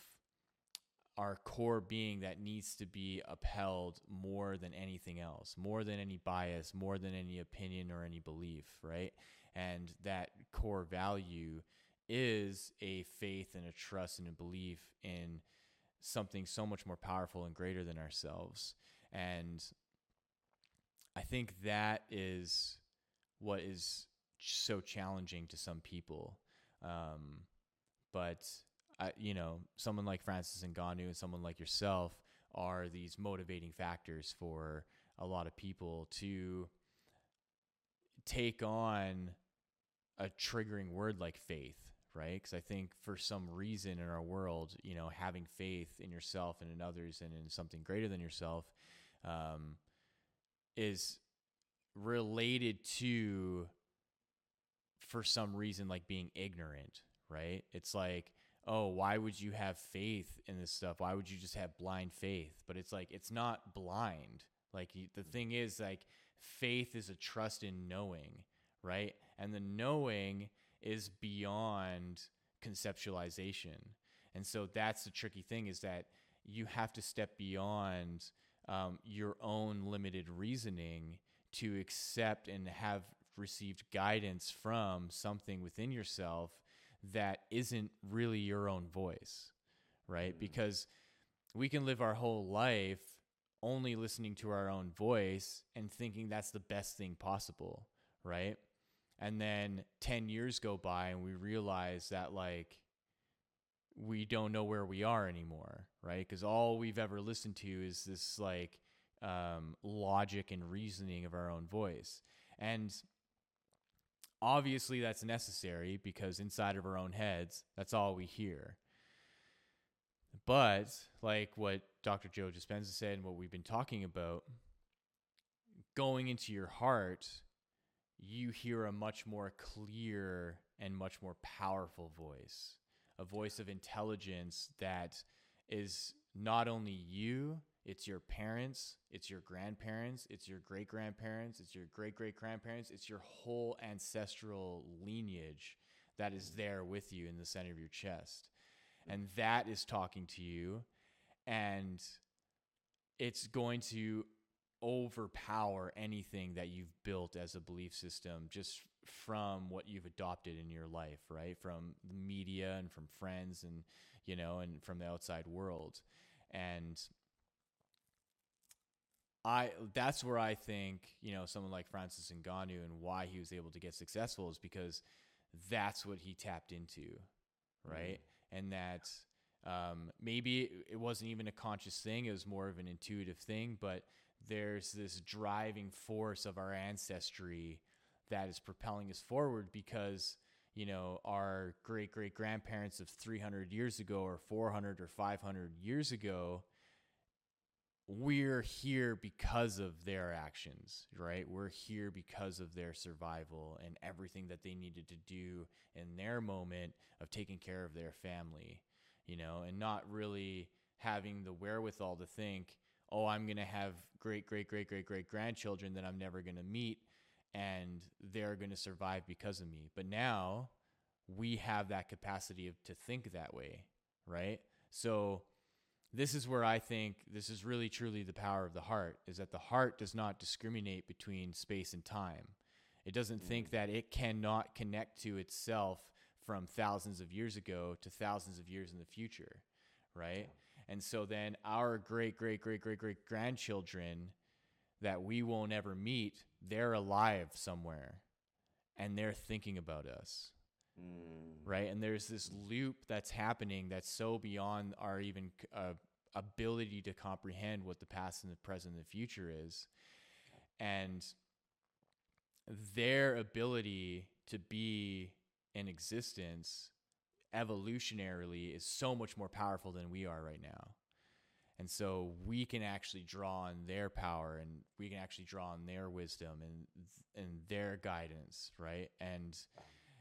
our 1.18 1.38
core 1.44 1.80
being 1.80 2.20
that 2.20 2.40
needs 2.40 2.74
to 2.76 2.86
be 2.86 3.22
upheld 3.26 4.00
more 4.08 4.56
than 4.56 4.74
anything 4.74 5.18
else, 5.18 5.54
more 5.56 5.82
than 5.82 5.98
any 5.98 6.20
bias, 6.24 6.72
more 6.74 6.98
than 6.98 7.14
any 7.14 7.38
opinion 7.38 7.90
or 7.90 8.04
any 8.04 8.20
belief, 8.20 8.66
right? 8.82 9.12
And 9.54 9.92
that 10.04 10.30
core 10.52 10.84
value 10.84 11.62
is 12.09 12.72
a 12.80 13.04
faith 13.20 13.54
and 13.54 13.66
a 13.66 13.72
trust 13.72 14.18
and 14.18 14.28
a 14.28 14.32
belief 14.32 14.78
in 15.02 15.40
something 16.00 16.46
so 16.46 16.66
much 16.66 16.86
more 16.86 16.96
powerful 16.96 17.44
and 17.44 17.54
greater 17.54 17.84
than 17.84 17.98
ourselves. 17.98 18.74
And 19.12 19.62
I 21.16 21.22
think 21.22 21.54
that 21.64 22.02
is 22.11 22.78
what 23.38 23.61
is 23.61 24.07
so 24.38 24.80
challenging 24.80 25.46
to 25.48 25.57
some 25.57 25.80
people. 25.80 26.38
Um, 26.84 27.40
but 28.12 28.46
I, 29.00 29.12
you 29.16 29.34
know, 29.34 29.61
someone 29.76 30.04
like 30.04 30.22
Francis 30.22 30.62
and 30.62 30.74
Ngannou 30.74 31.07
and 31.07 31.16
someone 31.16 31.42
like 31.42 31.61
yourself 31.61 32.12
are 32.54 32.88
these 32.88 33.18
motivating 33.18 33.72
factors 33.72 34.34
for 34.38 34.84
a 35.18 35.26
lot 35.26 35.46
of 35.46 35.57
people 35.57 36.09
to 36.11 36.68
take 38.24 38.62
on 38.62 39.30
a 40.18 40.28
triggering 40.38 40.90
word 40.90 41.18
like 41.20 41.38
faith, 41.46 41.76
right? 42.16 42.34
Because 42.34 42.54
I 42.54 42.60
think 42.60 42.90
for 43.04 43.16
some 43.16 43.48
reason 43.50 43.98
in 43.98 44.08
our 44.08 44.22
world, 44.22 44.74
you 44.82 44.94
know, 44.94 45.10
having 45.14 45.46
faith 45.56 45.90
in 46.00 46.10
yourself 46.10 46.60
and 46.60 46.70
in 46.70 46.80
others 46.80 47.22
and 47.22 47.32
in 47.34 47.50
something 47.50 47.80
greater 47.82 48.08
than 48.08 48.20
yourself 48.20 48.64
um, 49.24 49.76
is 50.76 51.18
related 51.94 52.84
to, 52.98 53.68
for 54.98 55.22
some 55.22 55.54
reason, 55.54 55.88
like 55.88 56.06
being 56.06 56.30
ignorant, 56.34 57.00
right? 57.28 57.62
It's 57.72 57.94
like, 57.94 58.32
oh, 58.66 58.88
why 58.88 59.16
would 59.18 59.40
you 59.40 59.52
have 59.52 59.78
faith 59.78 60.40
in 60.46 60.60
this 60.60 60.72
stuff? 60.72 61.00
Why 61.00 61.14
would 61.14 61.30
you 61.30 61.38
just 61.38 61.54
have 61.54 61.76
blind 61.78 62.12
faith? 62.12 62.54
But 62.66 62.76
it's 62.76 62.92
like, 62.92 63.12
it's 63.12 63.30
not 63.30 63.74
blind. 63.74 64.44
Like, 64.72 64.90
the 65.14 65.22
thing 65.22 65.52
is, 65.52 65.80
like, 65.80 66.00
faith 66.38 66.94
is 66.94 67.08
a 67.08 67.14
trust 67.14 67.62
in 67.62 67.88
knowing, 67.88 68.42
right? 68.82 69.14
And 69.38 69.54
the 69.54 69.60
knowing 69.60 70.48
is 70.83 71.09
beyond 71.09 72.22
conceptualization. 72.64 73.79
And 74.35 74.47
so 74.47 74.68
that's 74.72 75.05
the 75.05 75.11
tricky 75.11 75.43
thing 75.43 75.66
is 75.66 75.81
that 75.81 76.07
you 76.45 76.66
have 76.66 76.93
to 76.95 77.03
step 77.03 77.39
beyond 77.39 78.24
um, 78.68 78.99
your 79.05 79.37
own 79.41 79.85
limited 79.87 80.29
reasoning 80.29 81.18
to 81.53 81.79
accept 81.81 82.49
and 82.49 82.68
have 82.68 83.03
received 83.37 83.85
guidance 83.93 84.51
from 84.62 85.09
something 85.11 85.62
within 85.62 85.91
yourself 85.91 86.51
that 87.12 87.41
isn't 87.51 87.91
really 88.09 88.39
your 88.39 88.68
own 88.68 88.87
voice, 88.89 89.53
right? 90.09 90.31
Mm-hmm. 90.31 90.41
Because 90.41 90.87
we 91.55 91.68
can 91.68 91.87
live 91.87 92.01
our 92.01 92.14
whole 92.14 92.47
life 92.47 93.01
only 93.62 93.97
listening 93.97 94.35
to 94.37 94.51
our 94.51 94.68
own 94.68 94.91
voice 94.91 95.62
and 95.74 95.91
thinking 95.91 96.29
that's 96.29 96.51
the 96.51 96.61
best 96.61 96.97
thing 96.97 97.16
possible, 97.18 97.87
right? 98.22 98.57
And 99.18 99.40
then 99.40 99.84
10 100.00 100.28
years 100.28 100.58
go 100.58 100.76
by 100.76 101.08
and 101.08 101.22
we 101.22 101.34
realize 101.34 102.10
that, 102.10 102.32
like, 102.32 102.78
we 103.96 104.26
don't 104.26 104.52
know 104.52 104.64
where 104.64 104.84
we 104.84 105.02
are 105.04 105.26
anymore, 105.28 105.86
right? 106.02 106.26
Because 106.26 106.44
all 106.44 106.78
we've 106.78 106.98
ever 106.98 107.20
listened 107.20 107.56
to 107.56 107.86
is 107.86 108.04
this, 108.04 108.38
like, 108.38 108.78
um, 109.22 109.74
logic 109.82 110.50
and 110.50 110.70
reasoning 110.70 111.24
of 111.24 111.32
our 111.32 111.50
own 111.50 111.66
voice. 111.66 112.22
And 112.58 112.92
Obviously, 114.42 115.00
that's 115.00 115.24
necessary 115.24 115.98
because 116.02 116.40
inside 116.40 116.76
of 116.76 116.84
our 116.84 116.98
own 116.98 117.12
heads, 117.12 117.64
that's 117.76 117.94
all 117.94 118.14
we 118.14 118.26
hear. 118.26 118.76
But, 120.46 120.94
like 121.22 121.56
what 121.56 121.80
Dr. 122.02 122.28
Joe 122.28 122.50
Dispenza 122.50 122.92
said 122.92 123.14
and 123.14 123.24
what 123.24 123.34
we've 123.34 123.50
been 123.50 123.62
talking 123.62 124.04
about, 124.04 124.44
going 125.94 126.28
into 126.28 126.52
your 126.52 126.66
heart, 126.66 127.26
you 128.18 128.50
hear 128.50 128.86
a 128.86 128.92
much 128.92 129.26
more 129.26 129.52
clear 129.56 130.58
and 130.78 130.96
much 130.96 131.20
more 131.22 131.36
powerful 131.42 132.12
voice, 132.18 132.76
a 133.18 133.24
voice 133.24 133.58
of 133.58 133.68
intelligence 133.68 134.68
that 134.80 135.22
is 135.68 136.14
not 136.34 136.68
only 136.68 136.92
you, 136.92 137.58
it's 137.84 138.06
your 138.06 138.20
parents, 138.20 138.96
it's 139.10 139.30
your 139.30 139.40
grandparents, 139.40 140.26
it's 140.28 140.48
your 140.48 140.58
great 140.66 140.88
grandparents, 140.88 141.60
it's 141.60 141.74
your 141.74 141.86
great 141.94 142.14
great 142.14 142.36
grandparents, 142.36 142.90
it's 142.90 143.08
your 143.08 143.20
whole 143.24 143.76
ancestral 143.82 144.84
lineage 145.04 145.76
that 146.18 146.32
is 146.32 146.52
there 146.56 146.84
with 146.84 147.12
you 147.12 147.28
in 147.28 147.38
the 147.38 147.44
center 147.44 147.70
of 147.70 147.78
your 147.78 147.88
chest. 147.88 148.48
And 149.06 149.28
that 149.36 149.68
is 149.68 149.84
talking 149.84 150.26
to 150.34 150.42
you, 150.42 150.82
and 151.46 152.02
it's 153.18 153.46
going 153.46 153.80
to 153.80 154.24
overpower 154.83 155.93
anything 155.97 156.55
that 156.55 156.68
you've 156.68 156.93
built 157.05 157.37
as 157.37 157.55
a 157.55 157.61
belief 157.61 157.95
system 157.95 158.47
just 158.51 158.81
from 159.05 159.70
what 159.70 159.89
you've 159.89 160.07
adopted 160.07 160.59
in 160.59 160.70
your 160.70 160.87
life, 160.87 161.20
right? 161.31 161.57
From 161.59 161.95
the 162.07 162.14
media 162.14 162.77
and 162.79 162.91
from 162.91 163.09
friends 163.18 163.62
and, 163.62 163.85
you 164.27 164.37
know, 164.37 164.59
and 164.59 164.83
from 164.83 164.99
the 164.99 165.07
outside 165.07 165.47
world. 165.47 166.01
And 166.51 167.01
I 169.47 169.70
that's 169.95 170.24
where 170.24 170.41
I 170.41 170.57
think 170.57 171.03
you 171.22 171.33
know 171.33 171.45
someone 171.47 171.70
like 171.70 171.87
Francis 171.87 172.33
Ngannou 172.33 172.85
and 172.85 173.01
why 173.01 173.27
he 173.27 173.39
was 173.39 173.53
able 173.53 173.70
to 173.70 173.79
get 173.79 173.95
successful 173.95 174.51
is 174.51 174.59
because 174.59 175.03
that's 175.70 176.05
what 176.05 176.18
he 176.18 176.35
tapped 176.35 176.72
into, 176.72 177.20
right? 177.85 178.18
Mm-hmm. 178.18 178.57
And 178.57 178.72
that 178.72 179.09
um, 179.64 180.11
maybe 180.20 180.85
it 180.91 180.99
wasn't 180.99 181.31
even 181.31 181.47
a 181.47 181.53
conscious 181.53 181.99
thing; 181.99 182.27
it 182.27 182.33
was 182.33 182.45
more 182.45 182.68
of 182.68 182.79
an 182.81 182.89
intuitive 182.89 183.39
thing. 183.39 183.79
But 183.81 184.03
there's 184.49 184.92
this 184.92 185.20
driving 185.20 185.90
force 186.07 186.47
of 186.47 186.59
our 186.59 186.72
ancestry 186.72 187.80
that 188.30 188.49
is 188.49 188.59
propelling 188.59 189.11
us 189.11 189.22
forward 189.26 189.68
because 189.72 190.36
you 190.74 190.86
know 190.86 191.20
our 191.24 191.74
great 191.82 192.12
great 192.12 192.34
grandparents 192.34 193.01
of 193.01 193.09
300 193.09 193.72
years 193.72 193.99
ago 193.99 194.20
or 194.20 194.38
400 194.49 195.01
or 195.01 195.09
500 195.09 195.72
years 195.80 196.12
ago 196.12 196.62
we're 198.09 198.62
here 198.62 199.16
because 199.16 199.78
of 199.78 200.05
their 200.05 200.32
actions, 200.32 201.07
right? 201.18 201.49
We're 201.49 201.70
here 201.70 202.11
because 202.11 202.61
of 202.61 202.74
their 202.74 202.94
survival 202.94 203.80
and 203.84 203.99
everything 204.03 204.49
that 204.49 204.62
they 204.62 204.74
needed 204.74 205.09
to 205.09 205.16
do 205.26 205.66
in 205.94 206.16
their 206.16 206.40
moment 206.40 206.92
of 207.20 207.30
taking 207.30 207.59
care 207.59 207.84
of 207.84 207.94
their 207.94 208.12
family, 208.22 208.80
you 209.26 209.36
know, 209.36 209.62
and 209.66 209.78
not 209.78 210.09
really 210.09 210.68
having 210.99 211.42
the 211.42 211.53
wherewithal 211.53 212.16
to 212.16 212.26
think, 212.26 212.76
oh, 213.11 213.26
I'm 213.26 213.46
going 213.46 213.57
to 213.57 213.64
have 213.64 213.94
great, 214.18 214.46
great, 214.46 214.68
great, 214.68 214.88
great, 214.88 215.07
great 215.07 215.28
grandchildren 215.28 215.94
that 215.94 216.04
I'm 216.04 216.18
never 216.18 216.42
going 216.42 216.57
to 216.57 216.62
meet 216.62 216.98
and 217.54 218.02
they're 218.32 218.57
going 218.57 218.70
to 218.70 218.76
survive 218.76 219.22
because 219.26 219.61
of 219.61 219.70
me. 219.70 219.90
But 219.94 220.07
now 220.07 220.70
we 221.26 221.57
have 221.57 221.88
that 221.88 222.09
capacity 222.09 222.68
of, 222.68 222.74
to 222.84 222.94
think 222.94 223.32
that 223.32 223.54
way, 223.54 223.84
right? 224.26 224.61
So, 224.90 225.42
this 226.12 226.34
is 226.34 226.48
where 226.48 226.64
I 226.64 226.78
think 226.78 227.16
this 227.30 227.50
is 227.50 227.64
really 227.64 227.88
truly 227.88 228.22
the 228.22 228.32
power 228.32 228.64
of 228.64 228.72
the 228.72 228.80
heart 228.80 229.18
is 229.26 229.36
that 229.36 229.50
the 229.50 229.59
heart 229.59 229.98
does 229.98 230.14
not 230.14 230.38
discriminate 230.38 231.07
between 231.07 231.52
space 231.52 231.92
and 231.92 232.04
time. 232.04 232.48
It 233.04 233.12
doesn't 233.12 233.42
mm. 233.42 233.46
think 233.46 233.70
that 233.70 233.90
it 233.90 234.11
cannot 234.11 234.74
connect 234.74 235.20
to 235.22 235.36
itself 235.36 236.00
from 236.46 236.66
thousands 236.66 237.20
of 237.20 237.32
years 237.32 237.57
ago 237.57 237.96
to 238.00 238.09
thousands 238.09 238.59
of 238.59 238.68
years 238.68 238.92
in 238.92 238.98
the 238.98 239.04
future, 239.04 239.62
right? 240.14 240.48
And 240.89 241.03
so 241.03 241.26
then 241.26 241.57
our 241.64 241.99
great, 241.99 242.37
great, 242.37 242.61
great, 242.61 242.80
great, 242.80 242.99
great 242.99 243.24
grandchildren 243.26 244.28
that 245.03 245.22
we 245.22 245.43
won't 245.43 245.72
ever 245.72 245.95
meet, 245.95 246.45
they're 246.66 246.93
alive 246.93 247.49
somewhere 247.55 248.20
and 248.97 249.16
they're 249.16 249.34
thinking 249.34 249.78
about 249.78 250.07
us. 250.07 250.53
Mm. 251.01 251.57
Right. 251.64 251.89
And 251.89 252.03
there's 252.03 252.28
this 252.28 252.51
loop 252.68 252.97
that's 253.09 253.30
happening 253.30 253.89
that's 253.89 254.09
so 254.09 254.39
beyond 254.39 254.95
our 254.99 255.20
even 255.20 255.51
uh, 255.74 255.95
ability 256.34 257.03
to 257.03 257.12
comprehend 257.12 257.84
what 257.84 257.99
the 257.99 258.07
past 258.07 258.45
and 258.45 258.53
the 258.53 258.57
present 258.57 258.95
and 258.95 259.03
the 259.03 259.09
future 259.09 259.53
is. 259.64 259.89
And 260.78 261.24
their 262.95 263.37
ability 263.37 264.26
to 264.51 264.59
be 264.59 265.32
in 265.74 265.89
existence 265.89 266.91
evolutionarily 267.57 268.76
is 268.76 268.84
so 268.84 269.14
much 269.14 269.36
more 269.36 269.48
powerful 269.48 269.92
than 269.92 270.11
we 270.11 270.26
are 270.26 270.42
right 270.42 270.62
now. 270.62 270.88
And 271.78 271.90
so 271.90 272.32
we 272.44 272.64
can 272.64 272.82
actually 272.82 273.22
draw 273.22 273.64
on 273.64 273.82
their 273.86 274.09
power 274.09 274.59
and 274.61 274.80
we 274.98 275.09
can 275.09 275.18
actually 275.18 275.44
draw 275.44 275.72
on 275.72 275.86
their 275.86 276.09
wisdom 276.09 276.62
and 276.62 276.86
and 277.36 277.61
their 277.68 277.98
guidance, 278.02 278.70
right? 278.78 279.11
And 279.20 279.57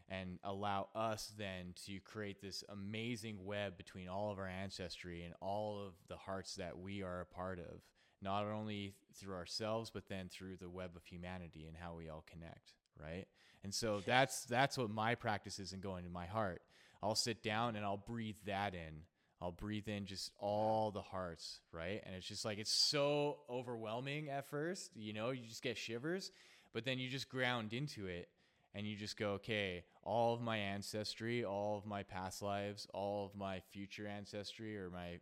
and 0.09 0.38
allow 0.43 0.89
us 0.93 1.33
then 1.38 1.73
to 1.86 1.99
create 2.01 2.41
this 2.41 2.63
amazing 2.69 3.43
web 3.43 3.77
between 3.77 4.07
all 4.07 4.31
of 4.31 4.38
our 4.38 4.47
ancestry 4.47 5.23
and 5.23 5.33
all 5.41 5.83
of 5.83 5.93
the 6.07 6.17
hearts 6.17 6.55
that 6.55 6.77
we 6.77 7.01
are 7.01 7.21
a 7.21 7.25
part 7.25 7.57
of, 7.57 7.81
not 8.21 8.45
only 8.45 8.93
through 9.15 9.33
ourselves 9.33 9.89
but 9.89 10.07
then 10.07 10.29
through 10.29 10.57
the 10.57 10.69
web 10.69 10.91
of 10.95 11.05
humanity 11.05 11.65
and 11.67 11.77
how 11.77 11.95
we 11.95 12.09
all 12.09 12.25
connect, 12.29 12.73
right? 13.01 13.25
And 13.63 13.73
so 13.73 14.01
that's 14.05 14.43
that's 14.43 14.77
what 14.77 14.89
my 14.89 15.15
practice 15.15 15.57
is 15.57 15.71
in 15.71 15.79
going 15.79 16.03
to 16.03 16.09
my 16.09 16.25
heart. 16.25 16.61
I'll 17.03 17.15
sit 17.15 17.43
down 17.43 17.75
and 17.75 17.85
I'll 17.85 17.97
breathe 17.97 18.37
that 18.45 18.73
in 18.73 19.03
I'll 19.41 19.51
breathe 19.51 19.87
in 19.87 20.05
just 20.05 20.31
all 20.39 20.91
the 20.91 21.01
hearts, 21.01 21.59
right? 21.71 22.01
And 22.05 22.15
it's 22.15 22.27
just 22.27 22.45
like 22.45 22.57
it's 22.57 22.71
so 22.71 23.37
overwhelming 23.49 24.29
at 24.29 24.49
first, 24.49 24.91
you 24.95 25.13
know, 25.13 25.31
you 25.31 25.45
just 25.45 25.61
get 25.61 25.77
shivers, 25.77 26.31
but 26.73 26.85
then 26.85 26.99
you 26.99 27.09
just 27.09 27.29
ground 27.29 27.73
into 27.73 28.07
it 28.07 28.29
and 28.73 28.87
you 28.87 28.95
just 28.95 29.17
go, 29.17 29.31
okay, 29.33 29.83
all 30.03 30.33
of 30.33 30.41
my 30.41 30.57
ancestry, 30.57 31.43
all 31.43 31.77
of 31.77 31.85
my 31.85 32.03
past 32.03 32.41
lives, 32.41 32.87
all 32.93 33.25
of 33.25 33.35
my 33.35 33.59
future 33.71 34.07
ancestry 34.07 34.77
or 34.77 34.89
my 34.89 35.19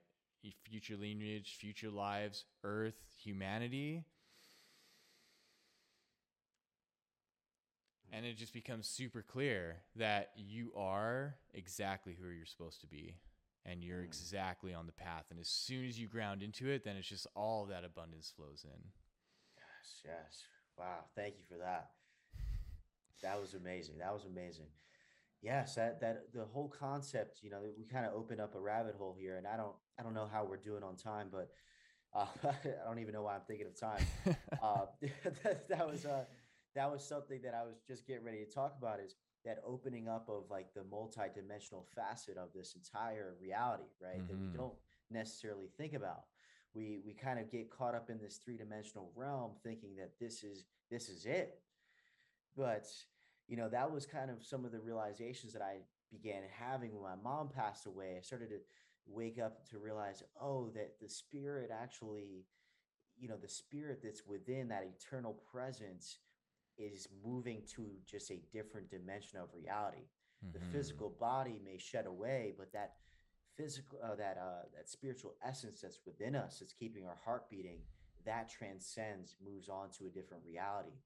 future 0.63 0.95
lineage, 0.95 1.57
future 1.59 1.89
lives, 1.89 2.45
earth, 2.63 2.95
humanity. 3.23 4.03
And 8.13 8.27
it 8.27 8.37
just 8.37 8.53
becomes 8.53 8.87
super 8.87 9.23
clear 9.23 9.77
that 9.95 10.29
you 10.35 10.71
are 10.77 11.35
exactly 11.53 12.15
who 12.19 12.29
you're 12.29 12.45
supposed 12.45 12.79
to 12.81 12.87
be 12.87 13.15
and 13.65 13.83
you're 13.83 14.01
mm. 14.01 14.05
exactly 14.05 14.73
on 14.73 14.85
the 14.85 14.91
path. 14.91 15.25
And 15.31 15.39
as 15.39 15.47
soon 15.47 15.87
as 15.87 15.99
you 15.99 16.07
ground 16.07 16.43
into 16.43 16.69
it, 16.69 16.83
then 16.83 16.95
it's 16.95 17.07
just 17.07 17.25
all 17.35 17.65
that 17.65 17.83
abundance 17.83 18.31
flows 18.35 18.65
in. 18.65 18.79
Yes, 19.57 20.01
yes. 20.05 20.43
Wow. 20.77 21.05
Thank 21.15 21.35
you 21.37 21.43
for 21.49 21.57
that. 21.57 21.89
That 23.23 23.41
was 23.41 23.55
amazing. 23.55 23.97
That 23.97 24.13
was 24.13 24.25
amazing. 24.25 24.67
Yes, 25.41 25.75
that 25.75 25.99
that 25.99 26.31
the 26.33 26.45
whole 26.45 26.69
concept, 26.69 27.39
you 27.41 27.49
know, 27.49 27.59
we 27.77 27.83
kind 27.83 28.05
of 28.05 28.13
opened 28.13 28.39
up 28.39 28.55
a 28.55 28.59
rabbit 28.59 28.95
hole 28.97 29.15
here, 29.17 29.37
and 29.37 29.45
I 29.45 29.57
don't 29.57 29.75
I 29.99 30.03
don't 30.03 30.13
know 30.13 30.29
how 30.31 30.45
we're 30.45 30.55
doing 30.55 30.83
on 30.83 30.95
time, 30.95 31.27
but 31.31 31.49
uh, 32.13 32.25
I 32.47 32.85
don't 32.85 32.99
even 32.99 33.13
know 33.13 33.23
why 33.23 33.35
I'm 33.35 33.41
thinking 33.47 33.67
of 33.67 33.77
time. 33.77 34.05
uh, 34.63 34.85
that, 35.43 35.67
that 35.67 35.89
was 35.89 36.05
uh, 36.05 36.23
that 36.75 36.91
was 36.91 37.07
something 37.07 37.41
that 37.43 37.53
I 37.53 37.63
was 37.63 37.77
just 37.87 38.07
getting 38.07 38.23
ready 38.23 38.43
to 38.43 38.51
talk 38.51 38.75
about. 38.77 38.99
Is 38.99 39.15
that 39.45 39.59
opening 39.65 40.07
up 40.07 40.29
of 40.29 40.43
like 40.49 40.73
the 40.73 40.83
multi-dimensional 40.89 41.85
facet 41.95 42.37
of 42.37 42.49
this 42.55 42.75
entire 42.75 43.35
reality 43.41 43.83
right 44.01 44.17
mm-hmm. 44.17 44.27
that 44.27 44.39
we 44.39 44.47
mm-hmm. 44.47 44.57
don't 44.57 44.73
necessarily 45.11 45.67
think 45.77 45.93
about 45.93 46.23
we 46.73 46.99
we 47.05 47.13
kind 47.13 47.39
of 47.39 47.51
get 47.51 47.69
caught 47.69 47.95
up 47.95 48.09
in 48.09 48.19
this 48.19 48.37
three-dimensional 48.37 49.11
realm 49.15 49.51
thinking 49.63 49.95
that 49.95 50.11
this 50.19 50.43
is 50.43 50.65
this 50.89 51.09
is 51.09 51.25
it 51.25 51.59
but 52.55 52.85
you 53.47 53.57
know 53.57 53.69
that 53.69 53.91
was 53.91 54.05
kind 54.05 54.31
of 54.31 54.43
some 54.43 54.65
of 54.65 54.71
the 54.71 54.79
realizations 54.79 55.53
that 55.53 55.61
i 55.61 55.77
began 56.11 56.41
having 56.57 56.93
when 56.93 57.03
my 57.03 57.15
mom 57.23 57.49
passed 57.49 57.85
away 57.85 58.15
i 58.17 58.21
started 58.21 58.49
to 58.49 58.59
wake 59.05 59.39
up 59.39 59.67
to 59.69 59.77
realize 59.77 60.23
oh 60.41 60.69
that 60.73 60.93
the 61.01 61.09
spirit 61.09 61.69
actually 61.71 62.45
you 63.19 63.27
know 63.27 63.37
the 63.37 63.49
spirit 63.49 63.99
that's 64.01 64.25
within 64.25 64.69
that 64.69 64.87
eternal 64.97 65.37
presence 65.51 66.19
is 66.77 67.07
moving 67.23 67.61
to 67.75 67.85
just 68.05 68.31
a 68.31 68.41
different 68.51 68.89
dimension 68.89 69.39
of 69.39 69.49
reality. 69.53 70.07
Mm-hmm. 70.45 70.53
The 70.53 70.71
physical 70.71 71.15
body 71.19 71.61
may 71.63 71.77
shed 71.77 72.05
away, 72.05 72.53
but 72.57 72.71
that 72.73 72.93
physical 73.55 73.99
uh, 74.03 74.15
that 74.15 74.37
uh, 74.37 74.65
that 74.75 74.89
spiritual 74.89 75.35
essence 75.45 75.81
that's 75.81 75.99
within 76.05 76.35
us 76.35 76.59
that's 76.59 76.73
keeping 76.73 77.05
our 77.05 77.17
heart 77.23 77.49
beating 77.49 77.79
that 78.25 78.49
transcends 78.49 79.35
moves 79.43 79.69
on 79.69 79.89
to 79.91 80.05
a 80.05 80.09
different 80.09 80.43
reality 80.45 80.97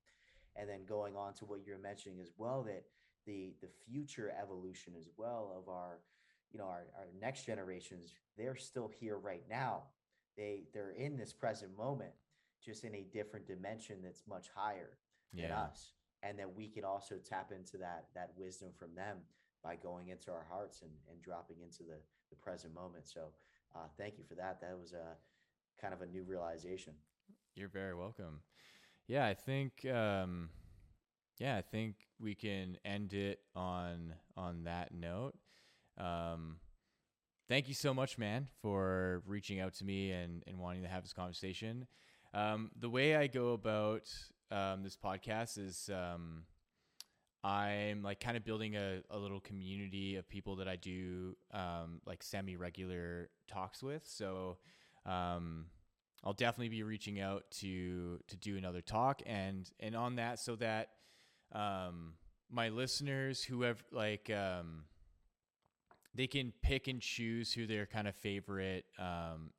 and 0.56 0.70
then 0.70 0.86
going 0.88 1.16
on 1.16 1.34
to 1.34 1.46
what 1.46 1.66
you're 1.66 1.78
mentioning 1.78 2.20
as 2.22 2.32
well 2.38 2.64
that 2.64 2.84
the 3.26 3.54
the 3.62 3.70
future 3.86 4.34
evolution 4.42 4.94
as 4.98 5.10
well 5.18 5.56
of 5.58 5.70
our 5.70 6.00
you 6.52 6.60
know 6.60 6.66
our, 6.66 6.86
our 6.98 7.08
next 7.20 7.46
generations 7.46 8.14
they're 8.38 8.56
still 8.56 8.90
here 9.00 9.18
right 9.18 9.44
now 9.50 9.84
they 10.38 10.64
they're 10.74 10.92
in 10.92 11.18
this 11.18 11.34
present 11.34 11.76
moment 11.78 12.12
just 12.64 12.84
in 12.84 12.96
a 12.96 13.06
different 13.14 13.46
dimension 13.46 13.98
that's 14.04 14.24
much 14.28 14.48
higher 14.56 14.98
yeah. 15.34 15.62
us 15.62 15.94
and 16.24 16.38
that 16.40 16.56
we 16.56 16.68
can 16.68 16.84
also 16.84 17.16
tap 17.16 17.52
into 17.52 17.78
that 17.78 18.06
that 18.16 18.32
wisdom 18.38 18.70
from 18.78 18.94
them 18.96 19.18
by 19.64 19.76
going 19.76 20.10
into 20.10 20.32
our 20.32 20.46
hearts 20.50 20.82
and, 20.82 20.92
and 21.10 21.22
dropping 21.22 21.58
into 21.62 21.84
the, 21.84 21.98
the 22.30 22.36
present 22.36 22.74
moment. 22.74 23.08
So 23.08 23.30
uh, 23.76 23.88
thank 23.98 24.18
you 24.18 24.24
for 24.24 24.36
that. 24.36 24.62
That 24.62 24.78
was 24.80 24.94
a 24.94 25.16
kind 25.82 25.94
of 25.94 26.02
a 26.02 26.06
new 26.06 26.24
realization. 26.24 26.94
You're 27.56 27.70
very 27.70 27.96
welcome. 27.96 28.42
Yeah 29.08 29.26
i 29.26 29.34
think 29.34 29.86
um, 29.86 30.50
yeah 31.40 31.56
i 31.56 31.62
think 31.62 31.96
we 32.20 32.36
can 32.36 32.78
end 32.84 33.14
it 33.14 33.40
on 33.56 34.14
on 34.36 34.64
that 34.66 34.94
note. 34.94 35.36
Um, 35.98 36.58
thank 37.48 37.68
you 37.68 37.74
so 37.74 37.94
much 37.94 38.18
man 38.18 38.50
for 38.62 39.24
reaching 39.26 39.60
out 39.60 39.74
to 39.76 39.86
me 39.86 40.12
and 40.12 40.44
and 40.46 40.60
wanting 40.60 40.84
to 40.84 40.90
have 40.90 41.04
this 41.04 41.14
conversation. 41.14 41.88
Um, 42.34 42.72
the 42.78 42.90
way 42.90 43.16
i 43.16 43.28
go 43.28 43.54
about 43.54 44.10
um, 44.52 44.84
this 44.84 44.98
podcast 44.98 45.58
is 45.58 45.90
um, 45.94 46.44
I'm 47.44 48.02
like 48.04 48.20
kind 48.20 48.38
of 48.38 48.44
building 48.44 48.76
a, 48.76 49.02
a 49.10 49.18
little 49.18 49.40
community 49.40 50.16
of 50.16 50.28
people 50.28 50.58
that 50.58 50.68
I 50.68 50.76
do 50.76 51.36
um, 51.54 52.02
like 52.06 52.24
semi 52.24 52.56
regular 52.56 53.30
talks 53.48 53.84
with. 53.84 54.04
So 54.06 54.58
um, 55.06 55.66
I'll 56.24 56.34
definitely 56.34 56.70
be 56.70 56.84
reaching 56.84 57.20
out 57.20 57.46
to 57.60 58.20
to 58.28 58.36
do 58.38 58.58
another 58.58 58.82
talk 58.82 59.22
and 59.26 59.70
and 59.80 59.96
on 59.96 60.16
that 60.16 60.40
so 60.40 60.56
that 60.58 60.90
um, 61.54 62.14
my 62.50 62.70
listeners 62.70 63.44
whoever 63.44 63.80
like 63.92 64.30
um, 64.30 64.84
they 66.16 66.28
can 66.28 66.52
pick 66.62 66.88
and 66.88 67.02
choose 67.02 67.54
who 67.54 67.68
their 67.68 67.86
kind 67.86 68.08
of 68.08 68.16
favorite 68.16 68.86
um, 68.98 69.52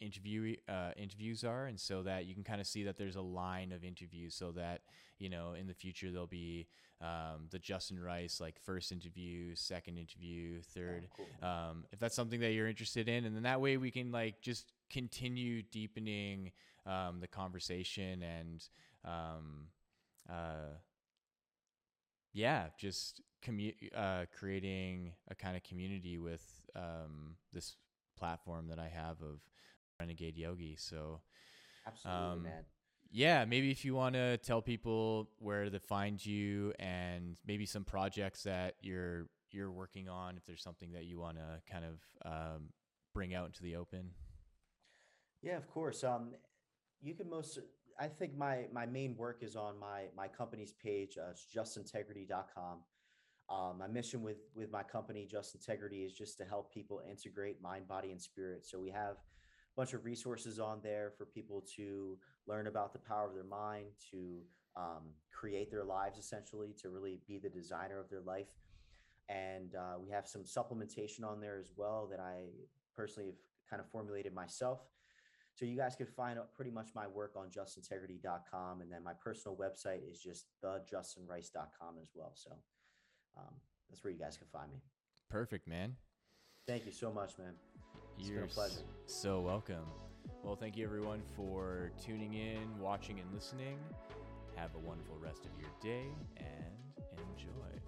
interview 0.00 0.56
uh, 0.68 0.90
interviews 0.96 1.44
are, 1.44 1.66
and 1.66 1.78
so 1.78 2.02
that 2.02 2.26
you 2.26 2.34
can 2.34 2.44
kind 2.44 2.60
of 2.60 2.66
see 2.66 2.84
that 2.84 2.96
there's 2.96 3.16
a 3.16 3.22
line 3.22 3.72
of 3.72 3.84
interviews, 3.84 4.34
so 4.34 4.52
that 4.52 4.82
you 5.18 5.28
know 5.28 5.54
in 5.58 5.66
the 5.66 5.74
future 5.74 6.10
there'll 6.10 6.26
be 6.26 6.66
um, 7.00 7.48
the 7.50 7.58
Justin 7.58 7.98
Rice 7.98 8.40
like 8.40 8.58
first 8.64 8.92
interview, 8.92 9.54
second 9.54 9.98
interview, 9.98 10.60
third. 10.62 11.08
Oh, 11.12 11.16
cool. 11.16 11.48
um, 11.48 11.84
if 11.92 11.98
that's 11.98 12.16
something 12.16 12.40
that 12.40 12.52
you're 12.52 12.68
interested 12.68 13.08
in, 13.08 13.24
and 13.24 13.34
then 13.34 13.42
that 13.44 13.60
way 13.60 13.76
we 13.76 13.90
can 13.90 14.12
like 14.12 14.40
just 14.40 14.72
continue 14.90 15.62
deepening 15.62 16.52
um, 16.86 17.20
the 17.20 17.28
conversation 17.28 18.22
and 18.22 18.68
um, 19.04 19.66
uh, 20.30 20.76
yeah, 22.32 22.66
just 22.78 23.20
commu- 23.44 23.74
uh, 23.96 24.24
creating 24.36 25.12
a 25.30 25.34
kind 25.34 25.56
of 25.56 25.62
community 25.62 26.18
with 26.18 26.42
um, 26.74 27.36
this 27.52 27.76
platform 28.18 28.68
that 28.68 28.78
I 28.78 28.88
have 28.88 29.22
of 29.22 29.40
Renegade 30.00 30.36
Yogi. 30.36 30.76
So, 30.76 31.20
absolutely, 31.86 32.32
um, 32.32 32.42
man. 32.42 32.64
Yeah, 33.10 33.44
maybe 33.44 33.70
if 33.70 33.84
you 33.84 33.94
want 33.94 34.14
to 34.14 34.38
tell 34.38 34.60
people 34.60 35.28
where 35.38 35.70
to 35.70 35.78
find 35.78 36.24
you 36.24 36.72
and 36.80 37.38
maybe 37.46 37.64
some 37.64 37.84
projects 37.84 38.42
that 38.42 38.74
you're 38.80 39.28
you're 39.52 39.70
working 39.70 40.08
on, 40.08 40.36
if 40.36 40.44
there's 40.44 40.62
something 40.62 40.92
that 40.92 41.04
you 41.04 41.18
want 41.20 41.36
to 41.36 41.60
kind 41.70 41.84
of 41.84 42.00
um, 42.26 42.70
bring 43.12 43.34
out 43.34 43.46
into 43.46 43.62
the 43.62 43.76
open. 43.76 44.10
Yeah, 45.42 45.56
of 45.56 45.70
course. 45.70 46.02
Um, 46.02 46.32
you 47.00 47.14
can 47.14 47.30
most. 47.30 47.58
I 48.00 48.08
think 48.08 48.36
my 48.36 48.64
my 48.72 48.86
main 48.86 49.16
work 49.16 49.42
is 49.42 49.54
on 49.54 49.78
my 49.78 50.06
my 50.16 50.26
company's 50.26 50.72
page. 50.72 51.16
Uh, 51.16 51.30
it's 51.30 51.46
justintegrity.com. 51.54 52.78
Um, 53.50 53.78
my 53.78 53.86
mission 53.86 54.22
with 54.22 54.38
with 54.54 54.72
my 54.72 54.82
company, 54.82 55.28
Just 55.30 55.54
Integrity, 55.54 56.02
is 56.02 56.14
just 56.14 56.38
to 56.38 56.44
help 56.44 56.72
people 56.72 57.00
integrate 57.08 57.62
mind, 57.62 57.86
body, 57.86 58.10
and 58.10 58.20
spirit. 58.20 58.66
So 58.66 58.80
we 58.80 58.90
have 58.90 59.18
bunch 59.76 59.92
of 59.92 60.04
resources 60.04 60.58
on 60.58 60.80
there 60.82 61.12
for 61.16 61.24
people 61.24 61.64
to 61.76 62.18
learn 62.46 62.66
about 62.66 62.92
the 62.92 62.98
power 62.98 63.28
of 63.28 63.34
their 63.34 63.44
mind, 63.44 63.86
to 64.10 64.38
um, 64.76 65.12
create 65.32 65.70
their 65.70 65.84
lives 65.84 66.18
essentially, 66.18 66.74
to 66.80 66.88
really 66.88 67.20
be 67.26 67.38
the 67.38 67.48
designer 67.48 67.98
of 68.00 68.08
their 68.08 68.20
life. 68.20 68.48
And 69.28 69.74
uh, 69.74 69.98
we 69.98 70.10
have 70.10 70.26
some 70.26 70.42
supplementation 70.42 71.24
on 71.24 71.40
there 71.40 71.58
as 71.58 71.70
well 71.76 72.06
that 72.10 72.20
I 72.20 72.44
personally 72.96 73.26
have 73.26 73.38
kind 73.68 73.80
of 73.80 73.88
formulated 73.90 74.34
myself. 74.34 74.80
So 75.54 75.64
you 75.64 75.76
guys 75.76 75.94
could 75.94 76.08
find 76.08 76.38
out 76.38 76.52
pretty 76.52 76.72
much 76.72 76.88
my 76.94 77.06
work 77.06 77.34
on 77.36 77.48
justintegrity.com. 77.48 78.80
And 78.80 78.92
then 78.92 79.04
my 79.04 79.12
personal 79.12 79.56
website 79.56 80.00
is 80.10 80.18
just 80.18 80.46
thejustinrice.com 80.64 81.94
as 82.02 82.10
well. 82.14 82.32
So 82.34 82.50
um, 83.36 83.54
that's 83.88 84.02
where 84.02 84.12
you 84.12 84.18
guys 84.18 84.36
can 84.36 84.48
find 84.52 84.70
me. 84.72 84.80
Perfect, 85.30 85.68
man. 85.68 85.94
Thank 86.66 86.86
you 86.86 86.92
so 86.92 87.12
much, 87.12 87.38
man. 87.38 87.54
It's 88.18 88.28
You're 88.28 88.40
been 88.42 88.50
a 88.50 88.52
pleasure. 88.52 88.74
so 89.06 89.40
welcome. 89.40 89.84
Well, 90.42 90.56
thank 90.56 90.76
you 90.76 90.84
everyone 90.84 91.22
for 91.36 91.90
tuning 92.04 92.34
in, 92.34 92.78
watching, 92.78 93.18
and 93.20 93.32
listening. 93.34 93.78
Have 94.56 94.74
a 94.74 94.78
wonderful 94.78 95.16
rest 95.18 95.46
of 95.46 95.50
your 95.60 95.70
day 95.82 96.06
and 96.36 97.16
enjoy. 97.18 97.80